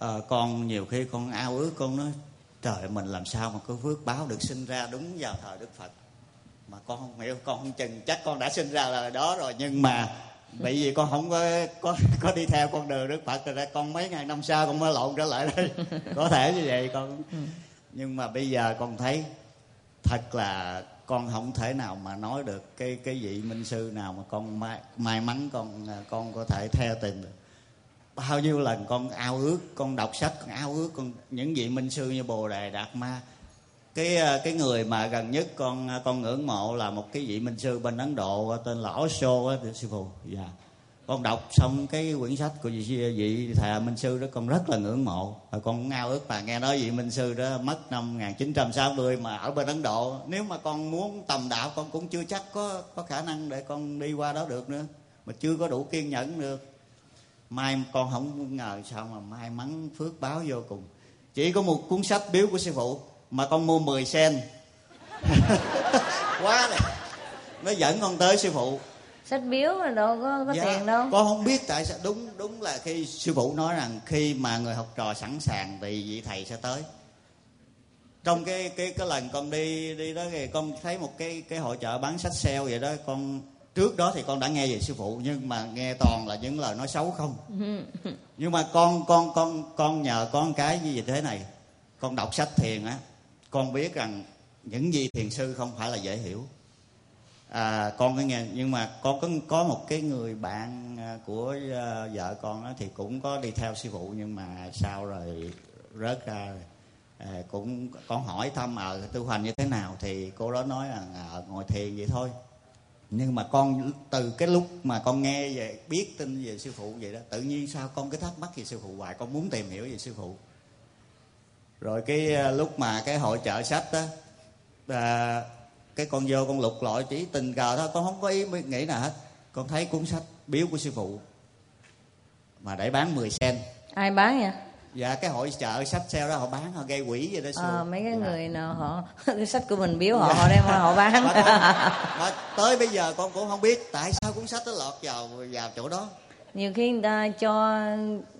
à, 0.00 0.08
con 0.28 0.66
nhiều 0.66 0.86
khi 0.86 1.04
con 1.04 1.30
ao 1.30 1.58
ước 1.58 1.72
con 1.78 1.96
nói 1.96 2.12
trời 2.62 2.88
mình 2.88 3.06
làm 3.06 3.24
sao 3.24 3.50
mà 3.50 3.58
có 3.66 3.74
phước 3.82 4.04
báo 4.04 4.26
được 4.28 4.42
sinh 4.42 4.66
ra 4.66 4.88
đúng 4.92 5.16
vào 5.18 5.34
thời 5.42 5.58
đức 5.58 5.68
phật 5.78 5.90
mà 6.68 6.78
con 6.86 6.98
không 6.98 7.20
hiểu 7.20 7.36
con 7.44 7.58
không 7.58 7.72
chừng 7.72 8.00
chắc 8.06 8.20
con 8.24 8.38
đã 8.38 8.50
sinh 8.50 8.70
ra 8.70 8.88
là 8.88 9.10
đó 9.10 9.36
rồi 9.38 9.54
nhưng 9.58 9.82
mà 9.82 10.16
bởi 10.58 10.74
vì 10.74 10.92
con 10.92 11.10
không 11.10 11.30
có 11.30 11.66
có 11.80 11.96
có 12.20 12.32
đi 12.32 12.46
theo 12.46 12.68
con 12.68 12.88
đường 12.88 13.08
đức 13.08 13.24
phật 13.24 13.46
rồi 13.46 13.66
con 13.72 13.92
mấy 13.92 14.08
ngàn 14.08 14.28
năm 14.28 14.42
sau 14.42 14.66
con 14.66 14.78
mới 14.78 14.94
lộn 14.94 15.14
trở 15.16 15.24
lại 15.24 15.48
đây. 15.56 15.70
Có 16.16 16.28
thể 16.28 16.52
như 16.56 16.62
vậy 16.66 16.90
con. 16.92 17.22
Ừ. 17.32 17.38
nhưng 17.92 18.16
mà 18.16 18.28
bây 18.28 18.50
giờ 18.50 18.74
con 18.78 18.96
thấy 18.96 19.24
thật 20.02 20.34
là 20.34 20.82
con 21.06 21.30
không 21.32 21.52
thể 21.52 21.72
nào 21.72 21.96
mà 22.04 22.16
nói 22.16 22.44
được 22.44 22.76
cái 22.76 22.98
cái 23.04 23.14
vị 23.14 23.42
minh 23.44 23.64
sư 23.64 23.90
nào 23.94 24.12
mà 24.12 24.22
con 24.28 24.60
may, 24.60 24.80
may 24.96 25.20
mắn 25.20 25.48
con 25.52 25.86
con 26.10 26.32
có 26.32 26.44
thể 26.44 26.68
theo 26.72 26.94
tìm 27.02 27.22
được. 27.22 27.32
Bao 28.14 28.40
nhiêu 28.40 28.58
lần 28.58 28.84
con 28.88 29.10
ao 29.10 29.36
ước 29.36 29.58
con 29.74 29.96
đọc 29.96 30.10
sách 30.16 30.32
con 30.40 30.48
ao 30.48 30.72
ước 30.72 30.90
con 30.94 31.12
những 31.30 31.54
vị 31.54 31.68
minh 31.68 31.90
sư 31.90 32.10
như 32.10 32.22
bồ 32.22 32.48
đề 32.48 32.70
đạt 32.70 32.96
ma 32.96 33.20
cái 33.96 34.16
ờ, 34.16 34.40
cái 34.44 34.52
người 34.52 34.84
mà 34.84 35.06
gần 35.06 35.30
nhất 35.30 35.46
con 35.56 35.88
ờ, 35.88 36.02
con 36.04 36.22
ngưỡng 36.22 36.46
mộ 36.46 36.76
là 36.76 36.90
một 36.90 37.12
cái 37.12 37.24
vị 37.26 37.40
minh 37.40 37.58
sư 37.58 37.78
bên 37.78 37.96
ấn 37.96 38.14
độ 38.14 38.48
ờ, 38.48 38.56
tên 38.64 38.78
là 38.78 38.90
osho 38.90 39.48
á 39.50 39.56
sư 39.74 39.88
phụ. 39.90 40.06
Dạ. 40.26 40.48
Con 41.06 41.22
đọc 41.22 41.48
xong 41.52 41.86
cái 41.86 42.14
quyển 42.18 42.36
sách 42.36 42.52
của 42.62 42.68
vị, 42.68 43.12
vị 43.16 43.54
thầy 43.56 43.80
minh 43.80 43.96
sư 43.96 44.18
đó 44.18 44.26
con 44.32 44.48
rất 44.48 44.68
là 44.68 44.76
ngưỡng 44.76 45.04
mộ. 45.04 45.36
Và 45.50 45.58
con 45.58 45.88
ngao 45.88 46.08
ước 46.08 46.28
mà 46.28 46.40
nghe 46.40 46.58
nói 46.58 46.78
vị 46.78 46.90
minh 46.90 47.10
sư 47.10 47.34
đó 47.34 47.58
mất 47.62 47.92
năm 47.92 48.14
1960 48.14 49.16
mà 49.16 49.36
ở 49.36 49.50
bên 49.50 49.66
ấn 49.66 49.82
độ. 49.82 50.16
Nếu 50.26 50.44
mà 50.44 50.58
con 50.58 50.90
muốn 50.90 51.24
tầm 51.26 51.48
đạo 51.48 51.72
con 51.76 51.90
cũng 51.90 52.08
chưa 52.08 52.24
chắc 52.24 52.42
có 52.52 52.82
có 52.94 53.02
khả 53.02 53.22
năng 53.22 53.48
để 53.48 53.60
con 53.60 53.98
đi 53.98 54.12
qua 54.12 54.32
đó 54.32 54.46
được 54.48 54.70
nữa 54.70 54.84
mà 55.26 55.32
chưa 55.40 55.56
có 55.56 55.68
đủ 55.68 55.84
kiên 55.84 56.10
nhẫn 56.10 56.40
được. 56.40 56.72
Mai 57.50 57.82
con 57.92 58.10
không 58.10 58.56
ngờ 58.56 58.82
sao 58.90 59.08
mà 59.12 59.20
may 59.20 59.50
mắn 59.50 59.88
phước 59.98 60.20
báo 60.20 60.42
vô 60.46 60.62
cùng. 60.68 60.82
Chỉ 61.34 61.52
có 61.52 61.62
một 61.62 61.88
cuốn 61.88 62.02
sách 62.02 62.22
biếu 62.32 62.46
của 62.46 62.58
sư 62.58 62.72
phụ 62.74 63.00
mà 63.36 63.46
con 63.46 63.66
mua 63.66 63.78
10 63.78 64.04
sen. 64.04 64.40
Quá 66.42 66.68
này 66.70 66.80
nó 67.62 67.70
dẫn 67.70 68.00
con 68.00 68.16
tới 68.16 68.36
sư 68.36 68.50
phụ. 68.54 68.78
Sách 69.24 69.42
biếu 69.50 69.74
mà 69.78 69.90
đâu 69.90 70.18
có 70.22 70.44
có 70.46 70.52
dạ, 70.52 70.64
tiền 70.64 70.86
đâu. 70.86 71.08
con 71.12 71.26
không 71.26 71.44
biết 71.44 71.66
tại 71.68 71.84
sao 71.84 71.98
đúng 72.02 72.28
đúng 72.36 72.62
là 72.62 72.78
khi 72.82 73.06
sư 73.06 73.32
phụ 73.34 73.54
nói 73.56 73.74
rằng 73.74 74.00
khi 74.06 74.34
mà 74.34 74.58
người 74.58 74.74
học 74.74 74.86
trò 74.96 75.14
sẵn 75.14 75.40
sàng 75.40 75.78
thì 75.80 76.02
vị 76.02 76.22
thầy 76.26 76.44
sẽ 76.44 76.56
tới. 76.56 76.82
Trong 78.24 78.44
cái 78.44 78.68
cái 78.68 78.92
cái 78.98 79.06
lần 79.06 79.28
con 79.32 79.50
đi 79.50 79.94
đi 79.94 80.14
đó 80.14 80.22
thì 80.30 80.46
con 80.46 80.72
thấy 80.82 80.98
một 80.98 81.18
cái 81.18 81.42
cái 81.48 81.58
hội 81.58 81.76
chợ 81.76 81.98
bán 81.98 82.18
sách 82.18 82.34
sale 82.34 82.60
vậy 82.60 82.78
đó 82.78 82.92
con 83.06 83.40
trước 83.74 83.96
đó 83.96 84.12
thì 84.14 84.22
con 84.26 84.40
đã 84.40 84.48
nghe 84.48 84.66
về 84.66 84.80
sư 84.80 84.94
phụ 84.98 85.20
nhưng 85.24 85.48
mà 85.48 85.64
nghe 85.74 85.94
toàn 85.94 86.28
là 86.28 86.36
những 86.36 86.60
lời 86.60 86.74
nói 86.74 86.88
xấu 86.88 87.10
không. 87.10 87.34
Nhưng 88.38 88.52
mà 88.52 88.66
con 88.72 89.04
con 89.06 89.34
con 89.34 89.76
con 89.76 90.02
nhờ 90.02 90.28
con 90.32 90.54
cái 90.54 90.80
như 90.84 91.02
thế 91.06 91.20
này 91.20 91.40
con 92.00 92.16
đọc 92.16 92.34
sách 92.34 92.48
thiền 92.56 92.84
á 92.84 92.98
con 93.56 93.72
biết 93.72 93.94
rằng 93.94 94.24
những 94.64 94.94
gì 94.94 95.08
thiền 95.08 95.30
sư 95.30 95.54
không 95.54 95.72
phải 95.78 95.90
là 95.90 95.96
dễ 95.96 96.16
hiểu. 96.16 96.44
À, 97.48 97.92
con 97.98 98.16
có 98.16 98.22
nghe 98.22 98.46
nhưng 98.54 98.70
mà 98.70 98.90
con 99.02 99.20
có 99.20 99.28
có 99.48 99.64
một 99.64 99.84
cái 99.88 100.00
người 100.00 100.34
bạn 100.34 100.96
à, 100.98 101.18
của 101.26 101.56
uh, 101.56 102.14
vợ 102.14 102.36
con 102.42 102.64
đó 102.64 102.72
thì 102.78 102.88
cũng 102.94 103.20
có 103.20 103.40
đi 103.40 103.50
theo 103.50 103.74
sư 103.74 103.88
phụ 103.92 104.12
nhưng 104.16 104.34
mà 104.34 104.70
sau 104.72 105.04
rồi 105.04 105.52
rớt 106.00 106.26
ra 106.26 106.54
à, 107.18 107.42
cũng 107.50 107.88
con 108.06 108.24
hỏi 108.24 108.50
thăm 108.54 108.76
ở 108.76 109.00
à, 109.02 109.06
tu 109.12 109.26
hành 109.26 109.42
như 109.42 109.52
thế 109.52 109.66
nào 109.66 109.96
thì 110.00 110.30
cô 110.30 110.52
đó 110.52 110.62
nói 110.62 110.88
là 110.88 111.02
à, 111.14 111.42
ngồi 111.48 111.64
thiền 111.64 111.96
vậy 111.96 112.06
thôi. 112.08 112.30
Nhưng 113.10 113.34
mà 113.34 113.48
con 113.52 113.92
từ 114.10 114.30
cái 114.30 114.48
lúc 114.48 114.66
mà 114.84 115.02
con 115.04 115.22
nghe 115.22 115.48
về 115.48 115.80
biết 115.88 116.18
tin 116.18 116.44
về 116.44 116.58
sư 116.58 116.72
phụ 116.76 116.94
vậy 117.00 117.12
đó 117.12 117.20
tự 117.30 117.42
nhiên 117.42 117.68
sao 117.68 117.88
con 117.94 118.10
cứ 118.10 118.16
thắc 118.16 118.38
mắc 118.38 118.56
về 118.56 118.64
sư 118.64 118.80
phụ 118.82 118.94
hoài 118.96 119.14
con 119.14 119.32
muốn 119.32 119.50
tìm 119.50 119.70
hiểu 119.70 119.84
về 119.84 119.98
sư 119.98 120.14
phụ 120.16 120.36
rồi 121.80 122.02
cái 122.02 122.34
à, 122.34 122.50
lúc 122.50 122.78
mà 122.78 123.02
cái 123.06 123.18
hội 123.18 123.40
chợ 123.44 123.62
sách 123.62 123.84
đó 123.92 124.00
à, 124.88 125.42
cái 125.96 126.06
con 126.06 126.24
vô 126.28 126.44
con 126.48 126.60
lục 126.60 126.82
lọi 126.82 127.04
chỉ 127.04 127.26
tình 127.32 127.54
cờ 127.54 127.76
thôi 127.76 127.88
con 127.94 128.04
không 128.04 128.20
có 128.20 128.28
ý 128.28 128.44
nghĩ 128.44 128.84
nào 128.84 129.00
hết. 129.00 129.12
Con 129.52 129.68
thấy 129.68 129.84
cuốn 129.84 130.06
sách 130.06 130.22
biếu 130.46 130.66
của 130.70 130.78
sư 130.78 130.92
phụ 130.94 131.18
mà 132.60 132.74
để 132.76 132.90
bán 132.90 133.14
10 133.14 133.30
sen. 133.30 133.58
Ai 133.94 134.10
bán 134.10 134.40
vậy? 134.40 134.50
Dạ 134.94 135.14
cái 135.14 135.30
hội 135.30 135.52
chợ 135.58 135.84
sách 135.84 136.02
sale 136.08 136.28
đó 136.28 136.36
họ 136.36 136.46
bán 136.46 136.72
họ 136.72 136.82
gây 136.88 137.00
quỷ 137.00 137.28
vậy 137.32 137.42
đó 137.42 137.50
sư 137.54 137.62
à, 137.62 137.84
mấy 137.84 138.02
cái 138.02 138.12
dạ. 138.12 138.26
người 138.26 138.48
nào 138.48 138.74
họ 138.74 139.02
cái 139.26 139.46
sách 139.46 139.62
của 139.68 139.76
mình 139.76 139.98
biếu 139.98 140.18
họ 140.18 140.32
họ 140.32 140.48
đem 140.48 140.62
họ 140.64 140.96
bán. 140.96 141.24
Mà, 141.24 141.32
mà 142.18 142.32
tới 142.56 142.78
bây 142.78 142.88
giờ 142.88 143.14
con 143.16 143.32
cũng 143.32 143.48
không 143.48 143.60
biết 143.60 143.92
tại 143.92 144.12
sao 144.12 144.32
cuốn 144.32 144.46
sách 144.46 144.62
nó 144.66 144.72
lọt 144.72 144.94
vào 145.02 145.28
vào 145.52 145.70
chỗ 145.76 145.88
đó 145.88 146.08
nhiều 146.56 146.72
khi 146.74 146.90
người 146.90 147.02
ta 147.02 147.28
cho 147.28 147.80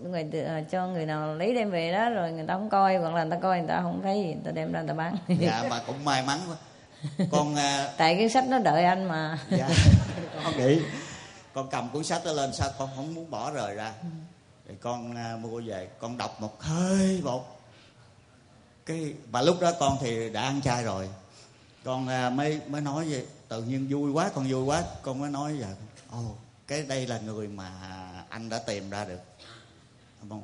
người 0.03 0.29
à, 0.47 0.63
cho 0.71 0.87
người 0.87 1.07
nào 1.07 1.35
lấy 1.35 1.55
đem 1.55 1.71
về 1.71 1.93
đó 1.93 2.11
rồi 2.11 2.33
người 2.33 2.47
ta 2.47 2.55
không 2.55 2.71
coi 2.71 2.97
hoặc 2.97 3.15
là 3.15 3.25
người 3.25 3.31
ta 3.31 3.43
coi 3.43 3.59
người 3.59 3.69
ta 3.69 3.81
không 3.83 4.01
thấy 4.03 4.19
gì 4.19 4.27
người 4.27 4.43
ta 4.45 4.51
đem 4.51 4.73
ra 4.73 4.81
người 4.81 4.89
ta 4.89 4.95
bán. 4.95 5.17
Dạ 5.41 5.65
mà 5.71 5.83
cũng 5.87 6.05
may 6.05 6.23
mắn 6.23 6.39
quá. 6.49 6.57
Con 7.31 7.53
uh... 7.53 7.59
tại 7.97 8.15
cái 8.15 8.29
sách 8.29 8.45
nó 8.49 8.59
đợi 8.59 8.85
anh 8.85 9.09
mà. 9.09 9.39
Dạ 9.51 9.69
con 10.45 10.57
nghĩ 10.57 10.81
con 11.55 11.69
cầm 11.71 11.89
cuốn 11.89 12.05
sách 12.05 12.23
đó 12.25 12.33
lên 12.33 12.53
sao 12.53 12.69
con 12.79 12.89
không 12.97 13.15
muốn 13.15 13.31
bỏ 13.31 13.51
rời 13.51 13.75
ra? 13.75 13.93
Thì 14.69 14.75
con 14.81 15.11
uh, 15.11 15.41
mua 15.41 15.61
về 15.61 15.89
con 15.99 16.19
đọc 16.19 16.41
một 16.41 16.63
hơi 16.63 17.21
một 17.25 17.59
cái 18.87 19.15
mà 19.31 19.43
lúc 19.43 19.61
đó 19.61 19.73
con 19.81 19.97
thì 20.01 20.31
đã 20.31 20.43
ăn 20.43 20.61
chay 20.61 20.85
rồi. 20.85 21.09
Con 21.85 22.09
uh, 22.27 22.33
mới 22.33 22.61
mới 22.67 22.81
nói 22.81 23.07
vậy 23.11 23.27
tự 23.49 23.63
nhiên 23.63 23.87
vui 23.91 24.13
quá 24.13 24.31
con 24.35 24.47
vui 24.51 24.65
quá 24.65 24.83
con 25.03 25.19
mới 25.19 25.31
nói 25.31 25.57
vậy. 25.61 25.75
Ồ 26.11 26.19
oh, 26.19 26.46
cái 26.67 26.83
đây 26.83 27.07
là 27.07 27.19
người 27.19 27.49
mà 27.49 27.71
anh 28.29 28.49
đã 28.49 28.59
tìm 28.59 28.91
ra 28.91 29.05
được. 29.05 29.21
Không 30.21 30.43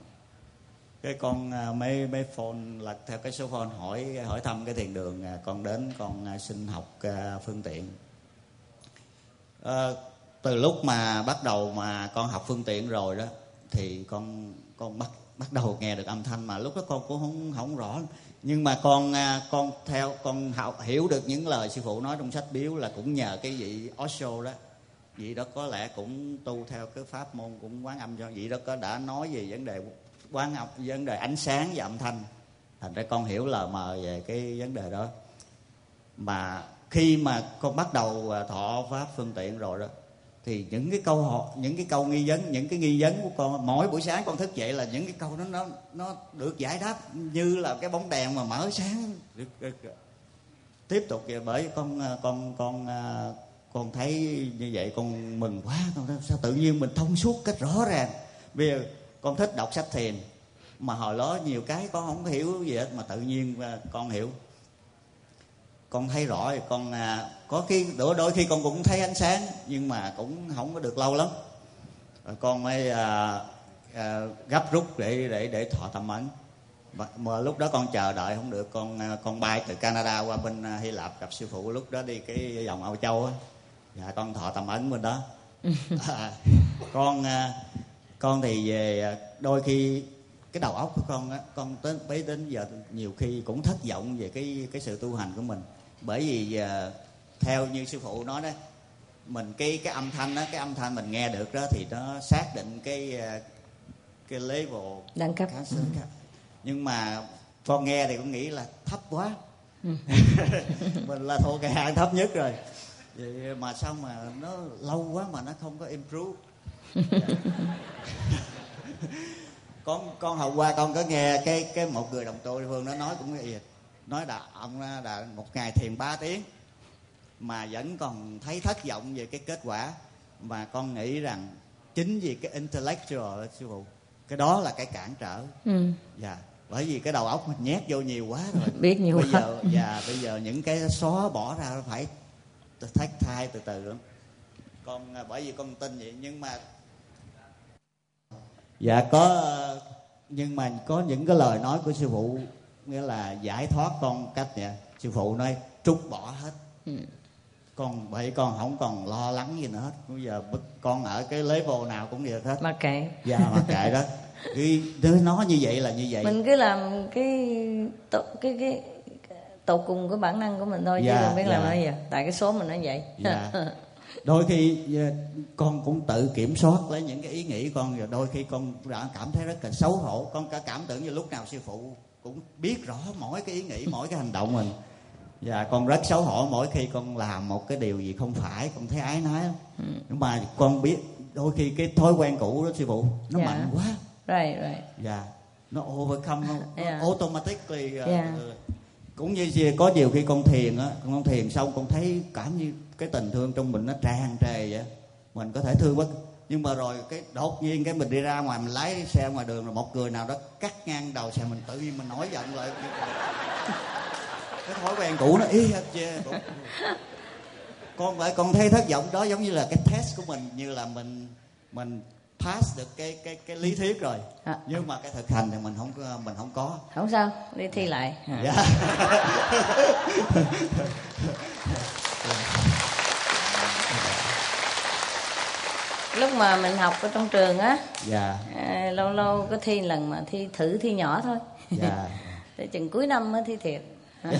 cái 1.03 1.15
con 1.15 1.51
à, 1.51 1.73
mấy 1.73 2.07
mấy 2.07 2.25
phone 2.25 2.59
là 2.81 2.97
theo 3.07 3.19
cái 3.19 3.33
số 3.33 3.49
phone 3.49 3.69
hỏi 3.79 4.19
hỏi 4.25 4.41
thăm 4.41 4.65
cái 4.65 4.75
thiền 4.75 4.95
đường 4.95 5.25
à, 5.25 5.39
con 5.45 5.63
đến 5.63 5.93
con 5.99 6.27
à, 6.27 6.39
xin 6.39 6.67
học 6.67 6.99
phương 7.45 7.63
tiện. 7.63 7.89
À, 9.63 9.91
từ 10.43 10.55
lúc 10.55 10.85
mà 10.85 11.23
bắt 11.23 11.45
đầu 11.45 11.73
mà 11.73 12.11
con 12.15 12.29
học 12.29 12.45
phương 12.47 12.65
tiện 12.65 12.89
rồi 12.89 13.17
đó 13.17 13.25
thì 13.71 14.05
con 14.05 14.55
con 14.77 14.99
bắt 14.99 15.11
bắt 15.39 15.53
đầu 15.53 15.79
nghe 15.81 15.97
được 15.97 16.07
âm 16.07 16.23
thanh 16.23 16.47
mà 16.47 16.59
lúc 16.59 16.77
đó 16.77 16.83
con 16.89 17.03
cũng 17.09 17.21
không 17.21 17.53
không 17.57 17.77
rõ. 17.77 18.01
Nhưng 18.43 18.65
mà 18.65 18.81
con 18.83 19.15
con 19.51 19.71
theo 19.87 20.15
con 20.23 20.53
học 20.53 20.81
hiểu 20.83 21.09
được 21.09 21.23
những 21.27 21.49
lời 21.49 21.69
sư 21.69 21.83
phụ 21.85 22.01
nói 22.01 22.17
trong 22.19 22.33
sách 22.33 22.45
biếu 22.51 22.77
là 22.77 22.91
cũng 22.97 23.15
nhờ 23.15 23.39
cái 23.43 23.53
vị 23.53 23.91
Osho 24.03 24.43
đó 24.43 24.51
vị 25.17 25.35
đó 25.35 25.45
có 25.55 25.67
lẽ 25.67 25.89
cũng 25.97 26.39
tu 26.45 26.65
theo 26.69 26.87
cái 26.87 27.05
pháp 27.05 27.35
môn, 27.35 27.51
cũng 27.61 27.87
quán 27.87 27.99
âm 27.99 28.17
cho. 28.17 28.31
Vị 28.31 28.49
đó 28.49 28.57
có 28.67 28.77
đã 28.77 28.99
nói 28.99 29.29
về 29.33 29.47
vấn 29.51 29.65
đề 29.65 29.81
quán 30.33 30.55
âm, 30.55 30.69
vấn 30.77 31.05
đề 31.05 31.17
ánh 31.17 31.37
sáng 31.37 31.71
và 31.75 31.85
âm 31.85 31.99
thanh. 31.99 32.21
Thành 32.81 32.95
ra 32.95 33.03
con 33.03 33.25
hiểu 33.25 33.47
lờ 33.47 33.67
mờ 33.67 33.99
về 34.03 34.23
cái 34.27 34.59
vấn 34.59 34.75
đề 34.75 34.91
đó. 34.91 35.09
Mà 36.17 36.63
khi 36.91 37.17
mà 37.17 37.43
con 37.61 37.77
bắt 37.77 37.93
đầu 37.93 38.31
à, 38.31 38.45
thọ 38.45 38.85
pháp 38.91 39.07
phương 39.17 39.33
tiện 39.35 39.59
rồi 39.59 39.79
đó, 39.79 39.87
thì 40.45 40.67
những 40.71 40.91
cái 40.91 41.01
câu 41.05 41.23
họ 41.23 41.49
những 41.57 41.77
cái 41.77 41.87
câu 41.89 42.05
nghi 42.05 42.29
vấn, 42.29 42.53
những 42.53 42.69
cái 42.69 42.79
nghi 42.79 43.03
vấn 43.03 43.23
của 43.23 43.31
con, 43.37 43.67
mỗi 43.67 43.89
buổi 43.89 44.03
sáng 44.03 44.23
con 44.27 44.37
thức 44.37 44.55
dậy 44.55 44.73
là 44.73 44.85
những 44.85 45.05
cái 45.05 45.15
câu 45.19 45.37
nó 45.37 45.45
nó 45.45 45.67
nó 45.93 46.17
được 46.33 46.59
giải 46.59 46.79
đáp 46.79 47.15
như 47.15 47.57
là 47.57 47.77
cái 47.81 47.91
bóng 47.91 48.09
đèn 48.09 48.35
mà 48.35 48.45
mở 48.45 48.71
sáng. 48.73 49.13
Tiếp 50.89 51.07
tục 51.09 51.25
vậy 51.27 51.41
bởi 51.41 51.69
con 51.75 52.01
à, 52.01 52.17
con 52.23 52.55
con 52.59 52.87
à, 52.87 53.33
con 53.73 53.93
thấy 53.93 54.13
như 54.59 54.71
vậy 54.73 54.93
con 54.97 55.41
mừng 55.41 55.63
quá. 55.65 55.79
Con 55.97 56.07
thấy 56.07 56.17
sao 56.23 56.39
tự 56.43 56.55
nhiên 56.55 56.81
mình 56.81 56.91
thông 56.95 57.17
suốt 57.17 57.43
cách 57.45 57.61
rõ 57.61 57.85
ràng? 57.89 58.11
Bây 58.55 58.69
giờ 58.69 58.85
con 59.21 59.37
thích 59.37 59.57
đọc 59.57 59.75
sách 59.75 59.87
thiền 59.93 60.15
mà 60.79 60.95
hồi 60.95 61.19
đó 61.19 61.39
nhiều 61.45 61.63
cái 61.63 61.89
con 61.93 62.07
không 62.07 62.25
hiểu 62.25 62.65
gì 62.65 62.77
hết 62.77 62.89
mà 62.95 63.03
tự 63.03 63.17
nhiên 63.17 63.61
à, 63.61 63.79
con 63.93 64.11
hiểu. 64.11 64.31
Con 65.91 66.09
thấy 66.09 66.27
rõ 66.27 66.53
con 66.69 66.93
à, 66.93 67.31
có 67.49 67.65
khi 67.69 67.87
đôi 67.97 68.15
đôi 68.15 68.33
khi 68.33 68.45
con 68.45 68.63
cũng 68.63 68.83
thấy 68.83 69.01
ánh 69.01 69.15
sáng 69.15 69.47
nhưng 69.67 69.89
mà 69.89 70.15
cũng 70.17 70.51
không 70.57 70.75
có 70.75 70.81
được 70.81 70.99
lâu 70.99 71.15
lắm. 71.15 71.29
Rồi 72.25 72.37
con 72.41 72.63
mới 72.63 72.91
à, 72.91 73.41
à, 73.95 74.27
gấp 74.49 74.73
rút 74.73 74.99
để 74.99 75.29
để 75.29 75.47
để 75.47 75.71
thọ 75.71 75.89
tâm 75.89 76.09
ấn. 76.09 76.29
Mà, 76.93 77.07
mà 77.17 77.41
lúc 77.41 77.59
đó 77.59 77.69
con 77.73 77.87
chờ 77.93 78.13
đợi 78.13 78.37
không 78.37 78.51
được. 78.51 78.71
Con 78.73 78.99
à, 78.99 79.17
con 79.25 79.41
bay 79.41 79.65
từ 79.69 79.75
Canada 79.75 80.21
qua 80.21 80.37
bên 80.37 80.63
à, 80.63 80.79
Hy 80.79 80.91
Lạp 80.91 81.21
gặp 81.21 81.33
sư 81.33 81.49
phụ. 81.51 81.71
Lúc 81.71 81.91
đó 81.91 82.03
đi 82.03 82.19
cái 82.19 82.67
vòng 82.67 82.83
Âu 82.83 82.97
Châu 82.97 83.27
á 83.27 83.33
dạ 83.95 84.13
con 84.17 84.35
thọ 84.35 84.51
tâm 84.51 84.67
ấn 84.67 84.91
bên 84.91 85.03
đó. 85.03 85.23
À, 86.09 86.33
con 86.93 87.25
à, 87.25 87.55
con 88.19 88.43
thì 88.43 88.71
về 88.71 89.17
đôi 89.41 89.63
khi 89.63 90.03
cái 90.53 90.61
đầu 90.61 90.73
óc 90.73 90.93
của 90.95 91.03
con 91.09 91.31
á 91.31 91.39
con 91.55 91.77
tới 91.83 91.97
bấy 92.09 92.23
đến 92.23 92.49
giờ 92.49 92.67
nhiều 92.91 93.13
khi 93.19 93.43
cũng 93.45 93.63
thất 93.63 93.77
vọng 93.89 94.17
về 94.19 94.29
cái 94.29 94.69
cái 94.73 94.83
sự 94.83 94.97
tu 94.97 95.15
hành 95.15 95.33
của 95.37 95.43
mình. 95.43 95.63
Bởi 96.01 96.21
vì 96.21 96.61
uh, 96.63 96.93
theo 97.41 97.67
như 97.67 97.85
sư 97.85 98.01
phụ 98.03 98.25
nói 98.25 98.43
đó 98.43 98.49
mình 99.27 99.53
cái 99.59 99.81
cái 99.85 99.95
âm 99.95 100.11
thanh 100.11 100.35
đó 100.35 100.43
cái 100.51 100.57
âm 100.57 100.75
thanh 100.75 100.95
mình 100.95 101.11
nghe 101.11 101.29
được 101.29 101.55
đó 101.55 101.67
thì 101.71 101.87
nó 101.91 102.21
xác 102.21 102.45
định 102.55 102.81
cái 102.85 103.21
cái 104.29 104.41
level 104.41 104.99
đẳng 105.15 105.35
cấp. 105.35 105.49
ừ. 105.71 105.77
nhưng 106.65 106.85
mà 106.85 107.23
con 107.67 107.85
nghe 107.85 108.07
thì 108.09 108.17
con 108.17 108.31
nghĩ 108.31 108.51
là 108.51 108.67
thấp 108.85 109.01
quá. 109.11 109.35
Ừ. 109.85 109.97
mình 111.07 111.27
là 111.27 111.39
thuộc 111.39 111.61
cái 111.61 111.71
hạng 111.71 111.95
thấp 111.95 112.15
nhất 112.15 112.31
rồi 112.35 112.55
vậy 113.17 113.55
mà 113.55 113.75
sao 113.75 113.95
mà 113.95 114.17
nó 114.41 114.57
lâu 114.81 115.11
quá 115.13 115.25
mà 115.33 115.43
nó 115.43 115.53
không 115.61 115.79
có 115.79 115.87
improve? 115.87 116.39
Con 119.85 120.17
con 120.19 120.39
hôm 120.39 120.57
qua 120.57 120.75
con 120.77 120.95
có 120.95 121.03
nghe 121.09 121.43
cái 121.45 121.71
cái 121.75 121.87
một 121.87 122.13
người 122.13 122.25
đồng 122.25 122.39
tu 122.43 122.61
phương 122.69 122.85
nó 122.85 122.95
nói 122.95 123.15
cũng 123.19 123.37
vậy. 123.37 123.61
Nói 124.07 124.27
là 124.27 124.43
ông 124.53 124.81
là 124.81 125.27
một 125.37 125.47
ngày 125.55 125.73
thiền 125.73 125.99
3 125.99 126.17
tiếng 126.17 126.43
mà 127.41 127.67
vẫn 127.71 127.99
còn 127.99 128.39
thấy 128.45 128.61
thất 128.61 128.85
vọng 128.85 129.15
về 129.15 129.27
cái 129.27 129.41
kết 129.47 129.61
quả. 129.65 129.93
Mà 130.41 130.65
con 130.65 130.95
nghĩ 130.95 131.21
rằng 131.21 131.49
chính 131.95 132.21
vì 132.21 132.35
cái 132.35 132.53
intellectual 132.53 133.47
sư 133.59 133.67
phụ 133.69 133.87
cái 134.29 134.37
đó 134.37 134.61
là 134.61 134.71
cái 134.77 134.87
cản 134.87 135.15
trở. 135.19 135.43
Ừ. 135.65 135.87
dạ 136.19 136.37
bởi 136.71 136.85
vì 136.85 136.99
cái 136.99 137.13
đầu 137.13 137.27
óc 137.27 137.49
mình 137.49 137.57
nhét 137.61 137.83
vô 137.89 138.01
nhiều 138.01 138.27
quá 138.27 138.41
rồi. 138.55 138.69
Biết 138.81 139.01
nhiều 139.01 139.17
bây 139.17 139.31
quá. 139.33 139.41
giờ 139.41 139.61
dạ 139.73 140.03
bây 140.07 140.19
giờ 140.19 140.37
những 140.37 140.63
cái 140.63 140.89
xóa 140.89 141.29
bỏ 141.29 141.57
ra 141.59 141.83
phải 141.89 142.07
thách 142.95 143.11
thai 143.21 143.47
từ 143.47 143.61
từ 143.65 143.85
lắm. 143.85 143.99
Con 144.85 145.15
à, 145.15 145.25
bởi 145.29 145.43
vì 145.43 145.53
con 145.53 145.75
tin 145.75 145.99
vậy 145.99 146.15
nhưng 146.21 146.41
mà 146.41 146.59
dạ 148.81 149.05
có 149.11 149.45
nhưng 150.29 150.57
mà 150.57 150.73
có 150.87 151.03
những 151.07 151.27
cái 151.27 151.37
lời 151.37 151.59
nói 151.59 151.79
của 151.85 151.93
sư 151.93 152.09
phụ 152.11 152.39
nghĩa 152.87 153.01
là 153.01 153.33
giải 153.33 153.67
thoát 153.67 153.91
con 154.01 154.33
cách 154.35 154.49
vậy. 154.57 154.71
Sư 154.99 155.11
phụ 155.11 155.37
nói 155.37 155.57
trút 155.85 155.99
bỏ 156.11 156.35
hết. 156.43 156.51
Ừ. 156.87 156.93
con 157.75 158.11
vậy 158.11 158.31
con 158.31 158.59
không 158.59 158.77
còn 158.81 159.09
lo 159.09 159.31
lắng 159.31 159.57
gì 159.61 159.69
nữa 159.69 159.79
hết. 159.79 159.93
Bây 160.09 160.23
giờ 160.23 160.43
con 160.81 161.05
ở 161.05 161.23
cái 161.31 161.43
level 161.43 161.89
nào 161.89 162.07
cũng 162.11 162.25
được 162.25 162.45
hết. 162.45 162.63
Mặc 162.63 162.77
kệ. 162.81 163.11
Dạ 163.25 163.39
mặc 163.55 163.65
kệ 163.69 163.91
đó. 163.93 164.03
Khi 164.55 164.83
nó 165.23 165.45
như 165.49 165.59
vậy 165.61 165.81
là 165.81 165.93
như 165.93 166.09
vậy. 166.11 166.25
Mình 166.25 166.45
cứ 166.45 166.57
làm 166.57 167.09
cái 167.15 167.49
cái 168.11 168.23
cái, 168.41 168.57
cái 168.61 168.83
tột 169.67 169.81
cùng 169.87 170.09
cái 170.09 170.19
bản 170.19 170.39
năng 170.39 170.59
của 170.59 170.65
mình 170.65 170.85
thôi 170.85 171.03
dạ, 171.05 171.17
chứ 171.17 171.27
không 171.27 171.37
biết 171.37 171.43
dạ. 171.47 171.59
làm 171.59 171.65
nó 171.65 171.73
gì 171.73 171.89
tại 172.11 172.23
cái 172.23 172.33
số 172.33 172.53
mình 172.53 172.69
nó 172.69 172.75
vậy 172.83 173.03
dạ. 173.19 173.53
đôi 174.25 174.45
khi 174.49 174.97
ờ, 174.97 175.11
con 175.57 175.85
cũng 175.85 176.01
tự 176.01 176.31
kiểm 176.35 176.57
soát 176.57 176.79
lấy 176.91 177.03
những 177.03 177.23
cái 177.23 177.33
ý 177.33 177.45
nghĩ 177.45 177.71
con 177.71 177.99
rồi 177.99 178.09
đôi 178.11 178.27
khi 178.27 178.45
con 178.45 178.75
đã 178.85 179.09
cảm 179.15 179.29
thấy 179.33 179.45
rất 179.45 179.65
là 179.65 179.71
xấu 179.71 179.93
hổ 179.93 180.27
con 180.33 180.49
cả 180.49 180.61
cảm 180.67 180.81
tưởng 180.87 181.05
như 181.05 181.11
lúc 181.11 181.31
nào 181.31 181.47
sư 181.47 181.59
phụ 181.65 181.97
cũng 182.23 182.41
biết 182.59 182.87
rõ 182.87 182.99
mỗi 183.19 183.41
cái 183.41 183.55
ý 183.55 183.63
nghĩ 183.63 183.87
mỗi 183.91 184.09
cái 184.09 184.19
hành 184.19 184.33
động 184.33 184.53
mình 184.53 184.69
và 185.41 185.65
con 185.65 185.87
rất 185.87 186.01
xấu 186.05 186.23
hổ 186.23 186.49
mỗi 186.51 186.69
khi 186.73 186.87
con 186.87 187.17
làm 187.17 187.49
một 187.49 187.69
cái 187.69 187.79
điều 187.79 188.01
gì 188.01 188.13
không 188.13 188.35
phải 188.35 188.71
con 188.75 188.87
thấy 188.87 189.01
ái 189.01 189.21
nái 189.21 189.45
ừ. 189.79 189.85
nhưng 190.09 190.21
mà 190.21 190.41
con 190.57 190.83
biết 190.83 190.99
đôi 191.35 191.53
khi 191.57 191.71
cái 191.71 191.93
thói 191.97 192.13
quen 192.13 192.37
cũ 192.39 192.65
đó 192.65 192.71
sư 192.75 192.85
phụ 192.87 193.05
nó 193.31 193.39
yeah. 193.39 193.51
Dạ. 193.51 193.57
mạnh 193.57 193.71
quá 193.75 193.85
right 194.29 194.61
right 194.63 194.85
dạ 195.03 195.25
nó 195.71 195.83
overcome 195.83 196.47
nó, 196.77 196.83
yeah. 196.83 197.01
automatically 197.01 197.99
yeah. 197.99 198.29
uh, 198.35 198.62
cũng 199.17 199.35
như 199.35 199.73
có 199.79 199.89
nhiều 199.89 200.11
khi 200.11 200.23
con 200.23 200.43
thiền 200.43 200.77
á 200.77 200.91
con 201.05 201.25
thiền 201.25 201.51
xong 201.51 201.73
con 201.77 201.87
thấy 201.89 202.23
cảm 202.35 202.59
như 202.59 202.73
cái 202.99 203.09
tình 203.09 203.31
thương 203.31 203.53
trong 203.53 203.73
mình 203.73 203.87
nó 203.87 203.93
tràn 204.03 204.37
trề 204.41 204.71
vậy 204.71 204.85
mình 205.35 205.53
có 205.53 205.61
thể 205.61 205.75
thương 205.75 205.97
bất 205.97 206.07
nhưng 206.49 206.63
mà 206.63 206.75
rồi 206.75 206.97
cái 207.11 207.23
đột 207.33 207.63
nhiên 207.63 207.85
cái 207.85 207.95
mình 207.95 208.11
đi 208.11 208.21
ra 208.21 208.41
ngoài 208.41 208.59
mình 208.59 208.73
lái 208.73 209.07
xe 209.07 209.29
ngoài 209.33 209.47
đường 209.47 209.65
rồi 209.65 209.75
một 209.75 209.97
người 209.97 210.11
nào 210.11 210.29
đó 210.29 210.35
cắt 210.61 210.89
ngang 210.89 211.15
đầu 211.15 211.31
xe 211.31 211.45
mình 211.51 211.61
tự 211.67 211.79
nhiên 211.79 211.99
mình 211.99 212.09
nổi 212.09 212.29
giận 212.33 212.55
lại. 212.55 212.71
Cái 214.67 214.75
thói 214.83 214.95
quen 214.97 215.17
cũ 215.19 215.39
nó 215.39 215.45
ý 215.45 215.67
hết 215.67 215.83
chê, 215.95 216.21
con 217.97 218.17
vậy 218.17 218.33
con 218.37 218.53
thấy 218.53 218.69
thất 218.69 218.89
vọng 218.91 219.09
đó 219.13 219.25
giống 219.25 219.43
như 219.43 219.51
là 219.51 219.67
cái 219.71 219.79
test 219.93 220.17
của 220.17 220.23
mình 220.27 220.49
như 220.57 220.71
là 220.71 220.87
mình 220.87 221.27
mình 221.73 222.03
pass 222.45 222.79
được 222.79 222.97
cái 222.97 223.17
cái 223.25 223.39
cái 223.47 223.57
lý 223.57 223.75
thuyết 223.75 224.01
rồi. 224.01 224.17
À. 224.45 224.59
nhưng 224.67 224.87
mà 224.87 224.99
cái 225.03 225.13
thực 225.15 225.29
hành 225.29 225.51
thì 225.51 225.57
mình 225.63 225.75
không 225.79 225.93
mình 226.25 226.35
không 226.39 226.51
có. 226.55 226.79
Không 226.95 227.11
sao 227.11 227.31
đi 227.57 227.69
thi 227.69 227.87
lại. 227.87 228.17
À. 228.27 228.43
yeah. 228.43 228.57
lúc 236.19 236.31
mà 236.37 236.57
mình 236.57 236.77
học 236.77 236.95
ở 237.03 237.11
trong 237.15 237.29
trường 237.29 237.59
á 237.59 237.79
dạ. 238.07 238.39
à, 238.57 238.91
lâu 238.91 239.11
lâu 239.13 239.47
có 239.51 239.57
thi 239.63 239.81
lần 239.81 240.11
mà 240.11 240.23
thi 240.31 240.49
thử 240.53 240.79
thi 240.79 240.95
nhỏ 240.95 241.21
thôi. 241.25 241.39
Dạ. 241.71 242.07
Để 242.57 242.67
chừng 242.67 242.89
cuối 242.91 243.07
năm 243.07 243.33
mới 243.33 243.43
thi 243.47 243.57
thiệt. 243.57 243.83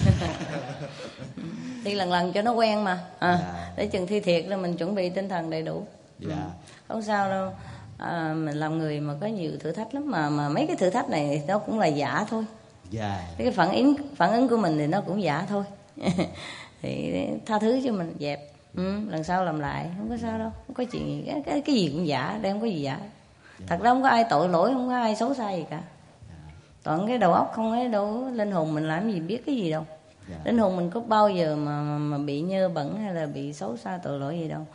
Thi 1.85 1.95
lần 1.95 2.13
lần 2.13 2.33
cho 2.33 2.43
nó 2.43 2.53
quen 2.53 2.85
mà. 2.85 2.99
À, 3.19 3.39
Dạ. 3.41 3.71
để 3.77 3.87
chừng 3.87 4.07
thi 4.07 4.21
thiệt 4.21 4.45
là 4.47 4.57
mình 4.57 4.77
chuẩn 4.77 4.95
bị 4.95 5.11
tinh 5.11 5.29
thần 5.29 5.51
đầy 5.51 5.63
đủ. 5.63 5.87
Dạ. 6.19 6.37
Không 6.89 7.03
sao 7.03 7.31
đâu 7.31 7.53
à, 8.03 8.35
mình 8.35 8.57
làm 8.57 8.79
người 8.79 9.01
mà 9.01 9.15
có 9.21 9.27
nhiều 9.27 9.53
thử 9.61 9.73
thách 9.73 9.95
lắm 9.95 10.11
mà 10.11 10.31
mà 10.31 10.49
mấy 10.49 10.67
cái 10.67 10.77
thử 10.77 10.91
thách 10.91 11.11
này 11.11 11.43
nó 11.49 11.59
cũng 11.59 11.79
là 11.79 11.87
giả 11.87 12.27
thôi. 12.31 12.45
Dạ. 12.91 13.29
Cái 13.39 13.51
phản 13.51 13.73
ứng 13.73 13.95
phản 14.17 14.33
ứng 14.33 14.49
của 14.49 14.57
mình 14.57 14.79
thì 14.79 14.87
nó 14.87 15.01
cũng 15.01 15.23
giả 15.23 15.47
thôi. 15.49 15.65
Thì 16.83 17.27
tha 17.47 17.59
thứ 17.59 17.81
cho 17.85 17.93
mình 17.93 18.15
dẹp. 18.21 18.41
Ừ, 18.77 19.01
lần 19.09 19.25
sau 19.25 19.45
làm 19.45 19.61
lại 19.61 19.91
không 19.99 20.09
có 20.09 20.17
sao 20.23 20.39
đâu 20.39 20.51
không 20.67 20.75
có 20.75 20.85
chuyện 20.85 21.07
gì. 21.07 21.23
Cái, 21.27 21.43
cái, 21.47 21.61
cái 21.61 21.75
gì 21.75 21.91
cũng 21.93 22.07
giả 22.07 22.39
đây 22.43 22.53
không 22.53 22.61
có 22.61 22.67
gì 22.67 22.83
giả. 22.83 22.99
Thật 23.67 23.81
ra 23.81 23.91
không 23.91 24.03
có 24.03 24.09
ai 24.09 24.25
tội 24.31 24.49
lỗi 24.49 24.71
không 24.73 24.89
có 24.89 24.95
ai 24.95 25.17
xấu 25.17 25.35
xa 25.35 25.53
gì 25.53 25.65
cả. 25.71 25.83
Toàn 26.83 27.07
cái 27.07 27.19
đầu 27.19 27.33
óc 27.33 27.53
không 27.55 27.73
ấy 27.73 27.89
đâu 27.89 28.29
linh 28.33 28.53
hồn 28.53 28.75
mình 28.75 28.89
làm 28.89 29.13
gì 29.13 29.21
biết 29.21 29.43
cái 29.47 29.57
gì 29.57 29.71
đâu. 29.71 29.87
Dạ. 30.31 30.37
linh 30.45 30.59
hồn 30.59 30.77
mình 30.77 30.91
có 30.91 31.01
bao 31.01 31.31
giờ 31.31 31.57
mà, 31.57 31.83
mà, 31.83 32.19
bị 32.19 32.41
nhơ 32.41 32.69
bẩn 32.69 32.99
hay 32.99 33.15
là 33.15 33.27
bị 33.27 33.53
xấu 33.53 33.77
xa 33.77 33.99
tội 34.03 34.19
lỗi 34.19 34.39
gì 34.39 34.49
đâu. 34.49 34.67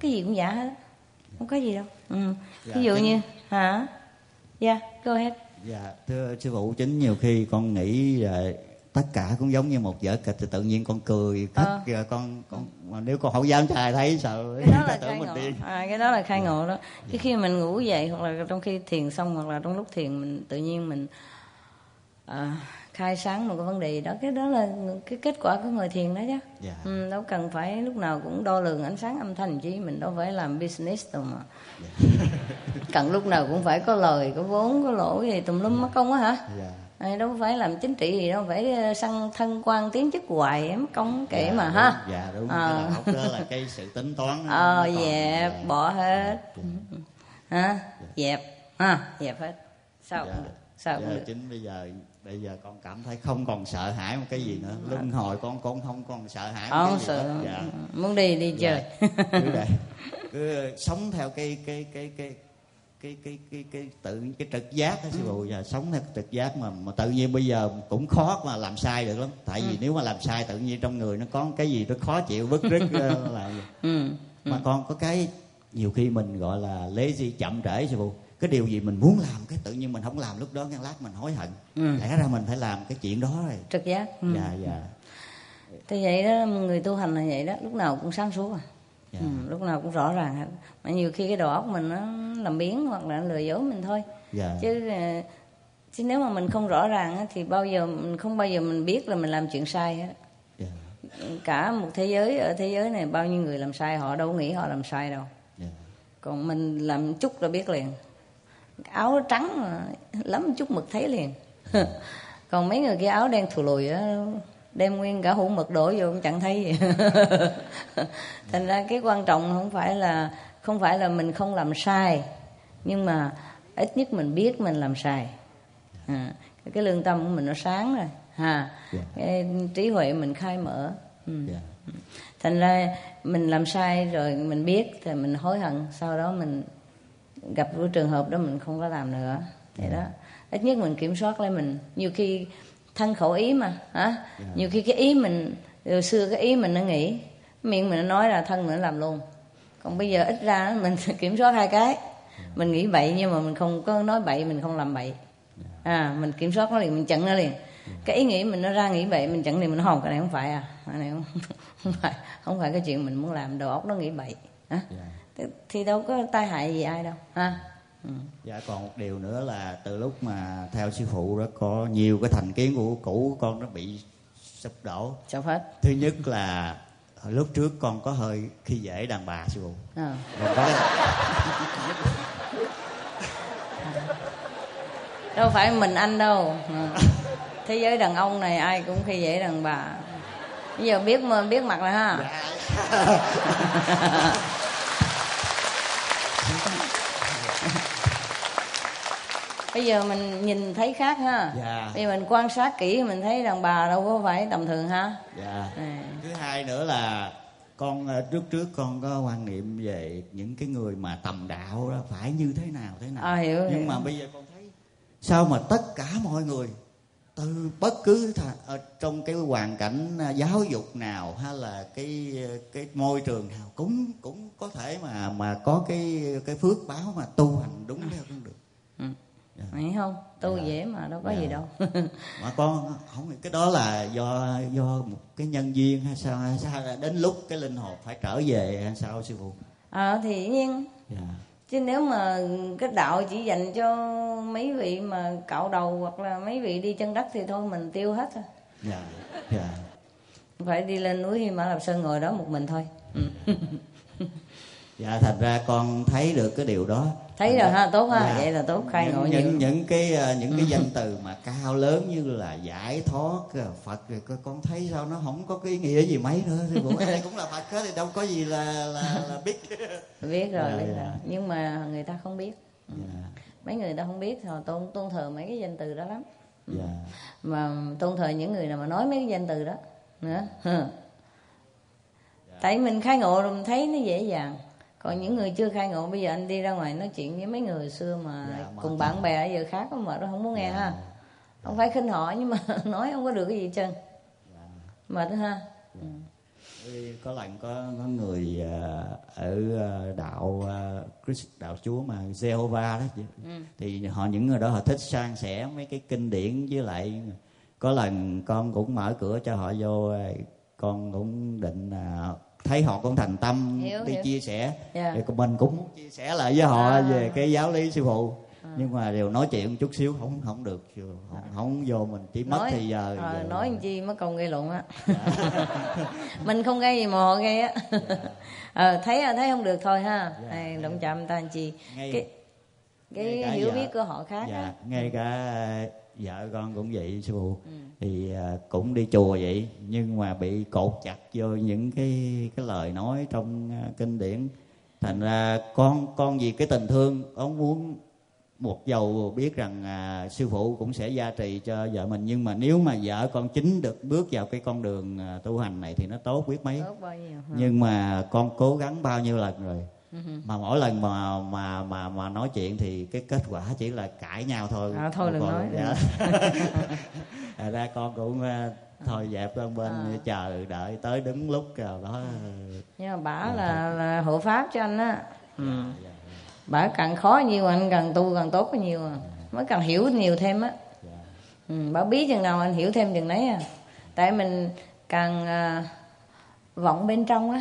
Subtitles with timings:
[0.00, 0.70] Cái gì cũng giả hết.
[1.38, 1.84] Không có gì đâu.
[2.08, 2.16] Ừ.
[2.64, 3.86] Dạ, ví dụ chính- như hả?
[4.60, 5.32] Dạ go ahead.
[5.64, 8.42] Dạ thưa sư phụ chính nhiều khi con nghĩ là
[8.92, 12.04] tất cả cũng giống như một vở kịch thì tự nhiên con cười khóc Ờ.
[12.10, 15.18] con con mà nếu con không dám trai thấy sợ cái đó là tưởng khai
[15.20, 15.34] mình ngộ.
[15.34, 16.78] điên à, cái đó là khai ngộ đó.
[17.10, 19.86] Cái khi mình ngủ dậy hoặc là trong khi thiền xong hoặc là trong lúc
[19.94, 21.06] thiền mình tự nhiên mình
[22.26, 22.56] à,
[22.96, 24.68] khai sáng một cái vấn đề đó cái đó là
[25.06, 26.38] cái kết quả của người thiền đó chứ.
[26.60, 26.72] Dạ.
[26.84, 30.00] Ừ, đâu cần phải lúc nào cũng đo lường ánh sáng âm thanh chi mình
[30.00, 31.38] đâu phải làm business đâu mà.
[32.92, 35.88] Cần lúc nào cũng phải có lời có vốn có lỗ gì tùm lum mất
[35.94, 36.36] công á hả?
[36.58, 36.70] Dạ.
[36.98, 40.22] À, đâu phải làm chính trị gì đâu phải ờ, săn thân quan tiến chức
[40.28, 42.04] hoài em công kể Dạ, mà đúng, ha.
[42.10, 42.48] Dạ đúng.
[42.48, 42.90] Ờ.
[43.06, 44.46] cái đó là cái sự tính toán.
[44.48, 45.64] Ờ dẹp dạ.
[45.66, 46.38] bỏ hết.
[47.50, 47.78] Hả?
[48.16, 48.40] Dẹp.
[48.78, 49.52] Ha dẹp hết.
[50.02, 50.32] Sao Dạ.
[50.34, 50.50] cũng được.
[50.78, 51.22] Sao cũng Dạ, được.
[51.26, 51.88] chính bây giờ
[52.26, 54.76] bây giờ con cảm thấy không còn sợ hãi một cái gì nữa.
[54.90, 57.40] Luân hồi con con không còn sợ hãi một cái gì sợ.
[57.44, 57.62] dạ.
[57.92, 58.82] Muốn đi đi chơi.
[59.32, 59.66] Cứ vậy
[60.32, 62.34] cứ sống theo cái cái cái cái
[63.00, 65.46] cái cái cái cái tự cái trực giác đó sư phụ.
[65.50, 68.76] Và sống theo trực giác mà mà tự nhiên bây giờ cũng khó mà làm
[68.76, 69.30] sai được lắm.
[69.44, 71.94] Tại vì nếu mà làm sai tự nhiên trong người nó có cái gì nó
[72.00, 73.50] khó chịu bức rứt ờ, là
[73.82, 74.08] ừ.
[74.44, 75.28] mà con có cái
[75.72, 79.18] nhiều khi mình gọi là lazy chậm trễ sư phụ cái điều gì mình muốn
[79.18, 81.48] làm cái tự nhiên mình không làm lúc đó ngăn lát mình hối hận.
[81.74, 81.96] Ừ.
[82.00, 84.28] lẽ ra mình phải làm cái chuyện đó rồi trực giác ừ.
[84.34, 84.82] dạ dạ.
[85.88, 88.60] Thì vậy đó người tu hành là vậy đó lúc nào cũng sáng suốt à.
[89.12, 89.20] Dạ.
[89.20, 90.46] Ừ, lúc nào cũng rõ ràng hết.
[90.84, 92.00] Mà nhiều khi cái đầu óc mình nó
[92.42, 94.02] làm biến hoặc là lừa dối mình thôi.
[94.32, 94.58] Dạ.
[94.62, 95.22] Chứ ờ,
[95.92, 98.84] chứ nếu mà mình không rõ ràng thì bao giờ mình không bao giờ mình
[98.84, 100.14] biết là mình làm chuyện sai hết.
[100.58, 100.66] Dạ.
[101.44, 104.32] Cả một thế giới ở thế giới này bao nhiêu người làm sai họ đâu
[104.32, 105.22] nghĩ họ làm sai đâu.
[105.58, 105.66] Dạ.
[106.20, 107.92] Còn mình làm chút là biết liền
[108.92, 109.78] áo trắng
[110.24, 111.34] lắm chút mực thấy liền.
[112.50, 114.24] Còn mấy người kia áo đen thù lùi á
[114.74, 116.64] đem nguyên cả hũ mực đổ vô cũng chẳng thấy.
[116.64, 116.86] Gì
[118.52, 122.24] thành ra cái quan trọng không phải là không phải là mình không làm sai
[122.84, 123.30] nhưng mà
[123.76, 125.28] ít nhất mình biết mình làm sai.
[126.06, 126.32] À,
[126.74, 128.06] cái lương tâm của mình nó sáng rồi.
[128.34, 129.00] Ha Dạ.
[129.16, 130.92] cái trí huệ mình khai mở.
[131.26, 131.32] Ừ.
[131.46, 131.92] dạ.
[132.40, 136.62] Thành ra mình làm sai rồi mình biết thì mình hối hận sau đó mình
[137.54, 139.38] gặp cái trường hợp đó mình không có làm nữa.
[139.76, 140.02] Vậy đó.
[140.50, 141.78] Ít nhất mình kiểm soát lại mình.
[141.96, 142.46] Nhiều khi
[142.94, 144.16] thân khẩu ý mà hả?
[144.54, 147.18] Nhiều khi cái ý mình hồi xưa cái ý mình nó nghĩ
[147.62, 149.20] miệng mình nó nói là thân mình nó làm luôn.
[149.82, 151.98] Còn bây giờ ít ra mình kiểm soát hai cái.
[152.54, 155.14] Mình nghĩ bậy nhưng mà mình không có nói bậy mình không làm bậy.
[155.82, 157.52] À mình kiểm soát nó liền mình chặn nó liền.
[158.04, 160.20] Cái ý nghĩ mình nó ra nghĩ bậy mình chặn liền mình hồn cái này
[160.20, 160.64] không phải à.
[160.86, 161.24] Cái này không,
[161.84, 164.34] không phải không phải cái chuyện mình muốn làm đầu óc nó nghĩ bậy.
[164.70, 164.80] Hả?
[164.90, 165.25] Dạ
[165.68, 167.58] thì, đâu có tai hại gì ai đâu ha
[168.04, 168.10] ừ.
[168.44, 172.18] Dạ còn một điều nữa là từ lúc mà theo sư phụ đó có nhiều
[172.22, 174.00] cái thành kiến của cũ của con nó bị
[174.60, 175.14] sụp đổ.
[175.28, 176.76] sao hết Thứ nhất là
[177.28, 179.74] lúc trước con có hơi khi dễ đàn bà sư phụ.
[180.02, 180.16] à.
[180.56, 180.68] Có
[185.36, 186.88] đâu phải mình anh đâu à.
[187.66, 189.84] thế giới đàn ông này ai cũng khi dễ đàn bà
[190.78, 192.18] bây giờ biết mà biết mặt rồi ha
[199.76, 201.90] bây giờ mình nhìn thấy khác ha Dạ.
[201.94, 204.88] bây giờ mình quan sát kỹ mình thấy đàn bà đâu có phải tầm thường
[204.88, 205.70] ha dạ.
[205.76, 206.04] à.
[206.22, 207.32] Thứ hai nữa là
[207.76, 211.90] con ờ, trước trước con có quan niệm về những cái người mà tầm đạo
[211.90, 213.24] đó phải như thế nào thế nào.
[213.24, 213.88] À, hiểu, Nhưng hiểu.
[213.88, 214.70] mà bây giờ con thấy
[215.20, 216.68] sao mà tất cả mọi người
[217.34, 221.84] từ bất cứ thà, ở trong cái hoàn cảnh à, giáo dục nào hay là
[221.94, 222.34] cái
[222.72, 227.12] cái môi trường nào cũng cũng có thể mà mà có cái cái phước báo
[227.16, 228.54] mà tu hành đúng theo con đường
[229.58, 229.64] Dạ.
[229.72, 230.62] Thấy không tu Dạ.
[230.62, 231.40] dễ mà đâu có Dạ.
[231.40, 231.68] gì đâu
[232.42, 236.58] mà con không cái đó là do do một cái nhân duyên hay sao hay
[236.58, 239.52] sao đến lúc cái linh hồn phải trở về hay sao sư phụ
[239.90, 241.16] à, thì nhiên dạ
[241.70, 242.38] chứ nếu mà
[242.78, 243.96] cái đạo chỉ dành cho
[244.42, 247.90] mấy vị mà cạo đầu hoặc là mấy vị đi chân đất thì thôi mình
[247.90, 248.44] tiêu hết thôi
[248.82, 249.02] dạ
[249.50, 249.68] dạ
[250.66, 253.20] phải đi lên núi Hy Mã Lạp Sơn ngồi đó một mình thôi ừ.
[254.98, 258.20] dạ thành ra con thấy được cái điều đó thấy thành rồi ha tốt ha
[258.20, 258.34] dạ.
[258.38, 261.36] vậy là tốt khai ngộ những, những những cái ờ, những cái danh từ mà
[261.44, 265.58] cao lớn như là giải thoát ờ, phật rồi con- thấy sao nó không có
[265.58, 268.08] cái ý nghĩa gì mấy nữa thì bộ ai cũng là phật hết thì đâu
[268.14, 269.60] có gì là là, là biết.
[270.22, 271.02] Biết rồi Dạ, biết dạ.
[271.04, 272.52] rồi nhưng mà người ta không biết.
[272.88, 273.20] Dạ.
[273.64, 276.22] Mấy người ta không biết họ tôn tôn thờ mấy cái danh từ đó lắm.
[276.66, 276.84] Dạ.
[277.42, 279.74] Mà tôn thờ những người nào mà nói mấy cái danh từ đó
[280.20, 280.42] nữa.
[282.60, 284.56] Tại mình khai ngộ rồi mình thấy nó dễ dàng
[284.98, 287.46] còn những người chưa khai ngộ bây giờ anh đi ra ngoài nói chuyện với
[287.46, 290.42] mấy người hồi xưa mà Dạ, cùng bạn bè ở giờ khác mà nó không
[290.42, 290.94] muốn nghe ha
[291.62, 293.90] không phải khinh họ nhưng mà nói không có được cái gì hết trơn
[295.08, 295.60] mệt ha
[295.94, 296.06] ừ.
[296.84, 297.68] Vì có lần có
[297.98, 303.22] có người ờ, ở ờ, đạo ờ, Christ đạo Chúa mà Jehovah đó chị.
[303.44, 303.50] Ừ.
[303.78, 307.22] thì họ những người đó họ thích san sẻ mấy cái kinh điển với lại
[307.78, 310.12] có lần con cũng mở cửa cho họ vô
[310.76, 311.90] con cũng định
[312.66, 314.22] thấy họ cũng thành tâm Hiểu, đi hiểu.
[314.22, 314.72] chia sẻ.
[314.94, 315.12] Dạ.
[315.16, 317.00] thì mình cũng muốn chia sẻ lại với họ À.
[317.00, 318.34] về cái giáo lý sư phụ.
[318.78, 320.84] Nhưng mà đều nói chuyện chút xíu không không được
[321.30, 322.70] không, không vô mình chỉ mất nói.
[322.70, 324.82] thì giờ, ờ, giờ nói làm chi mất công gây lộn á.
[326.44, 327.74] Mình không gây gì mà họ gây á.
[328.72, 330.32] Ờ, thấy thấy không được thôi ha.
[330.42, 331.72] Dạ, Này, động chạm ta làm chi?
[331.96, 332.26] Ngay cái
[333.14, 335.86] cái hiểu biết của họ khác dạ ngay cả
[336.18, 337.70] vợ con cũng vậy sư phụ Ừ.
[338.00, 342.10] thì ờ, cũng đi chùa vậy nhưng mà bị cột chặt vô những cái
[342.56, 344.48] cái lời nói trong ờ, kinh điển
[345.00, 347.96] thành ra con con vì cái tình thương con muốn
[348.58, 352.44] một dầu biết rằng à, sư phụ cũng sẽ gia trì cho vợ mình nhưng
[352.44, 355.80] mà nếu mà vợ con chính được bước vào cái con đường à, tu hành
[355.80, 357.54] này thì nó tốt biết mấy tốt bao nhiêu ha.
[357.58, 359.82] nhưng mà con cố gắng bao nhiêu lần rồi.
[360.44, 364.08] Mà mỗi lần mà mà mà mà nói chuyện thì cái kết quả chỉ là
[364.20, 364.92] cãi nhau thôi.
[364.98, 365.66] À, thôi đừng Còn- nói.
[365.74, 365.94] dạ.
[367.58, 368.72] Thành ra con cũng ờ,
[369.06, 370.18] thôi dẹp lên bên À.
[370.24, 372.20] chờ đợi tới đứng lúc rồi đó.
[372.98, 375.22] Nhưng mà bả Dạ, là, là hộ pháp cho anh á.
[375.58, 375.82] Ừ.
[376.04, 376.10] dạ,
[376.66, 379.16] bả càng khó nhiều anh càng tu càng tốt có nhiều à.
[379.52, 380.72] mới càng hiểu nhiều thêm á.
[381.02, 381.10] Dạ,
[381.68, 381.74] ừ.
[381.92, 383.58] bả biết chừng nào anh hiểu thêm chừng đấy à.
[384.14, 384.70] Tại mình
[385.08, 385.84] càng à,
[386.74, 387.60] vọng bên trong á.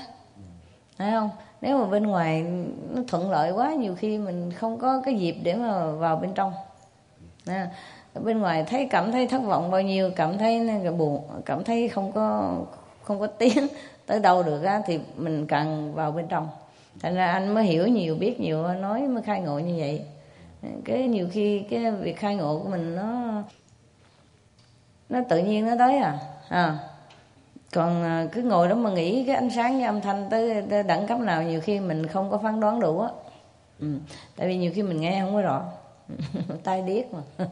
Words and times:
Thấy 0.97 1.11
không 1.11 1.29
nếu 1.61 1.77
mà 1.77 1.85
bên 1.85 2.03
ngoài 2.03 2.45
nó 2.93 3.01
thuận 3.07 3.31
lợi 3.31 3.51
quá 3.51 3.73
nhiều 3.73 3.95
khi 3.95 4.17
mình 4.17 4.51
không 4.51 4.77
có 4.77 5.01
cái 5.05 5.15
dịp 5.15 5.35
để 5.43 5.55
mà 5.55 5.91
vào 5.91 6.15
bên 6.15 6.33
trong. 6.33 6.53
À, 7.45 7.69
bên 8.23 8.39
ngoài 8.39 8.63
thấy 8.67 8.87
cảm 8.91 9.11
thấy 9.11 9.27
thất 9.27 9.41
vọng 9.41 9.71
bao 9.71 9.81
nhiêu 9.81 10.11
cảm 10.15 10.37
thấy 10.37 10.79
buồn 10.97 11.21
cảm 11.45 11.63
thấy 11.63 11.87
không 11.87 12.11
có 12.11 12.55
không 13.03 13.19
có 13.19 13.27
tiến 13.27 13.67
tới 14.05 14.19
đâu 14.19 14.43
được 14.43 14.63
á 14.63 14.81
thì 14.85 14.99
mình 15.15 15.47
càng 15.47 15.93
vào 15.93 16.11
bên 16.11 16.27
trong. 16.27 16.49
Thành 17.01 17.15
ra 17.15 17.31
anh 17.31 17.53
mới 17.53 17.63
hiểu 17.63 17.87
nhiều 17.87 18.15
biết 18.15 18.39
nhiều 18.39 18.63
nói 18.63 19.01
mới 19.01 19.23
khai 19.23 19.41
ngộ 19.41 19.59
như 19.59 19.75
vậy. 19.77 20.05
Cái 20.85 21.07
nhiều 21.07 21.27
khi 21.31 21.59
cái 21.69 21.91
việc 21.91 22.17
khai 22.17 22.35
ngộ 22.35 22.59
của 22.59 22.69
mình 22.69 22.95
nó 22.95 23.41
nó 25.09 25.19
tự 25.29 25.37
nhiên 25.37 25.65
nó 25.65 25.75
tới 25.79 25.97
à, 25.97 26.19
à 26.49 26.79
còn 27.75 28.03
à, 28.03 28.27
cứ 28.31 28.41
ngồi 28.41 28.67
đó 28.67 28.75
mà 28.75 28.89
nghĩ 28.89 29.23
cái 29.27 29.35
ánh 29.35 29.49
sáng 29.49 29.73
với 29.73 29.83
âm 29.83 30.01
thanh 30.01 30.27
tới, 30.29 30.63
tới 30.69 30.83
đẳng 30.83 31.07
cấp 31.07 31.19
nào 31.19 31.43
nhiều 31.43 31.61
khi 31.61 31.79
mình 31.79 32.07
không 32.07 32.31
có 32.31 32.37
phán 32.37 32.59
đoán 32.59 32.79
đủ 32.79 32.99
á. 32.99 33.09
Ừ. 33.79 33.87
tại 34.35 34.47
vì 34.47 34.57
nhiều 34.57 34.71
khi 34.75 34.83
mình 34.83 35.01
nghe 35.01 35.21
không 35.21 35.33
có 35.33 35.41
rõ. 35.41 35.63
Tai 36.63 36.81
điếc 36.81 37.05
mà. 37.13 37.19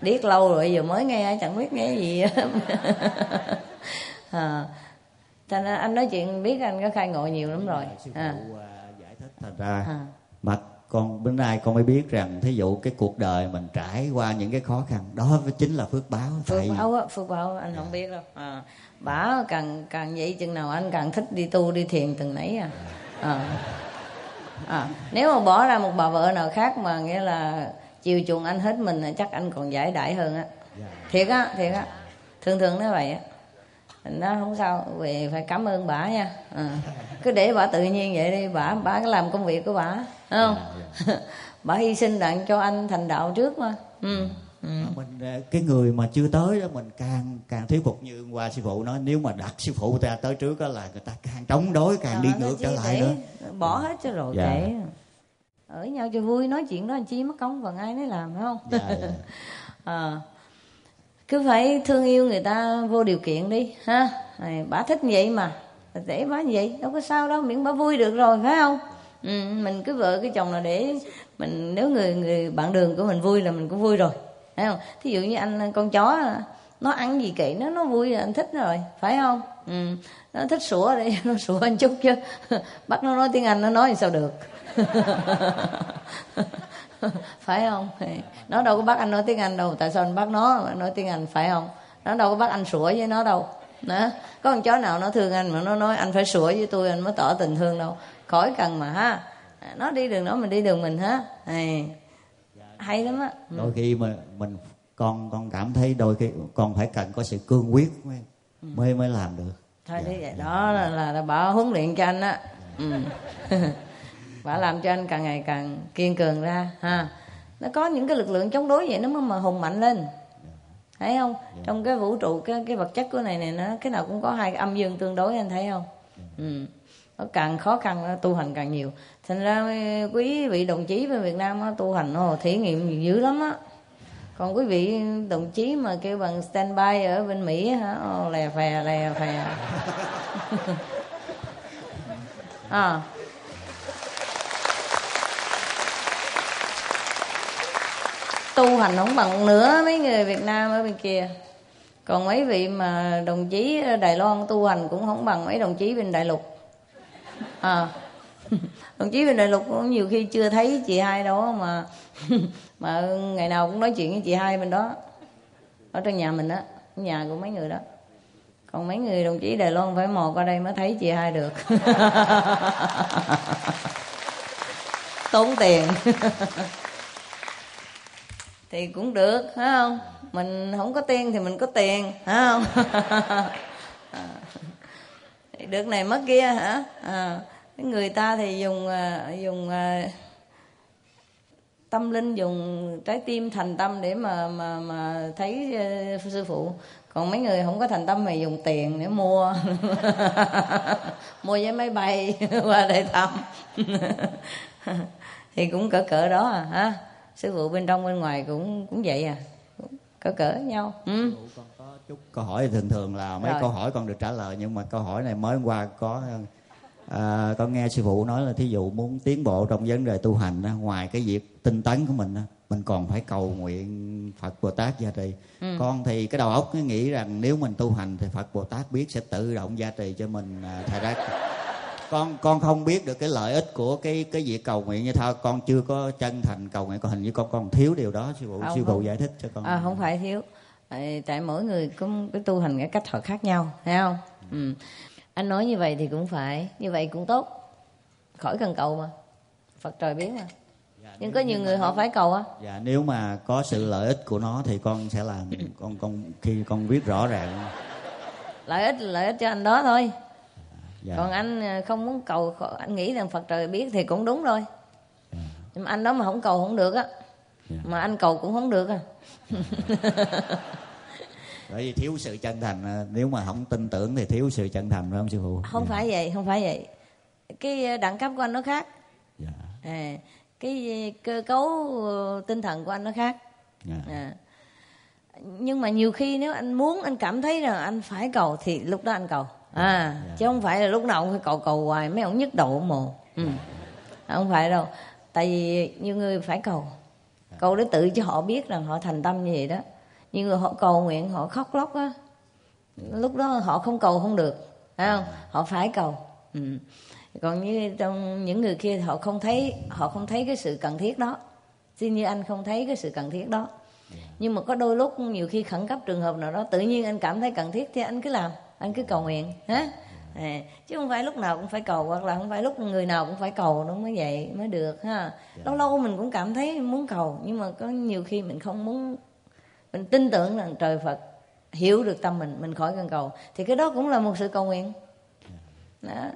Điếc 0.00 0.24
lâu 0.24 0.48
rồi 0.48 0.72
giờ 0.72 0.82
mới 0.82 1.04
nghe 1.04 1.38
chẳng 1.40 1.56
biết 1.56 1.72
nghe 1.72 1.94
gì 1.94 2.20
à, 4.30 4.64
thành 5.48 5.64
ra 5.64 5.76
anh 5.76 5.94
nói 5.94 6.08
chuyện 6.10 6.42
biết 6.42 6.60
anh 6.60 6.82
có 6.82 6.90
khai 6.94 7.08
ngộ 7.08 7.26
nhiều 7.26 7.50
lắm 7.50 7.66
rồi. 7.66 7.84
À, 8.14 8.22
à, 8.24 8.34
giải 9.00 9.14
thích 9.20 9.30
thành 9.40 9.56
ra. 9.58 9.84
À. 9.88 10.00
mà 10.42 10.58
con 10.88 11.22
bữa 11.22 11.30
nay 11.30 11.60
con 11.64 11.74
mới 11.74 11.82
biết 11.82 12.10
rằng 12.10 12.40
thí 12.40 12.54
dụ 12.54 12.76
cái 12.76 12.92
cuộc 12.96 13.18
đời 13.18 13.48
mình 13.48 13.68
trải 13.72 14.10
qua 14.10 14.32
những 14.32 14.50
cái 14.50 14.60
khó 14.60 14.84
khăn 14.88 15.00
đó 15.14 15.40
chính 15.58 15.74
là 15.74 15.86
phước 15.86 16.10
báo 16.10 16.30
phước 16.46 16.58
tại 16.58 16.70
báo 16.78 16.94
á 16.94 17.06
phước 17.06 17.28
báo 17.28 17.56
anh 17.56 17.72
không 17.76 17.92
biết 17.92 18.10
đâu. 18.10 18.22
À, 18.34 18.62
bả 19.00 19.44
càng 19.48 19.84
càng 19.90 20.14
vậy 20.16 20.36
chừng 20.40 20.54
nào 20.54 20.70
anh 20.70 20.90
càng 20.90 21.12
thích 21.12 21.24
đi 21.30 21.46
tu 21.46 21.72
đi 21.72 21.84
thiền 21.84 22.14
từng 22.14 22.34
nấy 22.34 22.58
à, 22.58 22.70
à. 23.20 23.40
à 24.68 24.88
nếu 25.12 25.34
mà 25.34 25.40
bỏ 25.44 25.66
ra 25.66 25.78
một 25.78 25.92
bà 25.96 26.08
vợ 26.08 26.32
nào 26.34 26.50
khác 26.54 26.78
mà 26.78 26.98
nghĩa 26.98 27.20
là 27.20 27.70
chiều 28.02 28.20
chuộng 28.26 28.44
anh 28.44 28.60
hết 28.60 28.78
mình 28.78 29.02
thì 29.02 29.12
chắc 29.18 29.32
anh 29.32 29.50
còn 29.50 29.72
giải 29.72 29.92
đãi 29.92 30.14
hơn 30.14 30.36
á. 30.36 30.44
Dạ. 30.80 30.86
thiệt 31.10 31.28
á 31.28 31.50
thiệt 31.56 31.72
á. 31.72 31.86
Thường 32.42 32.58
thường 32.58 32.78
nó 32.78 32.90
vậy 32.90 33.12
á. 33.12 33.18
Ra 34.20 34.36
không 34.40 34.56
sao 34.56 34.86
về 34.98 35.28
phải 35.32 35.44
cảm 35.48 35.68
ơn 35.68 35.86
bả 35.86 36.08
nha. 36.08 36.30
À. 36.56 36.70
cứ 37.22 37.30
để 37.30 37.52
bả 37.52 37.66
tự 37.66 37.82
nhiên 37.82 38.14
vậy 38.14 38.30
đi 38.30 38.48
bả 38.48 38.74
bả 38.74 39.00
cứ 39.00 39.06
làm 39.06 39.30
công 39.30 39.44
việc 39.44 39.64
của 39.64 39.72
bả 39.72 39.96
phải 40.28 40.38
không? 40.38 40.56
Dạ, 41.06 41.14
bả 41.64 41.74
hy 41.74 41.94
sinh 41.94 42.18
đặng 42.18 42.46
cho 42.46 42.60
anh 42.60 42.88
thành 42.88 43.08
đạo 43.08 43.32
trước 43.34 43.58
mà. 43.58 43.74
Ừ. 44.02 44.28
Ừ. 44.62 44.68
mình 44.96 45.06
à, 45.20 45.38
cái 45.50 45.62
người 45.62 45.92
mà 45.92 46.08
chưa 46.12 46.28
tới 46.28 46.60
đó 46.60 46.66
mình 46.72 46.90
càng 46.98 47.38
càng 47.48 47.66
thuyết 47.66 47.84
phục 47.84 48.02
như 48.02 48.20
hôm 48.20 48.32
qua 48.32 48.50
sư 48.50 48.62
phụ 48.64 48.82
nói 48.82 48.98
nếu 49.04 49.18
mà 49.18 49.32
đặt 49.32 49.54
sư 49.58 49.72
phụ 49.76 49.98
ta 49.98 50.16
tới 50.22 50.34
trước 50.34 50.60
đó 50.60 50.68
là 50.68 50.88
người 50.92 51.00
ta 51.00 51.12
càng 51.22 51.44
chống 51.48 51.72
đối 51.72 51.96
càng 51.96 52.22
đi 52.22 52.28
Ờ, 52.34 52.38
ngược 52.40 52.56
trở 52.60 52.70
lại 52.70 53.00
nữa 53.00 53.14
bỏ 53.58 53.78
hết 53.78 53.96
cho 54.02 54.10
rồi 54.12 54.34
Dạ. 54.36 54.44
kệ 54.44 54.72
ở 55.68 55.84
nhau 55.84 56.08
cho 56.14 56.20
vui 56.20 56.48
nói 56.48 56.64
chuyện 56.68 56.86
đó 56.86 56.94
làm 56.94 57.04
chi 57.04 57.24
mất 57.24 57.34
công 57.40 57.62
phần 57.62 57.76
ai 57.76 57.94
nấy 57.94 58.06
làm 58.06 58.32
phải 58.34 58.42
không 58.42 58.58
dạ, 58.70 58.78
dạ. 59.00 59.08
Ờ. 59.84 60.20
cứ 61.28 61.42
phải 61.46 61.82
thương 61.84 62.04
yêu 62.04 62.28
người 62.28 62.40
ta 62.42 62.86
vô 62.86 63.04
điều 63.04 63.18
kiện 63.18 63.50
đi 63.50 63.74
ha 63.84 64.10
bả 64.68 64.82
thích 64.82 64.98
vậy 65.02 65.30
mà 65.30 65.52
để 66.06 66.24
bả 66.24 66.42
như 66.42 66.50
vậy 66.54 66.78
đâu 66.80 66.92
có 66.92 67.00
sao 67.00 67.28
đâu 67.28 67.42
miễn 67.42 67.64
bả 67.64 67.72
vui 67.72 67.96
được 67.98 68.14
rồi 68.14 68.38
phải 68.42 68.54
không 68.58 68.78
ừ, 69.22 69.40
mình 69.62 69.82
cứ 69.82 69.94
vợ 69.96 70.18
cái 70.22 70.30
chồng 70.34 70.52
là 70.52 70.60
để 70.60 70.94
mình 71.38 71.74
nếu 71.74 71.88
người 71.90 72.14
người 72.14 72.50
bạn 72.50 72.72
đường 72.72 72.96
của 72.96 73.04
mình 73.04 73.20
vui 73.20 73.42
là 73.42 73.50
mình 73.50 73.68
cũng 73.68 73.82
vui 73.82 73.96
rồi 73.96 74.10
phải 74.56 74.66
không? 74.66 74.78
Thí 75.02 75.10
dụ 75.10 75.20
như 75.20 75.36
anh 75.36 75.72
con 75.72 75.90
chó 75.90 76.18
nó 76.80 76.90
ăn 76.90 77.22
gì 77.22 77.34
kệ 77.36 77.54
nó 77.54 77.70
nó 77.70 77.84
vui 77.84 78.10
là 78.10 78.20
anh 78.20 78.32
thích 78.32 78.50
rồi, 78.52 78.80
phải 79.00 79.16
không? 79.16 79.40
Ừ. 79.66 79.96
nó 80.32 80.46
thích 80.50 80.62
sủa 80.62 80.96
đi, 80.96 81.18
nó 81.24 81.34
sủa 81.38 81.58
anh 81.60 81.76
chút 81.76 81.92
chứ. 82.02 82.14
Bắt 82.88 83.04
nó 83.04 83.16
nói 83.16 83.28
tiếng 83.32 83.44
anh, 83.44 83.60
nó 83.60 83.70
nói 83.70 83.94
sao 83.94 84.10
được. 84.10 84.32
Phải 87.40 87.66
không? 87.70 87.88
Nó 88.48 88.62
đâu 88.62 88.76
có 88.76 88.82
bắt 88.82 88.98
anh 88.98 89.10
nói 89.10 89.22
tiếng 89.26 89.38
anh 89.38 89.56
đâu, 89.56 89.74
tại 89.74 89.90
sao 89.90 90.02
anh 90.02 90.14
bắt 90.14 90.28
nó 90.28 90.68
nói 90.76 90.92
tiếng 90.94 91.08
anh, 91.08 91.26
phải 91.26 91.48
không? 91.48 91.68
Nó 92.04 92.14
đâu 92.14 92.30
có 92.30 92.36
bắt 92.36 92.50
anh 92.50 92.64
sủa 92.64 92.84
với 92.84 93.06
nó 93.06 93.24
đâu. 93.24 93.48
Đó. 93.82 94.10
có 94.42 94.50
con 94.50 94.62
chó 94.62 94.76
nào 94.76 94.98
nó 94.98 95.10
thương 95.10 95.32
anh 95.32 95.50
mà 95.50 95.60
nó 95.60 95.74
nói 95.74 95.96
anh 95.96 96.12
phải 96.12 96.24
sủa 96.24 96.46
với 96.46 96.66
tôi, 96.70 96.90
anh 96.90 97.00
mới 97.00 97.12
tỏ 97.16 97.34
tình 97.34 97.56
thương 97.56 97.78
đâu. 97.78 97.96
Khỏi 98.26 98.54
cần 98.58 98.78
mà 98.78 98.90
ha. 98.90 99.20
Nó 99.76 99.90
đi 99.90 100.08
đường 100.08 100.24
nó 100.24 100.34
mình 100.34 100.50
đi 100.50 100.62
đường 100.62 100.82
mình 100.82 100.98
ha 100.98 101.20
này 101.46 101.86
hay 102.78 103.04
lắm 103.04 103.20
á. 103.20 103.32
Ừ. 103.50 103.56
đôi 103.56 103.72
khi 103.72 103.94
mà 103.94 104.14
mình 104.38 104.56
con 104.96 105.30
con 105.30 105.50
cảm 105.50 105.72
thấy 105.72 105.94
đôi 105.94 106.14
khi 106.14 106.30
con 106.54 106.74
phải 106.74 106.86
cần 106.86 107.12
có 107.12 107.22
sự 107.22 107.38
cương 107.38 107.74
quyết 107.74 107.90
mới 108.06 108.18
mới, 108.62 108.94
mới 108.94 109.08
làm 109.08 109.36
được. 109.36 109.52
Thôi 109.86 109.98
Dạ, 110.04 110.08
thế 110.10 110.18
vậy 110.20 110.34
dạ. 110.38 110.44
đó 110.44 110.72
là, 110.72 110.88
là, 110.88 111.12
là 111.12 111.22
bà 111.22 111.48
huấn 111.48 111.70
luyện 111.70 111.94
cho 111.94 112.04
anh 112.04 112.20
á. 112.20 112.40
Ừ. 112.78 112.92
bà 114.44 114.58
làm 114.58 114.80
cho 114.80 114.90
anh 114.90 115.06
càng 115.06 115.22
ngày 115.22 115.44
càng 115.46 115.78
kiên 115.94 116.16
cường 116.16 116.42
ra 116.42 116.70
ha. 116.80 117.08
Nó 117.60 117.68
có 117.74 117.86
những 117.86 118.08
cái 118.08 118.16
lực 118.16 118.30
lượng 118.30 118.50
chống 118.50 118.68
đối 118.68 118.88
vậy 118.88 118.98
nó 118.98 119.08
mới 119.08 119.22
mà 119.22 119.38
hùng 119.38 119.60
mạnh 119.60 119.80
lên. 119.80 120.04
Thấy 120.98 121.16
không? 121.18 121.34
Trong 121.64 121.84
cái 121.84 121.96
vũ 121.96 122.16
trụ 122.16 122.40
cái 122.40 122.64
cái 122.66 122.76
vật 122.76 122.94
chất 122.94 123.06
của 123.12 123.20
này 123.22 123.38
này 123.38 123.52
nó 123.52 123.64
cái 123.80 123.90
nào 123.90 124.04
cũng 124.06 124.22
có 124.22 124.30
hai 124.30 124.50
cái 124.50 124.58
âm 124.58 124.74
dương 124.76 124.98
tương 124.98 125.14
đối 125.14 125.36
anh 125.36 125.48
thấy 125.48 125.68
không? 125.70 125.84
Ừ 126.38 126.66
nó 127.18 127.24
càng 127.32 127.58
khó 127.58 127.76
khăn 127.76 128.08
nó 128.08 128.14
tu 128.14 128.34
hành 128.34 128.54
càng 128.54 128.72
nhiều. 128.72 128.92
Thành 129.28 129.40
ra 129.40 129.64
quý 130.12 130.48
vị 130.48 130.64
đồng 130.64 130.84
chí 130.84 131.06
bên 131.06 131.22
việt 131.22 131.34
nam 131.34 131.60
nó 131.60 131.70
tu 131.78 131.92
hành 131.92 132.12
nó 132.12 132.36
thí 132.42 132.56
nghiệm 132.56 133.02
dữ 133.02 133.20
lắm 133.20 133.40
á. 133.40 133.52
Còn 134.38 134.56
quý 134.56 134.64
vị 134.64 135.00
đồng 135.28 135.50
chí 135.50 135.76
mà 135.76 135.98
kêu 136.02 136.18
bằng 136.18 136.42
standby 136.42 137.04
ở 137.04 137.24
bên 137.24 137.46
mỹ 137.46 137.68
hả 137.68 137.94
Ồ, 137.94 138.30
lè 138.30 138.48
phè 138.56 138.82
lè 138.84 139.12
phè. 139.18 139.44
À. 142.68 143.00
Tu 148.54 148.78
hành 148.78 148.96
không 148.96 149.16
bằng 149.16 149.46
nữa 149.46 149.82
mấy 149.84 149.98
người 149.98 150.24
Việt 150.24 150.44
Nam 150.44 150.70
ở 150.70 150.82
bên 150.82 150.94
kia. 151.02 151.28
Còn 152.04 152.24
mấy 152.24 152.44
vị 152.44 152.68
mà 152.68 153.22
đồng 153.26 153.48
chí 153.48 153.82
Đài 154.00 154.16
Loan 154.16 154.46
tu 154.48 154.66
hành 154.66 154.88
cũng 154.88 155.06
không 155.06 155.24
bằng 155.24 155.44
mấy 155.44 155.58
đồng 155.58 155.74
chí 155.74 155.94
bên 155.94 156.12
Đại 156.12 156.24
Lục. 156.24 156.55
Ờ. 157.60 157.88
à 157.92 158.06
đồng 158.98 159.10
chí 159.10 159.26
bên 159.26 159.36
Đại 159.36 159.48
Lục 159.48 159.64
cũng 159.68 159.90
nhiều 159.90 160.08
khi 160.10 160.24
chưa 160.24 160.48
thấy 160.48 160.82
chị 160.86 160.98
hai 160.98 161.24
đâu 161.24 161.52
mà 161.52 161.84
mà 162.78 163.00
ngày 163.10 163.48
nào 163.48 163.66
cũng 163.70 163.80
nói 163.80 163.92
chuyện 163.96 164.12
với 164.12 164.22
chị 164.24 164.34
hai 164.34 164.58
bên 164.58 164.70
đó. 164.70 164.90
Ở 165.92 166.00
trong 166.00 166.16
nhà 166.16 166.32
mình 166.32 166.48
đó 166.48 166.56
nhà 166.96 167.26
của 167.28 167.36
mấy 167.36 167.50
người 167.50 167.68
đó. 167.68 167.76
Còn 168.72 168.88
mấy 168.88 168.96
người 168.96 169.24
đồng 169.24 169.38
chí 169.38 169.56
Đài 169.56 169.70
Loan 169.70 169.96
phải 169.96 170.06
mò 170.06 170.30
qua 170.34 170.44
đây 170.44 170.60
mới 170.60 170.72
thấy 170.76 170.96
chị 171.00 171.10
hai 171.10 171.32
được. 171.32 171.52
Tốn 175.32 175.56
tiền. 175.56 175.88
Thì 178.70 178.86
cũng 178.86 179.14
được, 179.14 179.42
phải 179.56 179.66
không? 179.66 179.98
Mình 180.32 180.74
không 180.76 180.94
có 180.94 181.00
tiền 181.00 181.32
thì 181.32 181.38
mình 181.38 181.58
có 181.58 181.66
tiền, 181.66 182.12
phải 182.24 182.34
không? 182.34 182.64
À 184.10 184.28
được 185.70 185.86
này 185.86 186.04
mất 186.04 186.20
kia 186.26 186.40
hả? 186.40 186.84
À, 187.02 187.40
người 187.76 188.08
ta 188.08 188.36
thì 188.36 188.58
dùng 188.58 188.88
à, 188.88 189.30
dùng 189.30 189.70
à, 189.70 190.08
tâm 191.90 192.10
linh 192.10 192.34
dùng 192.34 193.00
trái 193.04 193.20
tim 193.26 193.50
thành 193.50 193.76
tâm 193.76 194.00
để 194.00 194.14
mà 194.14 194.48
mà 194.48 194.80
mà 194.80 195.30
thấy 195.36 195.78
uh, 196.14 196.32
sư 196.32 196.44
phụ. 196.44 196.72
Còn 197.14 197.30
mấy 197.30 197.40
người 197.40 197.62
không 197.64 197.78
có 197.78 197.88
thành 197.88 198.06
tâm 198.06 198.24
mà 198.24 198.32
dùng 198.32 198.58
tiền 198.64 199.00
để 199.00 199.08
mua. 199.08 199.54
Mua 201.42 201.58
vé 201.58 201.72
máy 201.72 201.90
bay 201.90 202.38
qua 202.64 202.86
đây 202.88 203.06
thăm. 203.12 203.28
Thì 205.56 205.66
cũng 205.66 205.90
cỡ 205.90 206.04
cỡ 206.08 206.28
đó 206.28 206.48
à 206.48 206.66
ha 206.72 206.92
sư 207.36 207.52
phụ 207.56 207.68
bên 207.68 207.86
trong 207.86 208.04
bên 208.04 208.20
ngoài 208.20 208.44
cũng 208.46 208.86
cũng 208.86 209.02
vậy 209.02 209.24
à. 209.24 209.36
Cỡ 210.20 210.32
cỡ 210.32 210.52
nhau. 210.52 210.94
Ừ 211.06 211.32
chút 212.08 212.18
câu 212.32 212.44
hỏi 212.44 212.68
thường 212.68 212.88
thường 212.88 213.16
là 213.16 213.38
mấy 213.38 213.50
Rồi. 213.52 213.60
câu 213.60 213.70
hỏi 213.70 213.90
con 213.90 214.06
được 214.06 214.16
trả 214.18 214.32
lời 214.32 214.56
nhưng 214.58 214.74
mà 214.74 214.82
câu 214.82 215.00
hỏi 215.00 215.22
này 215.22 215.34
mới 215.34 215.56
hôm 215.56 215.64
qua 215.64 215.86
có 215.86 216.22
à, 217.08 217.54
con 217.58 217.72
nghe 217.72 217.88
sư 217.88 218.02
phụ 218.04 218.24
nói 218.24 218.42
là 218.42 218.52
thí 218.52 218.68
dụ 218.68 218.90
muốn 218.90 219.18
tiến 219.18 219.44
bộ 219.44 219.66
trong 219.66 219.86
vấn 219.86 220.04
đề 220.04 220.18
tu 220.18 220.34
hành 220.34 220.62
ngoài 220.80 221.08
cái 221.12 221.22
việc 221.22 221.62
tinh 221.62 221.82
tấn 221.82 222.06
của 222.06 222.12
mình 222.12 222.34
mình 222.70 222.82
còn 222.82 223.08
phải 223.08 223.20
cầu 223.20 223.54
nguyện 223.58 224.32
Phật 224.38 224.54
Bồ 224.62 224.70
Tát 224.70 224.98
gia 225.00 225.10
trì. 225.10 225.32
Ừ. 225.60 225.76
con 225.78 226.04
thì 226.04 226.26
cái 226.26 226.38
đầu 226.38 226.50
óc 226.50 226.74
nghĩ 226.74 227.10
rằng 227.10 227.40
nếu 227.40 227.56
mình 227.56 227.74
tu 227.78 227.92
hành 227.92 228.16
thì 228.20 228.26
Phật 228.32 228.54
Bồ 228.54 228.64
Tát 228.64 228.92
biết 228.92 229.10
sẽ 229.10 229.20
tự 229.20 229.54
động 229.54 229.78
gia 229.78 229.90
trì 229.90 230.12
cho 230.12 230.26
mình 230.26 230.62
à, 230.62 230.84
thầy 230.86 231.00
ra 231.00 231.16
con 232.10 232.36
con 232.42 232.60
không 232.60 232.84
biết 232.84 233.06
được 233.06 233.18
cái 233.18 233.28
lợi 233.28 233.54
ích 233.54 233.74
của 233.74 233.96
cái 233.96 234.24
cái 234.32 234.42
việc 234.42 234.64
cầu 234.64 234.82
nguyện 234.82 235.04
như 235.04 235.12
thôi 235.12 235.34
con 235.42 235.60
chưa 235.66 235.80
có 235.80 236.10
chân 236.10 236.42
thành 236.42 236.68
cầu 236.68 236.86
nguyện 236.86 237.00
còn 237.00 237.12
hình 237.12 237.22
như 237.22 237.30
con 237.30 237.48
còn 237.52 237.70
thiếu 237.70 237.94
điều 237.94 238.10
đó 238.10 238.32
sư 238.40 238.46
phụ 238.48 238.62
sư 238.74 238.84
phụ 238.86 239.02
giải 239.02 239.16
thích 239.16 239.32
cho 239.42 239.48
con. 239.54 239.64
À, 239.64 239.80
không 239.84 239.96
phải 239.96 240.18
thiếu 240.18 240.42
tại 241.26 241.40
mỗi 241.40 241.64
người 241.64 241.88
có 241.88 242.08
cái 242.32 242.42
tu 242.42 242.60
hành 242.60 242.78
cái 242.78 242.88
cách 242.88 243.08
họ 243.08 243.20
khác 243.20 243.44
nhau 243.44 243.72
thấy 243.84 243.96
không? 243.98 244.16
Ừ. 244.50 244.74
anh 245.34 245.48
nói 245.48 245.66
như 245.66 245.76
vậy 245.76 245.96
thì 245.98 246.06
cũng 246.06 246.26
phải 246.26 246.68
như 246.78 246.92
vậy 246.92 247.08
cũng 247.12 247.26
tốt. 247.26 247.72
Khỏi 248.38 248.58
cần 248.58 248.74
cầu 248.74 248.96
mà. 248.96 249.08
Phật 249.80 249.98
trời 249.98 250.14
biết 250.14 250.30
mà. 250.30 250.46
Dạ, 251.02 251.16
nhưng 251.18 251.32
có 251.32 251.40
nhiều 251.40 251.60
người 251.60 251.76
họ 251.76 251.94
phải 251.94 252.08
cầu 252.08 252.32
á. 252.32 252.44
Dạ 252.62 252.80
nếu 252.82 253.02
mà 253.02 253.38
có 253.46 253.62
sự 253.62 253.84
lợi 253.84 254.08
ích 254.08 254.24
của 254.24 254.38
nó 254.38 254.62
thì 254.64 254.78
con 254.78 255.10
sẽ 255.10 255.24
làm 255.24 255.50
con 255.80 255.96
con 255.96 256.22
khi 256.42 256.64
con 256.66 256.88
biết 256.88 257.04
rõ 257.04 257.26
ràng. 257.26 257.68
Lợi 258.66 258.84
ích 258.84 258.96
lợi 259.00 259.26
ích 259.26 259.36
cho 259.40 259.48
anh 259.48 259.64
đó 259.64 259.82
thôi. 259.82 260.10
Dạ. 261.02 261.14
còn 261.16 261.30
anh 261.30 261.60
ờ, 261.60 261.80
không 261.86 262.06
muốn 262.06 262.20
cầu 262.20 262.54
anh 262.78 262.94
nghĩ 262.94 263.14
rằng 263.14 263.28
phật 263.28 263.48
trời 263.48 263.68
biết 263.68 263.90
thì 263.92 264.04
cũng 264.04 264.24
đúng 264.24 264.44
thôi. 264.44 264.64
Dạ. 265.32 265.38
nhưng 265.74 265.84
mà 265.84 265.90
anh 265.90 266.04
đó 266.04 266.12
mà 266.12 266.24
không 266.24 266.40
cầu 266.40 266.64
không 266.64 266.76
được 266.76 266.94
á. 266.94 267.04
Dạ. 267.70 267.76
mà 267.84 268.00
anh 268.00 268.16
cầu 268.16 268.38
cũng 268.38 268.52
không 268.52 268.70
được 268.70 268.88
à 268.88 269.00
bởi 271.70 271.82
vì 271.82 271.92
thiếu 271.92 272.18
sự 272.18 272.36
chân 272.36 272.60
thành 272.60 272.84
ờ, 272.84 273.06
nếu 273.12 273.28
mà 273.28 273.44
không 273.44 273.64
tin 273.64 273.88
tưởng 273.88 274.16
thì 274.16 274.24
thiếu 274.24 274.50
sự 274.50 274.68
chân 274.68 274.90
thành 274.90 275.10
phải 275.10 275.18
không 275.18 275.28
sư 275.28 275.40
phụ 275.42 275.60
không 275.64 275.86
dạ. 275.88 275.94
phải 275.94 276.10
vậy 276.10 276.30
không 276.34 276.46
phải 276.46 276.60
vậy 276.60 276.86
cái 277.60 277.86
ờ, 277.86 277.96
đẳng 277.96 278.18
cấp 278.18 278.32
của 278.36 278.42
anh 278.42 278.52
nó 278.52 278.62
khác 278.62 278.86
dạ. 279.38 279.48
à, 279.82 280.16
cái 280.60 281.14
cơ 281.22 281.42
cấu 281.46 281.92
tinh 282.46 282.62
thần 282.62 282.84
của 282.84 282.90
anh 282.90 283.04
nó 283.04 283.12
khác 283.16 283.36
dạ. 283.84 283.96
à. 284.08 284.32
nhưng 285.42 285.80
mà 285.80 285.88
nhiều 285.88 286.12
khi 286.12 286.38
nếu 286.38 286.52
anh 286.52 286.72
muốn 286.72 287.02
anh 287.02 287.16
cảm 287.16 287.42
thấy 287.42 287.60
rằng 287.60 287.76
anh 287.76 288.02
phải 288.02 288.30
cầu 288.32 288.56
thì 288.62 288.80
lúc 288.80 289.04
đó 289.04 289.12
anh 289.12 289.28
cầu 289.28 289.46
à 289.72 290.22
yeah. 290.26 290.38
Chứ 290.38 290.46
không 290.46 290.62
phải 290.62 290.80
là 290.80 290.86
lúc 290.86 291.04
nào 291.04 291.22
cũng 291.22 291.30
phải 291.30 291.40
cầu 291.44 291.58
cầu 291.58 291.86
hoài 291.86 292.08
mấy 292.08 292.22
ông 292.22 292.38
nhức 292.38 292.54
đầu 292.54 292.80
mồ 292.80 293.14
ừ. 293.36 293.48
không 294.28 294.50
phải 294.50 294.70
đâu 294.70 294.86
tại 295.32 295.46
vì 295.46 295.92
nhiều 296.00 296.16
người 296.16 296.40
phải 296.40 296.60
cầu 296.60 296.86
cầu 297.58 297.76
để 297.76 297.84
tự 297.92 298.10
cho 298.10 298.24
họ 298.24 298.42
biết 298.42 298.68
rằng 298.68 298.84
họ 298.84 298.98
thành 298.98 299.22
tâm 299.22 299.44
như 299.44 299.52
vậy 299.52 299.68
đó 299.68 299.78
nhiều 300.36 300.46
người 300.46 300.56
họ 300.56 300.74
cầu 300.78 301.02
nguyện 301.02 301.28
họ 301.28 301.46
khóc 301.46 301.74
lóc 301.74 301.94
á. 301.94 302.12
Lúc 302.96 303.36
đó 303.36 303.46
họ 303.46 303.78
không 303.78 303.98
cầu 303.98 304.20
không 304.20 304.36
được 304.36 304.54
phải 304.96 305.06
không? 305.06 305.24
Dạ. 305.26 305.32
họ 305.50 305.64
phải 305.64 305.90
cầu. 305.94 306.16
Ừ. 306.54 306.60
còn 307.42 307.64
như 307.64 307.94
trong 307.98 308.44
những 308.44 308.60
người 308.60 308.74
kia 308.74 308.98
họ 308.98 309.16
không 309.16 309.40
thấy 309.40 309.74
họ 309.88 310.08
không 310.08 310.26
thấy 310.26 310.44
cái 310.44 310.56
sự 310.56 310.78
cần 310.80 310.98
thiết 310.98 311.18
đó. 311.18 311.36
Xin 311.96 312.14
như 312.14 312.24
anh 312.24 312.44
không 312.44 312.64
thấy 312.64 312.86
cái 312.86 312.96
sự 312.96 313.10
cần 313.14 313.30
thiết 313.30 313.48
đó. 313.48 313.68
Nhưng 314.38 314.54
mà 314.54 314.62
có 314.62 314.74
đôi 314.74 314.96
lúc 314.96 315.20
nhiều 315.20 315.48
khi 315.48 315.62
khẩn 315.62 315.86
cấp 315.86 315.98
trường 316.06 316.20
hợp 316.20 316.36
nào 316.36 316.52
đó 316.52 316.64
tự 316.70 316.80
nhiên 316.80 317.04
anh 317.04 317.18
cảm 317.18 317.40
thấy 317.40 317.50
cần 317.50 317.72
thiết 317.72 317.90
thì 317.94 318.00
anh 318.00 318.22
cứ 318.22 318.30
làm 318.30 318.50
anh 318.78 318.92
cứ 318.92 319.02
cầu 319.02 319.22
nguyện 319.22 319.52
hả? 319.68 319.88
À, 320.34 320.60
chứ 320.86 320.96
không 320.96 321.08
phải 321.08 321.24
lúc 321.24 321.36
nào 321.36 321.56
cũng 321.56 321.68
phải 321.68 321.80
cầu 321.80 322.04
hoặc 322.04 322.24
là 322.24 322.38
không 322.38 322.48
phải 322.48 322.62
lúc 322.62 322.80
người 322.80 323.06
nào 323.06 323.26
cũng 323.26 323.36
phải 323.40 323.50
cầu 323.50 323.84
nó 323.84 323.94
mới 323.94 324.16
vậy 324.16 324.50
mới 324.54 324.68
được 324.68 325.02
ha? 325.02 325.32
Dạ. 325.56 325.62
lâu 325.64 325.76
lâu 325.76 325.98
mình 325.98 326.16
cũng 326.16 326.30
cảm 326.30 326.54
thấy 326.54 326.80
muốn 326.80 327.06
cầu 327.06 327.40
nhưng 327.44 327.58
mà 327.58 327.70
có 327.70 327.88
nhiều 327.88 328.24
khi 328.24 328.42
mình 328.42 328.60
không 328.60 328.84
muốn 328.84 329.16
mình 329.96 330.06
tin 330.06 330.30
tưởng 330.30 330.56
rằng 330.56 330.74
trời 330.78 330.98
phật 331.04 331.18
hiểu 331.72 332.04
được 332.04 332.22
tâm 332.22 332.38
mình 332.38 332.56
mình 332.60 332.74
khỏi 332.74 332.92
cần 332.96 333.08
cầu 333.08 333.32
thì 333.54 333.64
cái 333.64 333.76
đó 333.76 333.90
cũng 333.90 334.08
là 334.08 334.18
một 334.18 334.38
sự 334.38 334.48
cầu 334.48 334.64
nguyện 334.64 334.92
đó. 336.02 336.30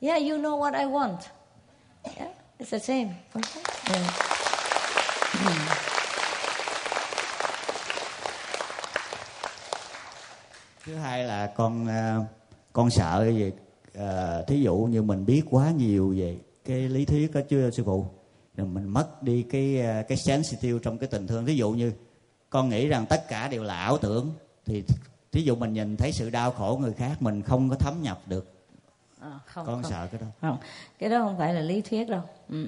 yeah 0.00 0.22
you 0.22 0.38
know 0.38 0.58
what 0.58 0.78
I 0.78 0.84
want 0.84 1.16
yeah, 2.02 2.30
it's 2.58 2.70
the 2.70 2.78
same 2.78 3.08
okay. 3.34 3.62
yeah. 3.92 4.04
thứ 10.84 10.94
hai 10.94 11.24
là 11.24 11.46
con 11.46 11.86
à, 11.88 12.16
con 12.72 12.90
sợ 12.90 13.20
cái 13.24 13.34
gì 13.34 13.52
à, 13.94 14.42
thí 14.46 14.62
dụ 14.62 14.76
như 14.76 15.02
mình 15.02 15.26
biết 15.26 15.42
quá 15.50 15.70
nhiều 15.70 16.14
về 16.16 16.38
cái 16.64 16.76
lý 16.76 17.04
thuyết 17.04 17.34
đó 17.34 17.40
chưa 17.48 17.70
sư 17.70 17.82
phụ 17.86 18.06
rồi 18.56 18.66
mình 18.66 18.88
mất 18.88 19.22
đi 19.22 19.42
cái 19.42 19.80
à, 19.80 20.02
cái 20.08 20.18
sensitive 20.18 20.78
trong 20.82 20.98
cái 20.98 21.08
tình 21.08 21.26
thương 21.26 21.46
thí 21.46 21.54
dụ 21.54 21.70
như 21.70 21.92
con 22.52 22.68
nghĩ 22.68 22.88
rằng 22.88 23.06
tất 23.06 23.28
cả 23.28 23.48
đều 23.48 23.62
là 23.62 23.74
ảo 23.74 23.98
tưởng. 23.98 24.30
Thì 24.64 24.84
thí 25.32 25.42
dụ 25.42 25.56
mình 25.56 25.72
nhìn 25.72 25.96
thấy 25.96 26.12
sự 26.12 26.30
đau 26.30 26.50
khổ 26.50 26.78
người 26.80 26.92
khác 26.92 27.16
mình 27.20 27.42
không 27.42 27.70
có 27.70 27.76
thấm 27.76 28.02
nhập 28.02 28.20
được. 28.26 28.52
À, 29.20 29.38
không, 29.46 29.66
con 29.66 29.82
không. 29.82 29.90
sợ 29.90 30.08
cái 30.12 30.20
đó. 30.20 30.26
Không 30.40 30.58
cái 30.98 31.10
đó 31.10 31.18
không 31.18 31.38
phải 31.38 31.54
là 31.54 31.60
lý 31.60 31.80
thuyết 31.80 32.08
đâu. 32.08 32.22
Ừ. 32.48 32.66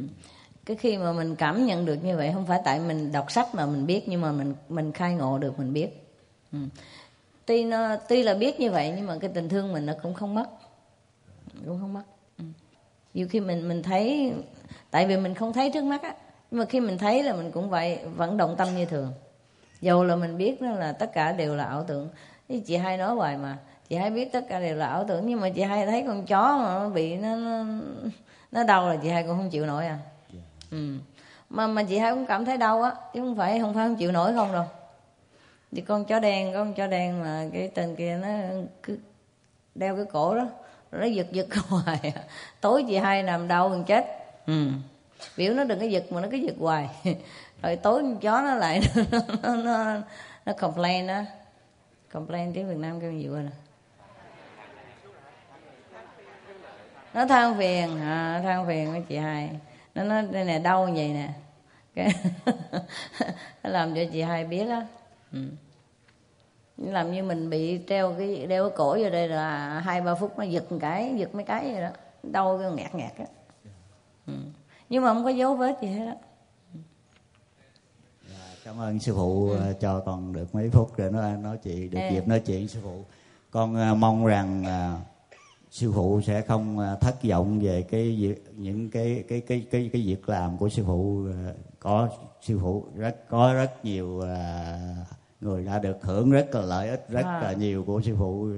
cái 0.65 0.77
khi 0.77 0.99
mà 0.99 1.13
mình 1.13 1.37
cảm 1.37 1.67
nhận 1.67 1.85
được 1.85 2.05
như 2.05 2.17
vậy 2.17 2.31
không 2.35 2.47
phải 2.47 2.61
tại 2.65 2.81
mình 2.81 3.13
đọc 3.13 3.31
sách 3.31 3.55
mà 3.55 3.67
mình 3.67 3.87
biết 3.87 4.09
nhưng 4.09 4.21
mà 4.21 4.33
mình 4.33 4.55
mình 4.69 4.93
khai 4.93 5.15
ngộ 5.15 5.39
được 5.39 5.59
mình 5.59 5.73
biết. 5.73 5.89
Ừ. 6.53 6.59
Tuy 7.47 7.65
nó 7.65 7.97
tuy 7.97 8.23
là 8.23 8.35
biết 8.35 8.61
như 8.61 8.71
vậy 8.71 8.93
nhưng 8.97 9.07
mà 9.07 9.19
cái 9.21 9.31
tình 9.35 9.49
thương 9.49 9.73
mình 9.73 9.87
nó 9.87 9.93
cũng 10.03 10.15
không 10.15 10.35
mất. 10.35 10.47
Cũng 11.67 11.81
không 11.81 11.93
mất. 11.93 12.03
Ừ. 12.39 12.45
nhiều 13.15 13.29
khi 13.29 13.41
mình 13.41 13.69
mình 13.69 13.83
thấy 13.83 14.33
tại 14.91 15.07
vì 15.07 15.17
mình 15.17 15.35
không 15.35 15.53
thấy 15.53 15.71
trước 15.75 15.85
mắt 15.85 16.03
á 16.03 16.15
nhưng 16.51 16.59
mà 16.59 16.65
khi 16.65 16.81
mình 16.81 16.99
thấy 16.99 17.23
là 17.23 17.33
mình 17.33 17.51
cũng 17.51 17.71
vậy 17.71 17.99
vẫn 18.17 18.37
động 18.37 18.55
tâm 18.59 18.77
như 18.77 18.85
thường 18.85 19.13
dầu 19.85 20.05
là 20.05 20.17
mình 20.17 20.39
biết 20.39 20.63
đó 20.63 20.69
là 20.71 20.93
tất 20.93 21.13
cả 21.13 21.33
đều 21.33 21.57
là 21.57 21.65
ảo 21.65 21.85
tưởng. 21.85 22.09
Thì 22.49 22.61
chị 22.61 22.77
hai 22.77 22.97
nói 22.97 23.15
hoài 23.15 23.37
mà. 23.37 23.59
Chị 23.89 23.97
hai 23.97 24.11
biết 24.11 24.33
tất 24.33 24.45
cả 24.49 24.61
đều 24.61 24.77
là 24.77 24.87
ảo 24.87 25.05
tưởng 25.09 25.27
nhưng 25.27 25.41
mà 25.41 25.49
chị 25.51 25.63
hai 25.63 25.87
thấy 25.87 26.05
con 26.07 26.27
chó 26.27 26.59
mà 26.59 26.79
nó 26.79 26.89
bị 26.89 27.17
nó 27.17 27.37
nó, 27.37 27.65
nó 28.53 28.65
đau 28.65 28.89
là 28.89 28.97
chị 29.03 29.09
hai 29.09 29.23
cũng 29.23 29.37
không 29.37 29.51
chịu 29.51 29.67
nổi 29.67 29.87
à. 29.87 29.99
Ừ. 30.71 30.97
mà 31.51 31.67
mà 31.67 31.83
chị 31.83 31.99
hai 31.99 32.15
cũng 32.15 32.27
cảm 32.27 32.45
thấy 32.45 32.57
đau 32.57 32.83
á 32.83 32.95
chứ 33.15 33.21
không 33.21 33.37
phải 33.37 33.61
không 33.61 33.75
phải 33.75 33.87
không 33.87 33.97
chịu 33.97 34.13
nổi 34.13 34.33
không 34.35 34.53
đâu. 34.53 34.65
Thì 35.73 35.81
con 35.81 36.05
chó 36.05 36.19
đen 36.19 36.53
con 36.55 36.75
chó 36.75 36.87
đen 36.87 37.21
mà 37.21 37.45
cái 37.53 37.69
tên 37.75 37.97
kia 37.97 38.19
nó 38.23 38.29
cứ 38.83 38.99
đeo 39.75 39.97
cái 39.97 40.05
cổ 40.13 40.37
đó 40.37 40.47
nó 40.93 41.07
giật 41.07 41.27
giật 41.33 41.47
hoài 41.69 42.13
à. 42.15 42.23
tối 42.61 42.85
chị 42.89 42.97
hai 42.97 43.23
nằm 43.23 43.49
đau 43.49 43.69
gần 43.69 43.85
chết. 43.85 44.07
Ừ. 44.47 44.67
biểu 45.37 45.55
nó 45.55 45.65
đừng 45.65 45.81
có 45.81 45.87
giật 45.87 46.13
mà 46.13 46.21
nó 46.21 46.29
cứ 46.31 46.37
giật 46.37 46.55
hoài. 46.59 46.89
rồi 47.65 47.77
tối 47.77 48.03
con 48.03 48.19
chó 48.21 48.43
nó 48.43 48.55
lại 48.55 48.81
nó 49.43 49.57
nó, 49.57 49.85
nó, 49.85 50.01
nó 50.47 50.53
complain 50.53 51.07
đó 51.07 51.23
complain 52.13 52.53
tiếng 52.53 52.69
việt 52.69 52.77
nam 52.77 53.01
kêu 53.01 53.13
gì 53.13 53.29
vậy 53.29 53.43
nè 53.43 53.51
nó 57.15 57.27
than 57.27 57.59
phiền 57.59 58.01
à, 58.01 58.41
than 58.45 58.67
phiền 58.67 58.93
với 58.93 59.03
chị 59.09 59.17
hai. 59.17 59.51
Nó 59.95 60.05
nói 60.05 60.23
đây 60.31 60.45
nè 60.45 60.59
đau 60.59 60.85
vậy 60.95 61.09
nè. 61.09 61.29
Cái 61.95 62.09
nó 63.63 63.71
làm 63.71 63.95
cho 63.95 64.01
chị 64.13 64.23
hai 64.23 64.45
biết 64.45 64.69
á. 64.69 64.87
Ừ. 65.33 65.39
làm 66.77 67.13
như 67.13 67.23
mình 67.23 67.51
bị 67.51 67.81
treo 67.89 68.15
cái 68.19 68.47
đeo 68.47 68.69
cái 68.69 68.77
cổ 68.77 68.99
vô 69.01 69.11
đây 69.11 69.29
là 69.29 69.81
hai 69.81 70.01
ba 70.01 70.15
phút 70.15 70.39
nó 70.39 70.45
giật 70.45 70.73
một 70.73 70.79
cái 70.81 71.15
giật 71.17 71.35
mấy 71.35 71.45
cái 71.45 71.73
vậy 71.73 71.83
đó. 71.83 71.91
Đau 72.23 72.59
cái 72.59 72.71
nghẹt 72.71 72.95
nghẹt 72.95 73.19
á. 73.19 73.25
Ừ. 74.27 74.33
nhưng 74.89 75.03
mà 75.03 75.15
không 75.15 75.25
có 75.25 75.31
dấu 75.31 75.55
vết 75.55 75.83
gì 75.83 75.89
hết 75.89 76.07
đó 76.07 76.15
cảm 78.65 78.81
ơn 78.81 78.99
sư 78.99 79.15
phụ 79.15 79.49
ừ. 79.51 79.57
Ờ, 79.57 79.73
cho 79.81 80.01
con 80.01 80.33
được 80.33 80.55
mấy 80.55 80.71
phút 80.71 80.93
để 80.97 81.11
nói 81.11 81.37
nói 81.37 81.59
chuyện 81.63 81.91
được 81.91 82.01
dịp 82.13 82.29
nói 82.29 82.41
chuyện 82.41 82.69
sư 82.69 82.81
phụ 82.83 83.05
con 83.51 83.93
uh, 83.93 83.99
mong 83.99 84.27
rằng 84.27 84.65
uh, 84.67 85.01
sư 85.71 85.93
phụ 85.95 86.21
sẽ 86.21 86.41
không 86.41 86.79
thất 87.01 87.25
vọng 87.25 87.61
về 87.61 87.83
cái 87.83 88.17
việc 88.21 88.45
những 88.57 88.91
cái 88.91 89.25
cái 89.29 89.41
cái 89.41 89.67
cái 89.71 89.91
cái 89.93 90.03
việc 90.03 90.29
làm 90.29 90.57
của 90.57 90.69
sư 90.69 90.83
phụ 90.87 91.27
có 91.79 92.09
sư 92.43 92.59
phụ 92.63 92.85
rất 92.97 93.29
có 93.29 93.55
rất 93.55 93.85
nhiều 93.85 94.23
người 95.41 95.65
đã 95.65 95.79
được 95.79 95.97
hưởng 96.03 96.31
rất 96.31 96.55
là 96.55 96.61
lợi 96.61 96.89
ích 96.89 97.07
rất 97.09 97.25
à. 97.25 97.41
là 97.41 97.53
nhiều 97.53 97.85
của 97.85 98.03
sư 98.03 98.17
phụ 98.19 98.49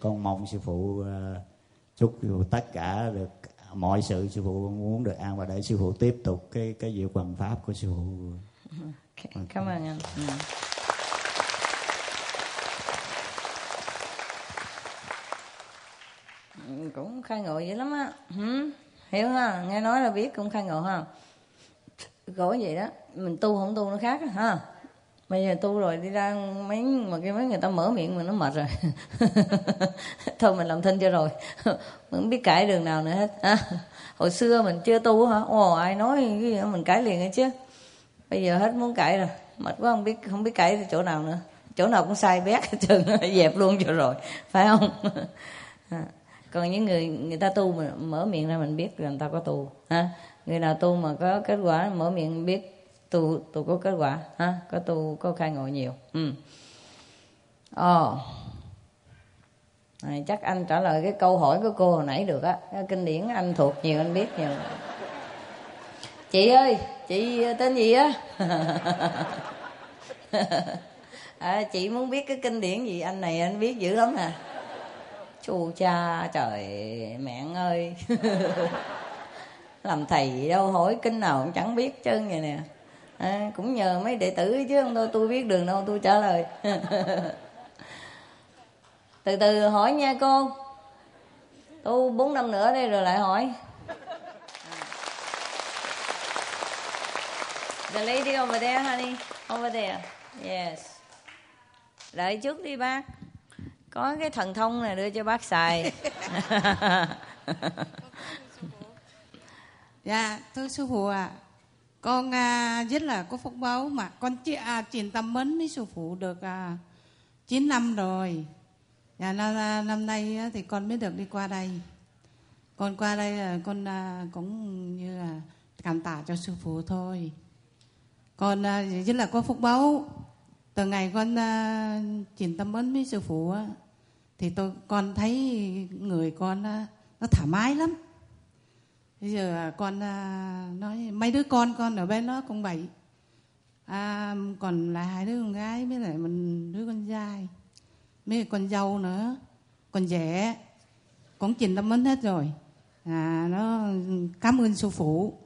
con 0.00 0.22
mong 0.22 0.46
sư 0.46 0.58
phụ 0.58 1.04
chúc 1.96 2.18
sư 2.22 2.28
phụ 2.36 2.44
tất 2.44 2.72
cả 2.72 3.10
được 3.10 3.30
mọi 3.74 4.02
sự 4.02 4.28
sư 4.28 4.42
phụ 4.44 4.68
muốn 4.68 5.04
được 5.04 5.16
an 5.18 5.36
và 5.36 5.44
để 5.44 5.62
sư 5.62 5.76
phụ 5.78 5.92
tiếp 5.92 6.16
tục 6.24 6.48
cái 6.52 6.74
cái 6.78 6.92
việc 6.92 7.14
bằng 7.14 7.34
pháp 7.36 7.66
của 7.66 7.72
sư 7.72 7.88
phụ 7.96 8.32
okay. 9.16 9.46
cảm 9.48 9.66
ơn 9.66 9.86
anh. 9.86 9.98
Ừ. 10.16 10.22
cũng 16.94 17.22
khai 17.22 17.40
ngộ 17.40 17.58
dữ 17.58 17.74
lắm 17.74 17.92
á. 17.92 18.12
Ừ. 18.38 18.70
hiểu 19.10 19.28
ha 19.28 19.64
nghe 19.68 19.80
nói 19.80 20.00
là 20.00 20.10
biết 20.10 20.34
cũng 20.36 20.50
khai 20.50 20.62
ngộ 20.62 20.80
ha. 20.80 21.04
Gỗ 22.26 22.56
vậy 22.60 22.76
đó 22.76 22.86
mình 23.14 23.36
tu 23.36 23.56
không 23.56 23.74
tu 23.74 23.90
nó 23.90 23.96
khác 24.00 24.20
ha. 24.34 24.58
Bây 25.28 25.44
giờ 25.44 25.54
tu 25.60 25.78
rồi 25.78 25.96
đi 25.96 26.10
ra 26.10 26.36
mấy 26.68 26.82
mà 26.82 27.18
cái 27.22 27.32
mấy 27.32 27.44
người 27.44 27.58
ta 27.58 27.68
mở 27.68 27.90
miệng 27.90 28.16
mà 28.16 28.22
nó 28.22 28.32
mệt 28.32 28.52
rồi. 28.54 28.66
Thôi 30.38 30.56
mình 30.56 30.66
làm 30.66 30.82
thân 30.82 30.98
cho 30.98 31.10
rồi. 31.10 31.28
Mình 32.10 32.20
không 32.20 32.30
biết 32.30 32.40
cãi 32.44 32.66
đường 32.66 32.84
nào 32.84 33.02
nữa 33.02 33.10
hết 33.10 33.30
à, 33.42 33.58
hồi 34.16 34.30
xưa 34.30 34.62
mình 34.62 34.80
chưa 34.84 34.98
tu 34.98 35.26
hả? 35.26 35.40
Ồ 35.48 35.74
ai 35.74 35.94
nói 35.94 36.16
cái 36.16 36.40
gì 36.40 36.60
mình 36.62 36.84
cãi 36.84 37.02
liền 37.02 37.20
ấy 37.20 37.30
chứ 37.34 37.50
bây 38.30 38.42
giờ 38.42 38.58
hết 38.58 38.74
muốn 38.74 38.94
cãi 38.94 39.18
rồi. 39.18 39.28
Mệt 39.58 39.74
quá 39.78 39.90
không 39.90 40.04
biết 40.04 40.18
không 40.30 40.42
biết 40.42 40.54
cãi 40.54 40.86
chỗ 40.90 41.02
nào 41.02 41.22
nữa. 41.22 41.38
Chỗ 41.76 41.86
nào 41.86 42.04
cũng 42.04 42.14
sai 42.14 42.40
bét 42.40 42.64
hết 42.64 42.78
trơn 42.80 43.04
dẹp 43.34 43.56
luôn 43.56 43.78
cho 43.84 43.92
rồi. 43.92 44.14
Phải 44.50 44.66
không? 44.66 44.90
À 45.90 46.02
còn 46.52 46.70
những 46.70 46.84
người 46.84 47.06
người 47.06 47.38
ta 47.38 47.50
tu 47.50 47.72
mà 47.72 47.90
mở 47.98 48.24
miệng 48.24 48.48
ra 48.48 48.58
mình 48.58 48.76
biết 48.76 49.00
là 49.00 49.08
người 49.08 49.18
ta 49.18 49.28
có 49.28 49.40
tu. 49.40 49.70
Ha? 49.90 50.10
Người 50.46 50.58
nào 50.58 50.74
tu 50.74 50.96
mà 50.96 51.14
có 51.20 51.40
kết 51.40 51.56
quả 51.56 51.90
mở 51.94 52.10
miệng 52.10 52.46
biết 52.46 52.88
tu 53.10 53.38
tu 53.52 53.64
có 53.64 53.78
kết 53.82 53.92
quả. 53.98 54.18
Ha? 54.36 54.54
Có 54.70 54.78
tu 54.78 55.16
có 55.20 55.32
khai 55.32 55.50
ngộ 55.50 55.66
nhiều. 55.66 55.92
Ừ. 56.12 56.32
Ồ. 57.76 58.12
Oh. 58.12 58.18
này, 60.02 60.24
chắc 60.26 60.42
anh 60.42 60.64
trả 60.68 60.80
lời 60.80 61.02
cái 61.02 61.12
câu 61.12 61.38
hỏi 61.38 61.58
của 61.62 61.72
cô 61.76 61.92
hồi 61.92 62.04
nãy 62.04 62.24
được 62.24 62.42
á. 62.42 62.58
Kinh 62.88 63.04
điển 63.04 63.28
anh 63.28 63.54
thuộc 63.54 63.74
nhiều 63.82 64.00
anh 64.00 64.14
biết 64.14 64.38
nhiều 64.38 64.50
chị 66.30 66.48
ơi 66.48 66.78
chị 67.08 67.46
tên 67.58 67.74
gì 67.74 67.92
á? 67.92 68.12
À, 71.38 71.62
chị 71.62 71.88
muốn 71.88 72.10
biết 72.10 72.26
cái 72.26 72.38
kinh 72.42 72.60
điển 72.60 72.84
gì? 72.84 73.00
Anh 73.00 73.20
này 73.20 73.40
anh 73.40 73.60
biết 73.60 73.78
dữ 73.78 73.94
lắm 73.94 74.16
à 74.16 74.32
chu 75.42 75.70
cha 75.76 76.28
trời 76.32 76.66
mẹ 77.20 77.44
ơi. 77.54 77.94
Làm 79.84 80.06
thầy 80.06 80.30
gì 80.30 80.48
đâu 80.48 80.72
hỏi 80.72 80.98
kinh 81.02 81.20
nào 81.20 81.40
cũng 81.44 81.52
chẳng 81.52 81.74
biết 81.74 82.04
chân 82.04 82.28
vậy 82.28 82.40
nè. 82.40 82.58
À, 83.18 83.50
cũng 83.56 83.74
nhờ 83.74 84.00
mấy 84.04 84.16
đệ 84.16 84.30
tử 84.30 84.64
chứ 84.68 84.82
không 84.82 84.94
tôi 84.94 85.08
tôi 85.12 85.28
biết 85.28 85.46
đường 85.46 85.66
đâu 85.66 85.82
tôi 85.86 85.98
trả 85.98 86.18
lời. 86.18 86.44
Từ 89.24 89.36
từ 89.36 89.68
hỏi 89.68 89.92
nha 89.92 90.14
cô. 90.20 90.50
Tu 91.82 92.10
bốn 92.10 92.34
năm 92.34 92.50
nữa 92.50 92.72
đây 92.72 92.88
rồi 92.88 93.02
lại 93.02 93.18
hỏi 93.18 93.52
The 97.92 98.04
lady 98.04 98.36
over 98.36 98.60
there, 98.60 98.82
honey. 98.82 99.16
Over 99.54 99.72
there. 99.72 99.98
Yes. 100.44 100.80
Đợi 102.12 102.36
chút 102.42 102.62
đi 102.62 102.76
bác. 102.76 103.02
Có 103.90 104.16
cái 104.20 104.30
thần 104.30 104.54
thông 104.54 104.82
này 104.82 104.96
đưa 104.96 105.10
cho 105.10 105.24
bác 105.24 105.44
xài. 105.44 105.92
Dạ 110.04 110.40
thưa 110.54 110.68
sư 110.68 110.86
phụ 110.88 111.06
ạ. 111.06 111.24
À, 111.24 111.36
con 112.00 112.34
à, 112.34 112.84
rất 112.90 113.02
là 113.02 113.22
có 113.22 113.36
phúc 113.36 113.54
báo 113.56 113.88
mà. 113.88 114.08
Con 114.08 114.36
chỉ 114.36 114.54
à, 114.54 114.84
truyền 114.92 115.10
tâm 115.10 115.32
mến 115.32 115.58
với 115.58 115.68
sư 115.68 115.84
phụ 115.94 116.14
được 116.14 116.42
à, 116.42 116.78
9 117.46 117.68
năm 117.68 117.96
rồi. 117.96 118.46
Dạ 119.18 119.32
năm, 119.32 119.56
à, 119.56 119.82
năm 119.82 120.06
nay 120.06 120.50
thì 120.54 120.62
con 120.62 120.88
mới 120.88 120.96
được 120.96 121.16
đi 121.16 121.24
qua 121.24 121.46
đây. 121.46 121.70
Con 122.76 122.96
qua 122.96 123.16
đây 123.16 123.32
là 123.32 123.58
con 123.64 123.88
à, 123.88 124.26
cũng 124.32 124.96
như 124.96 125.18
là 125.18 125.40
cảm 125.82 126.00
tạ 126.00 126.22
cho 126.26 126.36
sư 126.36 126.52
phụ 126.62 126.82
thôi 126.82 127.32
con 128.38 128.62
rất 128.62 129.14
à, 129.14 129.18
là 129.18 129.26
có 129.26 129.42
phúc 129.42 129.60
báo 129.60 130.10
từ 130.74 130.86
ngày 130.86 131.10
con 131.14 131.38
à, 131.38 132.02
chuyển 132.36 132.56
tâm 132.56 132.72
ấn 132.72 132.92
với 132.92 133.04
sư 133.04 133.20
phụ 133.20 133.54
thì 134.38 134.50
tôi 134.50 134.72
con 134.86 135.14
thấy 135.14 135.88
người 136.00 136.30
con 136.30 136.66
à, 136.66 136.86
nó 137.20 137.26
thoải 137.26 137.46
mái 137.46 137.74
lắm. 137.74 137.94
Bây 139.20 139.30
giờ 139.30 139.72
con 139.78 140.00
nói 140.80 141.10
mấy 141.12 141.30
đứa 141.30 141.42
con 141.42 141.74
con 141.78 141.96
ở 141.96 142.06
bên 142.06 142.26
nó 142.26 142.40
cũng 142.40 142.62
vậy. 142.62 142.88
À, 143.84 144.34
còn 144.58 144.92
là 144.92 145.02
hai 145.02 145.26
đứa 145.26 145.42
con 145.42 145.52
gái 145.52 145.86
với 145.86 145.98
lại 145.98 146.18
mình 146.18 146.72
đứa 146.72 146.86
con 146.86 147.08
trai 147.08 147.48
mấy 148.26 148.44
con 148.44 148.68
dâu 148.68 148.98
nữa 148.98 149.36
con 149.90 150.06
rẻ 150.06 150.56
cũng 151.38 151.54
trình 151.54 151.76
tâm 151.76 151.90
ấn 151.90 152.04
hết 152.04 152.22
rồi. 152.22 152.52
À 153.04 153.48
nó 153.50 153.88
cảm 154.40 154.58
ơn 154.60 154.74
sư 154.74 154.90
phụ. 154.90 155.38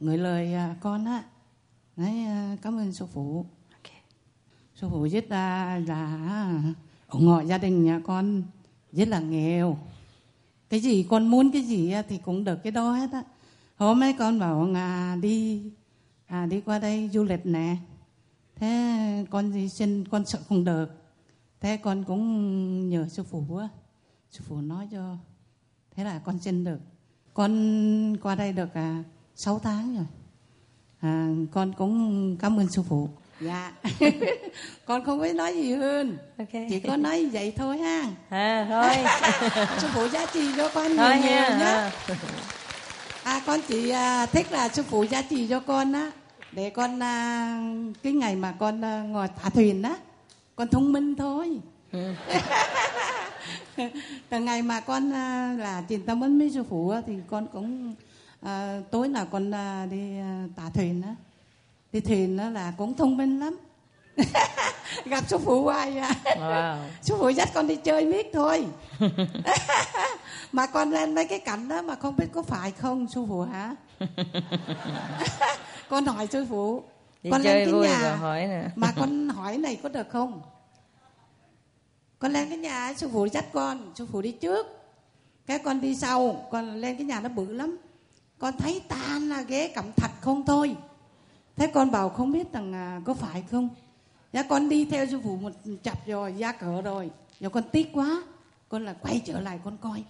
Người 0.00 0.18
lời 0.18 0.54
con 0.80 1.04
á 1.04 1.22
nói 1.96 2.12
cảm 2.62 2.76
ơn 2.76 2.92
sư 2.92 3.06
phụ. 3.06 3.46
Sư 4.74 4.88
phụ 4.90 5.08
rất 5.08 5.30
là, 5.30 5.78
là 5.78 6.62
ủng 7.08 7.26
hộ 7.26 7.40
gia 7.40 7.58
đình 7.58 7.84
nhà 7.84 8.00
con 8.04 8.42
rất 8.92 9.08
là 9.08 9.20
nghèo. 9.20 9.78
Cái 10.68 10.80
gì 10.80 11.06
con 11.10 11.28
muốn 11.28 11.50
cái 11.52 11.62
gì 11.62 11.94
thì 12.08 12.18
cũng 12.18 12.44
được 12.44 12.56
cái 12.62 12.72
đó 12.72 12.92
hết 12.92 13.12
á. 13.12 13.22
Hôm 13.76 14.00
mấy 14.00 14.12
con 14.18 14.38
bảo 14.38 14.68
à, 14.74 15.16
đi 15.22 15.62
à, 16.26 16.46
đi 16.46 16.60
qua 16.60 16.78
đây 16.78 17.10
du 17.12 17.24
lịch 17.24 17.46
nè. 17.46 17.76
Thế 18.56 19.26
con 19.30 19.52
gì 19.52 19.68
xin 19.68 20.08
con 20.08 20.26
sợ 20.26 20.38
không 20.48 20.64
được. 20.64 20.86
Thế 21.60 21.76
con 21.76 22.04
cũng 22.04 22.88
nhờ 22.88 23.08
sư 23.08 23.22
phụ 23.22 23.56
á. 23.56 23.68
Sư 24.30 24.44
phụ 24.48 24.60
nói 24.60 24.88
cho 24.90 25.16
thế 25.90 26.04
là 26.04 26.18
con 26.18 26.38
xin 26.38 26.64
được. 26.64 26.80
Con 27.34 28.16
qua 28.22 28.34
đây 28.34 28.52
được 28.52 28.74
à, 28.74 29.04
6 29.34 29.58
tháng 29.58 29.96
rồi 29.96 30.06
à, 31.02 31.28
con 31.52 31.72
cũng 31.78 32.36
cảm 32.40 32.56
ơn 32.56 32.68
sư 32.68 32.82
phụ. 32.88 33.08
Dạ. 33.40 33.72
Con 34.84 35.04
không 35.04 35.22
biết 35.22 35.34
nói 35.34 35.54
gì 35.54 35.74
hơn. 35.74 36.18
Okay. 36.38 36.66
chỉ 36.70 36.80
có 36.80 36.96
nói 36.96 37.26
vậy 37.32 37.52
thôi 37.56 37.78
ha. 37.78 38.04
À 38.28 38.66
thôi. 38.68 38.96
Sư 39.78 39.88
phụ 39.94 40.08
giá 40.08 40.26
trị 40.32 40.48
cho 40.56 40.68
con 40.74 40.96
thôi 40.96 41.14
nhiều, 41.14 41.22
nhiều 41.22 41.58
nhé 41.58 41.64
à. 41.64 41.92
à 43.22 43.40
con 43.46 43.60
chỉ 43.68 43.90
à, 43.90 44.26
thích 44.26 44.52
là 44.52 44.68
sư 44.68 44.82
phụ 44.82 45.04
giá 45.04 45.22
trị 45.22 45.46
cho 45.50 45.60
con 45.60 45.92
á. 45.92 46.10
Để 46.52 46.70
con 46.70 47.02
à, 47.02 47.56
cái 48.02 48.12
ngày 48.12 48.36
mà 48.36 48.52
con 48.58 48.84
à, 48.84 49.02
ngồi 49.02 49.28
thả 49.42 49.50
thuyền 49.50 49.82
á 49.82 49.96
con 50.56 50.68
thông 50.68 50.92
minh 50.92 51.14
thôi. 51.16 51.60
Ừ. 51.92 52.14
từ 54.28 54.40
ngày 54.40 54.62
mà 54.62 54.80
con 54.80 55.12
à, 55.12 55.56
là 55.58 55.82
truyền 55.88 56.02
tâm 56.02 56.20
ấn 56.20 56.38
với 56.38 56.50
sư 56.50 56.62
phụ 56.70 56.90
á, 56.90 57.02
thì 57.06 57.14
con 57.30 57.46
cũng 57.52 57.94
à, 58.42 58.80
tối 58.90 59.08
nào 59.08 59.26
con 59.30 59.54
à, 59.54 59.86
đi 59.90 60.18
à, 60.18 60.46
tả 60.56 60.70
thuyền 60.74 61.02
á. 61.02 61.14
Đi 61.92 62.00
thuyền 62.00 62.36
đó 62.36 62.50
là 62.50 62.72
cũng 62.76 62.94
thông 62.94 63.16
minh 63.16 63.40
lắm. 63.40 63.58
Gặp 65.04 65.24
chú 65.28 65.38
phụ 65.38 65.62
hoài 65.62 65.98
à? 65.98 66.14
Wow. 66.24 66.76
chú 67.04 67.16
phụ 67.18 67.28
dắt 67.28 67.48
con 67.54 67.66
đi 67.66 67.76
chơi 67.76 68.04
miết 68.04 68.26
thôi. 68.32 68.66
Mà 70.52 70.66
con 70.66 70.90
lên 70.90 71.14
mấy 71.14 71.24
cái 71.24 71.38
cảnh 71.38 71.68
đó 71.68 71.82
mà 71.82 71.94
không 71.94 72.16
biết 72.16 72.26
có 72.32 72.42
phải 72.42 72.70
không 72.70 73.06
sư 73.08 73.24
phụ 73.28 73.40
hả? 73.40 73.76
Con 75.88 76.04
hỏi 76.04 76.26
sư 76.26 76.46
phụ 76.50 76.82
đi 77.22 77.30
con 77.30 77.42
chơi 77.42 77.66
lên 77.66 77.82
cái 77.82 77.90
nhà 77.90 78.16
hỏi 78.16 78.46
nè. 78.46 78.64
mà 78.76 78.92
con 78.96 79.28
hỏi 79.28 79.58
này 79.58 79.80
có 79.82 79.88
được 79.88 80.06
không? 80.10 80.42
Con 82.18 82.32
lên 82.32 82.48
cái 82.48 82.58
nhà 82.58 82.94
sư 82.96 83.08
phụ 83.12 83.26
dắt 83.26 83.44
con. 83.52 83.92
Sư 83.94 84.06
phụ 84.12 84.22
đi 84.22 84.32
trước. 84.32 84.66
Cái 85.46 85.58
con 85.58 85.80
đi 85.80 85.96
sau. 85.96 86.48
Con 86.50 86.74
lên 86.74 86.96
cái 86.96 87.06
nhà 87.06 87.20
nó 87.20 87.28
bự 87.28 87.52
lắm 87.52 87.78
con 88.42 88.56
thấy 88.58 88.82
tan 88.88 89.28
là 89.28 89.42
ghế 89.42 89.68
cẩm 89.68 89.92
thạch 89.96 90.10
không 90.20 90.46
thôi. 90.46 90.76
Thế 91.56 91.66
con 91.66 91.90
bảo 91.90 92.08
không 92.08 92.32
biết 92.32 92.52
rằng 92.52 92.72
à, 92.74 93.00
có 93.04 93.14
phải 93.14 93.44
không? 93.50 93.68
Dạ 94.32 94.42
con 94.42 94.68
đi 94.68 94.84
theo 94.84 95.06
sư 95.06 95.20
phụ 95.24 95.36
một 95.36 95.52
chập 95.82 96.06
rồi 96.06 96.34
ra 96.38 96.52
cỡ 96.52 96.82
rồi. 96.82 97.10
Giờ 97.40 97.48
con 97.48 97.62
tiếc 97.72 97.88
quá. 97.92 98.22
Con 98.68 98.84
là 98.84 98.92
quay 98.92 99.20
trở 99.26 99.40
lại 99.40 99.58
con 99.64 99.76
coi. 99.76 100.04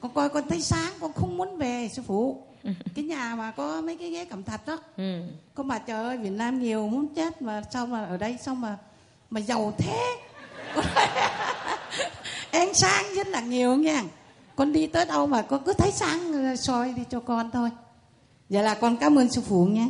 Con 0.00 0.14
coi 0.14 0.28
con 0.28 0.48
thấy 0.48 0.62
sáng 0.62 0.92
con 1.00 1.12
không 1.12 1.36
muốn 1.36 1.56
về 1.56 1.88
sư 1.92 2.02
phụ. 2.06 2.42
Cái 2.94 3.04
nhà 3.04 3.34
mà 3.36 3.50
có 3.50 3.80
mấy 3.80 3.96
cái 3.96 4.10
ghế 4.10 4.24
cẩm 4.24 4.42
thạch 4.42 4.66
đó. 4.66 4.78
Ừ. 4.96 5.22
con 5.54 5.68
bà 5.68 5.78
trời 5.78 6.04
ơi 6.04 6.18
Việt 6.18 6.30
Nam 6.30 6.60
nhiều 6.60 6.88
muốn 6.88 7.14
chết 7.14 7.42
mà 7.42 7.62
sao 7.72 7.86
mà 7.86 8.04
ở 8.04 8.16
đây 8.16 8.36
sao 8.42 8.54
mà 8.54 8.78
mà 9.30 9.40
giàu 9.40 9.74
thế? 9.78 10.16
Ánh 12.50 12.74
sáng 12.74 13.04
rất 13.14 13.26
là 13.26 13.40
nhiều 13.40 13.76
nha 13.76 14.02
con 14.60 14.72
đi 14.72 14.86
tới 14.86 15.04
đâu 15.04 15.26
mà 15.26 15.42
con 15.42 15.64
cứ 15.64 15.72
thấy 15.72 15.92
sáng 15.92 16.32
ờ, 16.32 16.56
soi 16.56 16.92
đi 16.92 17.02
cho 17.10 17.20
con 17.20 17.50
thôi. 17.50 17.70
Vậy 18.48 18.62
là 18.62 18.74
con 18.74 18.96
cảm 18.96 19.18
ơn 19.18 19.28
sư 19.28 19.42
phụ 19.48 19.64
nha 19.64 19.86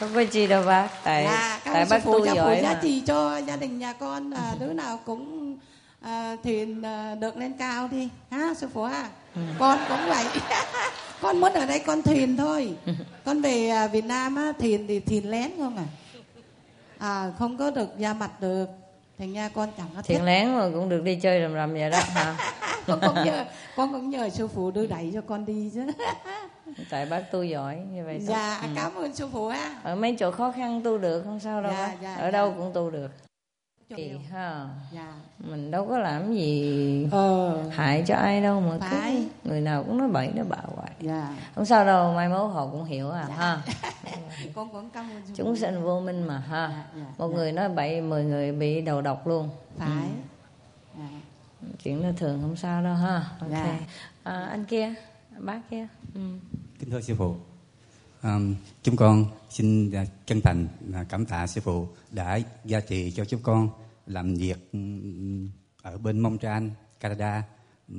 không 0.00 0.14
có 0.14 0.20
gì 0.20 0.46
đâu 0.46 0.64
bác. 0.66 0.88
Tại 1.04 1.28
cảm 1.64 1.74
tại 1.74 1.86
bác 1.90 2.04
tu 2.04 2.26
giỏi 2.26 2.60
giá 2.62 2.74
trì 2.82 3.00
cho 3.00 3.38
gia 3.38 3.56
đình 3.56 3.78
nhà 3.78 3.92
con 3.92 4.30
à, 4.30 4.54
đứa 4.58 4.72
nào 4.72 5.00
cũng 5.04 5.56
à, 6.00 6.36
thuyền 6.44 6.82
à, 6.82 7.14
được 7.14 7.36
lên 7.36 7.52
cao 7.58 7.88
đi. 7.88 8.08
Ha 8.30 8.54
sư 8.54 8.68
phụ 8.74 8.84
ha. 8.84 9.08
Ừ. 9.34 9.40
con 9.58 9.78
cũng 9.88 10.08
vậy. 10.08 10.24
Con 11.20 11.40
muốn 11.40 11.52
ở 11.52 11.66
đây 11.66 11.78
con 11.78 12.02
thuyền 12.02 12.36
thôi. 12.36 12.74
Con 13.24 13.40
về 13.40 13.68
à, 13.68 13.86
Việt 13.86 14.04
Nam 14.04 14.36
á, 14.36 14.52
thuyền 14.58 14.86
thì 14.88 15.00
thuyền 15.00 15.30
lén 15.30 15.50
không 15.58 15.76
à? 15.76 15.84
À 16.98 17.32
không 17.38 17.58
có 17.58 17.70
được 17.70 17.98
ra 17.98 18.12
mặt 18.14 18.40
được 18.40 18.83
thành 19.18 19.34
ra 19.34 19.48
con 19.54 19.68
chẳng 19.76 19.86
có 19.96 20.02
thích 20.02 20.06
thiện 20.16 20.24
lén 20.24 20.54
mà 20.54 20.68
cũng 20.74 20.88
được 20.88 21.02
đi 21.02 21.14
chơi 21.16 21.40
rầm 21.42 21.54
rầm 21.54 21.72
vậy 21.72 21.90
đó 21.90 21.98
hả 22.06 22.36
con 22.86 23.00
cũng 23.00 23.24
nhờ 23.24 23.44
con 23.76 23.92
cũng 23.92 24.10
nhờ 24.10 24.28
sư 24.30 24.48
phụ 24.48 24.70
đưa 24.70 24.86
đẩy 24.86 25.10
cho 25.14 25.20
con 25.20 25.46
đi 25.46 25.70
chứ 25.74 25.86
tại 26.90 27.06
bác 27.06 27.20
tu 27.32 27.42
giỏi 27.42 27.76
như 27.92 28.04
vậy 28.04 28.18
dạ 28.20 28.58
Ừ. 28.62 28.68
cảm 28.76 28.94
ơn 28.94 29.14
sư 29.14 29.28
phụ 29.32 29.48
ha 29.48 29.80
ở 29.82 29.94
mấy 29.96 30.16
chỗ 30.18 30.30
khó 30.30 30.52
khăn 30.56 30.82
tu 30.84 30.98
được 30.98 31.22
không 31.22 31.40
sao 31.40 31.62
đâu 31.62 31.72
Dạ, 31.72 31.86
bác. 31.86 31.94
dạ, 32.02 32.14
ở 32.14 32.24
dạ. 32.24 32.30
đâu 32.30 32.54
cũng 32.58 32.70
tu 32.74 32.90
được 32.90 33.08
Yêu. 33.96 34.18
ha. 34.30 34.68
Dạ. 34.92 35.14
Mình 35.38 35.70
đâu 35.70 35.86
có 35.88 35.98
làm 35.98 36.34
gì 36.34 37.08
ờ. 37.10 37.62
hại 37.70 38.04
cho 38.06 38.14
ai 38.14 38.42
đâu 38.42 38.60
mà 38.60 38.72
cứ 38.72 38.96
Phải. 38.96 39.26
người 39.44 39.60
nào 39.60 39.84
cũng 39.84 39.98
nói 39.98 40.08
bậy 40.08 40.32
nói 40.34 40.44
bạo 40.44 40.72
hoài. 40.76 40.90
Dạ. 41.00 41.36
Không 41.54 41.64
sao 41.64 41.84
đâu 41.84 42.14
mai 42.14 42.28
mốt 42.28 42.52
họ 42.54 42.66
cũng 42.66 42.84
hiểu 42.84 43.10
à 43.10 43.28
ha. 43.36 43.62
Con 44.54 44.72
cũng 44.72 44.90
cảm 44.90 45.10
ơn 45.10 45.22
chúng 45.34 45.56
sinh 45.56 45.82
vô 45.82 46.00
minh 46.00 46.26
mà 46.26 46.38
ha. 46.38 46.68
Dạ, 46.68 46.84
dạ, 46.96 47.06
một 47.18 47.28
dạ. 47.28 47.36
người 47.36 47.52
nói 47.52 47.68
bậy 47.68 48.00
mười 48.00 48.24
người 48.24 48.52
bị 48.52 48.80
đầu 48.80 49.02
độc 49.02 49.26
luôn. 49.26 49.48
Phải. 49.78 50.08
Dạ. 50.98 51.08
chuyện 51.84 52.02
đó 52.02 52.08
thường 52.16 52.38
không 52.42 52.56
sao 52.56 52.82
đâu 52.82 52.94
ha. 52.94 53.24
Ok. 53.40 53.50
Dạ. 53.50 53.78
à, 54.22 54.46
anh 54.50 54.64
kia 54.64 54.94
bác 55.38 55.60
kia. 55.70 55.86
Ừ. 56.14 56.20
Kính 56.78 56.90
thưa 56.90 57.00
sư 57.00 57.14
phụ, 57.18 57.36
um, 58.22 58.54
chúng 58.82 58.96
con 58.96 59.24
xin 59.50 59.92
chân 60.26 60.40
thành 60.40 60.68
cảm 61.08 61.26
tạ 61.26 61.46
sư 61.46 61.60
phụ 61.60 61.88
đã 62.10 62.38
gia 62.64 62.80
trì 62.80 63.10
cho 63.10 63.24
chúng 63.24 63.40
con 63.42 63.68
làm 64.06 64.34
việc 64.34 64.72
ừ, 64.72 64.78
ở 65.82 65.98
bên 65.98 66.20
Montreal, 66.20 66.66
Canada 67.00 67.42
ừ, 67.88 67.94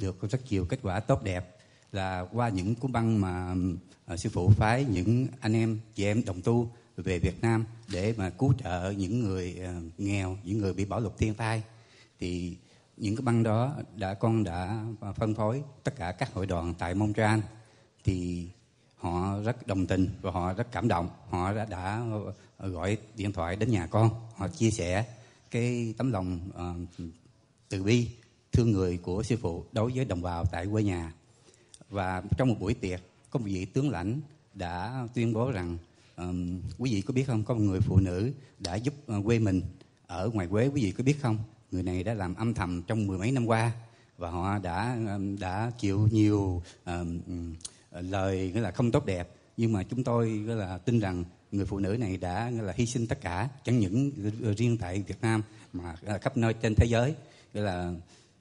được 0.00 0.30
rất 0.30 0.40
nhiều 0.50 0.64
kết 0.64 0.78
quả 0.82 1.00
tốt 1.00 1.22
đẹp. 1.22 1.56
Là 1.92 2.26
qua 2.32 2.48
những 2.48 2.74
cuốn 2.74 2.92
băng 2.92 3.20
mà 3.20 3.54
ừ, 4.06 4.16
sư 4.16 4.30
phụ 4.32 4.50
phái 4.50 4.84
những 4.84 5.26
anh 5.40 5.52
em 5.52 5.80
chị 5.94 6.04
em 6.04 6.24
đồng 6.24 6.42
tu 6.42 6.70
về 6.96 7.18
Việt 7.18 7.42
Nam 7.42 7.64
để 7.92 8.14
mà 8.16 8.30
cứu 8.30 8.52
trợ 8.52 8.94
những 8.96 9.20
người 9.20 9.58
nghèo, 9.98 10.36
những 10.44 10.58
người 10.58 10.74
bị 10.74 10.84
bỏ 10.84 10.98
lục 10.98 11.18
thiên 11.18 11.34
tai. 11.34 11.62
Thì 12.18 12.56
những 12.96 13.16
cái 13.16 13.22
băng 13.22 13.42
đó 13.42 13.76
đã 13.96 14.14
con 14.14 14.44
đã 14.44 14.84
phân 15.16 15.34
phối 15.34 15.62
tất 15.84 15.96
cả 15.96 16.12
các 16.12 16.32
hội 16.34 16.46
đoàn 16.46 16.74
tại 16.78 16.94
Montreal 16.94 17.40
thì 18.04 18.48
họ 18.96 19.40
rất 19.40 19.66
đồng 19.66 19.86
tình 19.86 20.08
và 20.22 20.30
họ 20.30 20.52
rất 20.52 20.72
cảm 20.72 20.88
động. 20.88 21.08
Họ 21.30 21.52
đã, 21.52 21.64
đã 21.64 22.04
gọi 22.58 22.98
điện 23.16 23.32
thoại 23.32 23.56
đến 23.56 23.70
nhà 23.70 23.86
con. 23.86 24.10
Họ 24.36 24.48
chia 24.48 24.70
sẻ 24.70 25.04
cái 25.50 25.94
tấm 25.98 26.12
lòng 26.12 26.40
uh, 26.48 27.00
từ 27.68 27.82
bi 27.82 28.08
thương 28.52 28.72
người 28.72 28.98
của 28.98 29.22
sư 29.22 29.36
phụ 29.40 29.64
đối 29.72 29.92
với 29.94 30.04
đồng 30.04 30.22
bào 30.22 30.44
tại 30.44 30.66
quê 30.72 30.82
nhà. 30.82 31.12
Và 31.90 32.22
trong 32.38 32.48
một 32.48 32.56
buổi 32.60 32.74
tiệc 32.74 33.00
có 33.30 33.38
một 33.38 33.46
vị 33.48 33.64
tướng 33.64 33.90
lãnh 33.90 34.20
đã 34.54 35.06
tuyên 35.14 35.32
bố 35.32 35.50
rằng 35.50 35.78
um, 36.16 36.60
quý 36.78 36.94
vị 36.94 37.02
có 37.02 37.14
biết 37.14 37.24
không 37.26 37.44
có 37.44 37.54
một 37.54 37.60
người 37.60 37.80
phụ 37.80 38.00
nữ 38.00 38.32
đã 38.58 38.74
giúp 38.74 38.94
uh, 39.18 39.24
quê 39.24 39.38
mình 39.38 39.62
ở 40.06 40.30
ngoài 40.34 40.48
quế 40.50 40.66
quý 40.68 40.82
vị 40.84 40.92
có 40.92 41.04
biết 41.04 41.16
không 41.22 41.38
người 41.70 41.82
này 41.82 42.04
đã 42.04 42.14
làm 42.14 42.34
âm 42.34 42.54
thầm 42.54 42.82
trong 42.82 43.06
mười 43.06 43.18
mấy 43.18 43.32
năm 43.32 43.46
qua 43.46 43.72
và 44.18 44.30
họ 44.30 44.58
đã 44.58 44.98
um, 45.14 45.38
đã 45.38 45.72
chịu 45.78 46.08
nhiều 46.12 46.62
um, 46.84 47.20
lời 47.90 48.50
nghĩa 48.54 48.60
là 48.60 48.70
không 48.70 48.90
tốt 48.90 49.06
đẹp. 49.06 49.28
Nhưng 49.56 49.72
mà 49.72 49.82
chúng 49.82 50.04
tôi 50.04 50.30
nghĩa 50.30 50.54
là 50.54 50.78
tin 50.78 51.00
rằng 51.00 51.24
người 51.52 51.66
phụ 51.66 51.78
nữ 51.78 51.96
này 52.00 52.16
đã 52.16 52.50
là 52.50 52.72
hy 52.76 52.86
sinh 52.86 53.06
tất 53.06 53.20
cả 53.20 53.48
chẳng 53.64 53.78
những 53.78 54.10
riêng 54.56 54.78
tại 54.78 55.04
Việt 55.06 55.18
Nam 55.22 55.42
mà 55.72 55.94
khắp 56.20 56.36
nơi 56.36 56.54
trên 56.54 56.74
thế 56.74 56.86
giới. 56.86 57.14
Nghĩa 57.54 57.60
là 57.60 57.92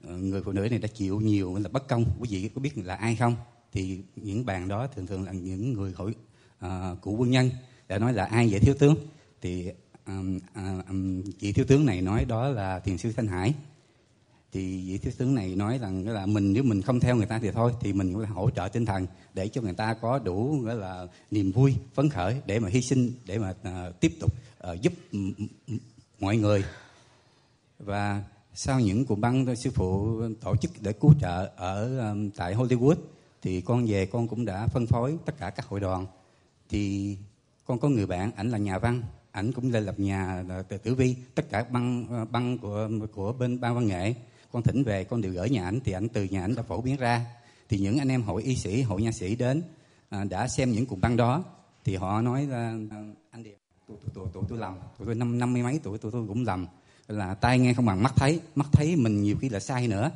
ờ, 0.07 0.17
người 0.17 0.41
phụ 0.41 0.51
nữ 0.51 0.67
này 0.69 0.79
đã 0.79 0.87
chịu 0.87 1.19
nhiều 1.19 1.55
là 1.55 1.69
bất 1.69 1.87
công. 1.87 2.05
Quý 2.19 2.27
vị 2.31 2.49
có 2.55 2.61
biết 2.61 2.77
là 2.77 2.95
ai 2.95 3.15
không? 3.15 3.35
Thì 3.71 3.99
những 4.15 4.45
bàn 4.45 4.67
đó 4.67 4.87
thường 4.87 5.07
thường 5.07 5.23
là 5.23 5.31
những 5.31 5.73
người 5.73 5.91
hội 5.95 6.15
ờ, 6.59 6.91
uh, 6.91 7.01
cụ 7.01 7.15
quân 7.19 7.31
nhân. 7.31 7.49
Đã 7.87 7.97
nói 7.99 8.13
là 8.13 8.25
ai 8.25 8.47
vậy 8.51 8.59
thiếu 8.59 8.75
tướng? 8.79 8.95
Thì 9.41 9.71
um, 10.05 10.37
uh, 10.37 10.87
um, 10.87 11.21
vị 11.39 11.51
thiếu 11.51 11.65
tướng 11.67 11.85
này 11.85 12.01
nói 12.01 12.25
đó 12.25 12.47
là 12.47 12.79
thiền 12.79 12.97
sư 12.97 13.11
thanh 13.15 13.27
hải 13.27 13.53
thì 14.55 14.81
vị 14.85 14.97
thiếu 14.97 15.13
tướng 15.17 15.35
này 15.35 15.55
nói 15.55 15.77
rằng 15.77 16.07
là 16.07 16.25
mình 16.25 16.53
nếu 16.53 16.63
mình 16.63 16.81
không 16.81 16.99
theo 16.99 17.15
người 17.15 17.25
ta 17.25 17.39
thì 17.39 17.51
thôi 17.51 17.71
thì 17.81 17.93
mình 17.93 18.13
cũng 18.13 18.25
hỗ 18.25 18.49
trợ 18.49 18.67
tinh 18.67 18.85
thần 18.85 19.07
để 19.33 19.47
cho 19.47 19.61
người 19.61 19.73
ta 19.73 19.93
có 19.93 20.19
đủ 20.19 20.59
nghĩa 20.63 20.73
là 20.73 21.07
niềm 21.31 21.51
vui 21.51 21.75
phấn 21.93 22.09
khởi 22.09 22.41
để 22.45 22.59
mà 22.59 22.69
hy 22.69 22.81
sinh 22.81 23.11
để 23.25 23.37
mà 23.37 23.49
uh, 23.49 23.99
tiếp 23.99 24.11
tục 24.19 24.33
uh, 24.71 24.81
giúp 24.81 24.93
m- 25.11 25.33
m- 25.67 25.77
mọi 26.19 26.37
người. 26.37 26.63
Và 27.79 28.23
sau 28.53 28.79
những 28.79 29.05
cuộc 29.05 29.15
băng 29.15 29.55
sư 29.55 29.71
phụ 29.73 30.21
tổ 30.41 30.55
chức 30.55 30.71
để 30.81 30.93
cứu 30.93 31.13
trợ 31.21 31.51
ở 31.55 32.09
um, 32.09 32.29
tại 32.29 32.55
Hollywood 32.55 32.95
thì 33.41 33.61
con 33.61 33.85
về 33.85 34.05
con 34.05 34.27
cũng 34.27 34.45
đã 34.45 34.67
phân 34.67 34.87
phối 34.87 35.17
tất 35.25 35.37
cả 35.39 35.49
các 35.49 35.65
hội 35.65 35.79
đoàn. 35.79 36.05
Thì 36.69 37.15
con 37.65 37.79
có 37.79 37.89
người 37.89 38.05
bạn 38.05 38.31
ảnh 38.35 38.49
là 38.49 38.57
nhà 38.57 38.79
văn 38.79 39.01
ảnh 39.31 39.51
cũng 39.51 39.71
lên 39.71 39.83
lập 39.83 39.99
nhà 39.99 40.43
từ 40.69 40.77
tử 40.77 40.95
vi. 40.95 41.15
Tất 41.35 41.49
cả 41.49 41.63
băng 41.63 42.05
ờ, 42.09 42.25
băng 42.25 42.57
của 42.57 42.89
của 43.13 43.33
bên 43.33 43.59
ban 43.59 43.75
văn 43.75 43.87
nghệ 43.87 44.13
con 44.55 44.63
thỉnh 44.63 44.83
về 44.83 45.03
con 45.03 45.21
đều 45.21 45.33
gửi 45.33 45.49
nhà 45.49 45.63
ảnh 45.63 45.79
thì 45.85 45.91
ảnh 45.91 46.09
từ 46.09 46.23
nhà 46.23 46.41
ảnh 46.41 46.55
đã 46.55 46.63
phổ 46.63 46.81
biến 46.81 46.95
ra. 46.97 47.25
Thì 47.69 47.79
những 47.79 47.97
anh 47.97 48.07
em 48.07 48.23
hội 48.23 48.43
y 48.43 48.55
sĩ 48.55 48.81
hội 48.81 49.01
nha 49.01 49.11
sĩ 49.11 49.35
đến 49.35 49.63
à, 50.09 50.23
đã 50.23 50.47
xem 50.47 50.71
những 50.71 50.85
cuộc 50.85 50.99
băng 51.01 51.17
đó 51.17 51.43
thì 51.83 51.95
họ 51.95 52.21
nói 52.21 52.45
là 52.45 52.73
à, 52.91 53.03
anh 53.31 53.43
điệp 53.43 53.57
tụi 53.87 53.97
tôi 54.01 54.09
tôi 54.13 54.27
tụi 54.33 54.43
tôi 54.49 54.57
lầm. 54.59 54.73
Tụi 54.97 55.05
tôi 55.05 55.15
năm 55.15 55.39
năm 55.39 55.53
mươi 55.53 55.63
mấy 55.63 55.79
tuổi 55.83 55.97
tụi 55.97 56.11
tôi 56.11 56.27
cũng 56.27 56.43
lầm. 56.43 56.67
Là 57.07 57.33
tai 57.33 57.59
nghe 57.59 57.73
không 57.73 57.85
bằng 57.85 58.03
mắt 58.03 58.13
thấy 58.15 58.39
mắt 58.55 58.67
thấy 58.71 58.95
mình 58.95 59.23
nhiều 59.23 59.35
khi 59.41 59.49
là 59.49 59.59
sai 59.59 59.87
nữa 59.87 60.11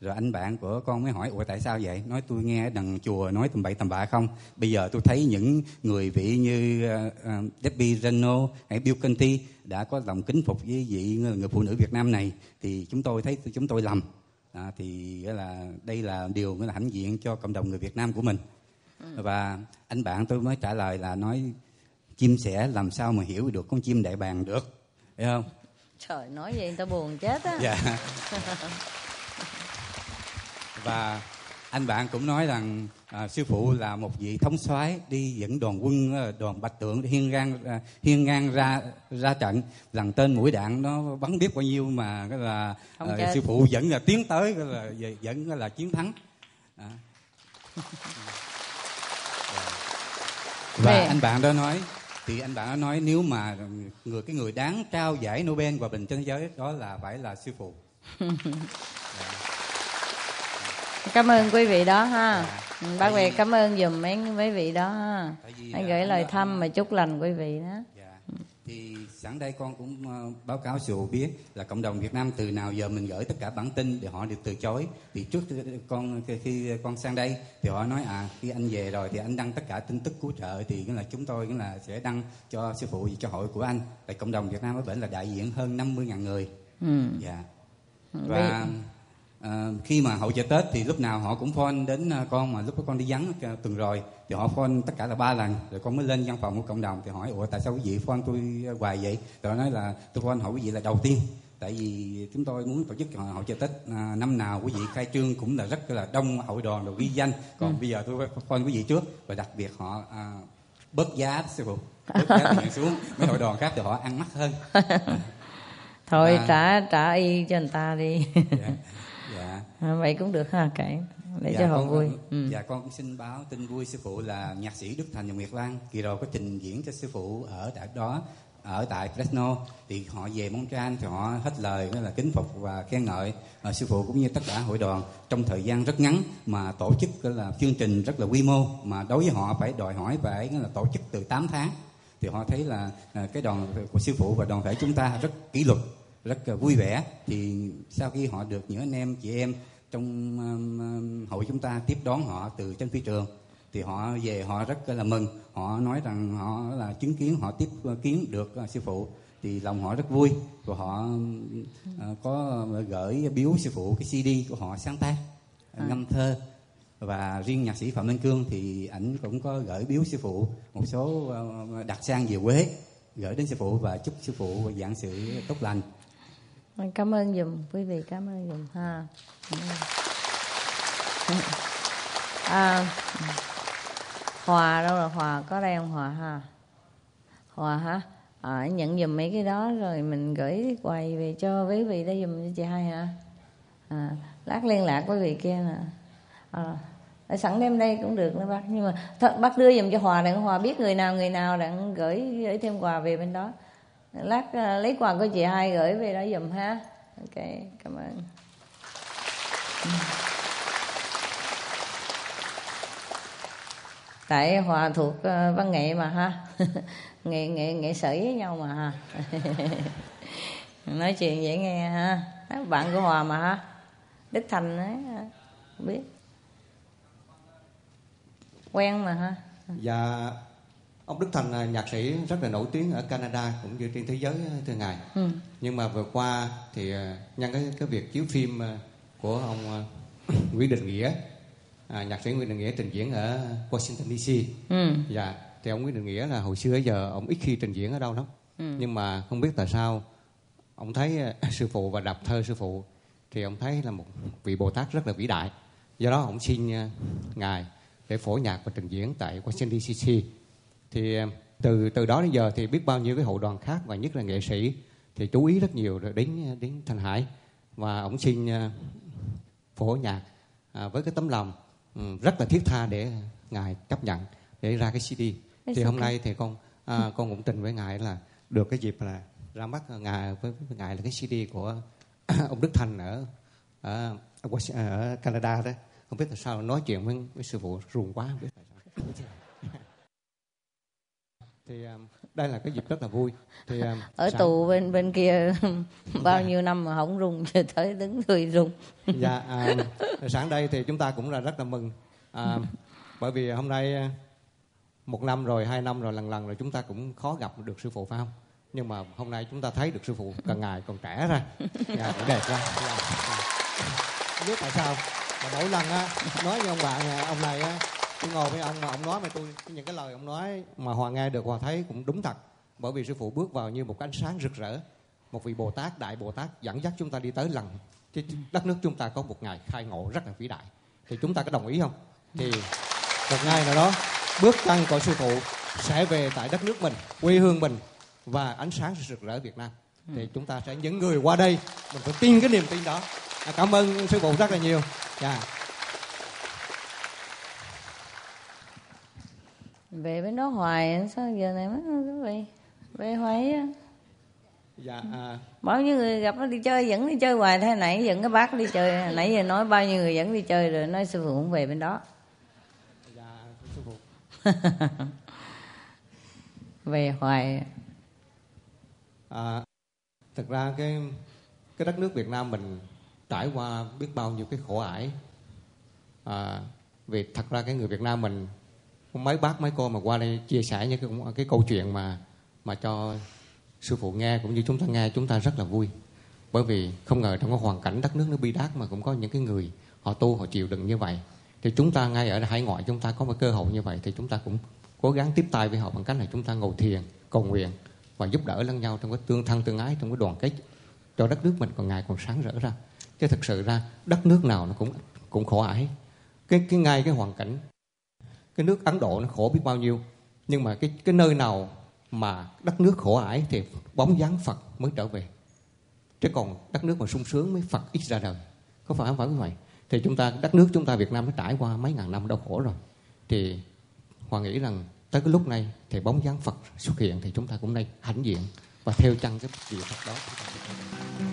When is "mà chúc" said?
66.60-66.92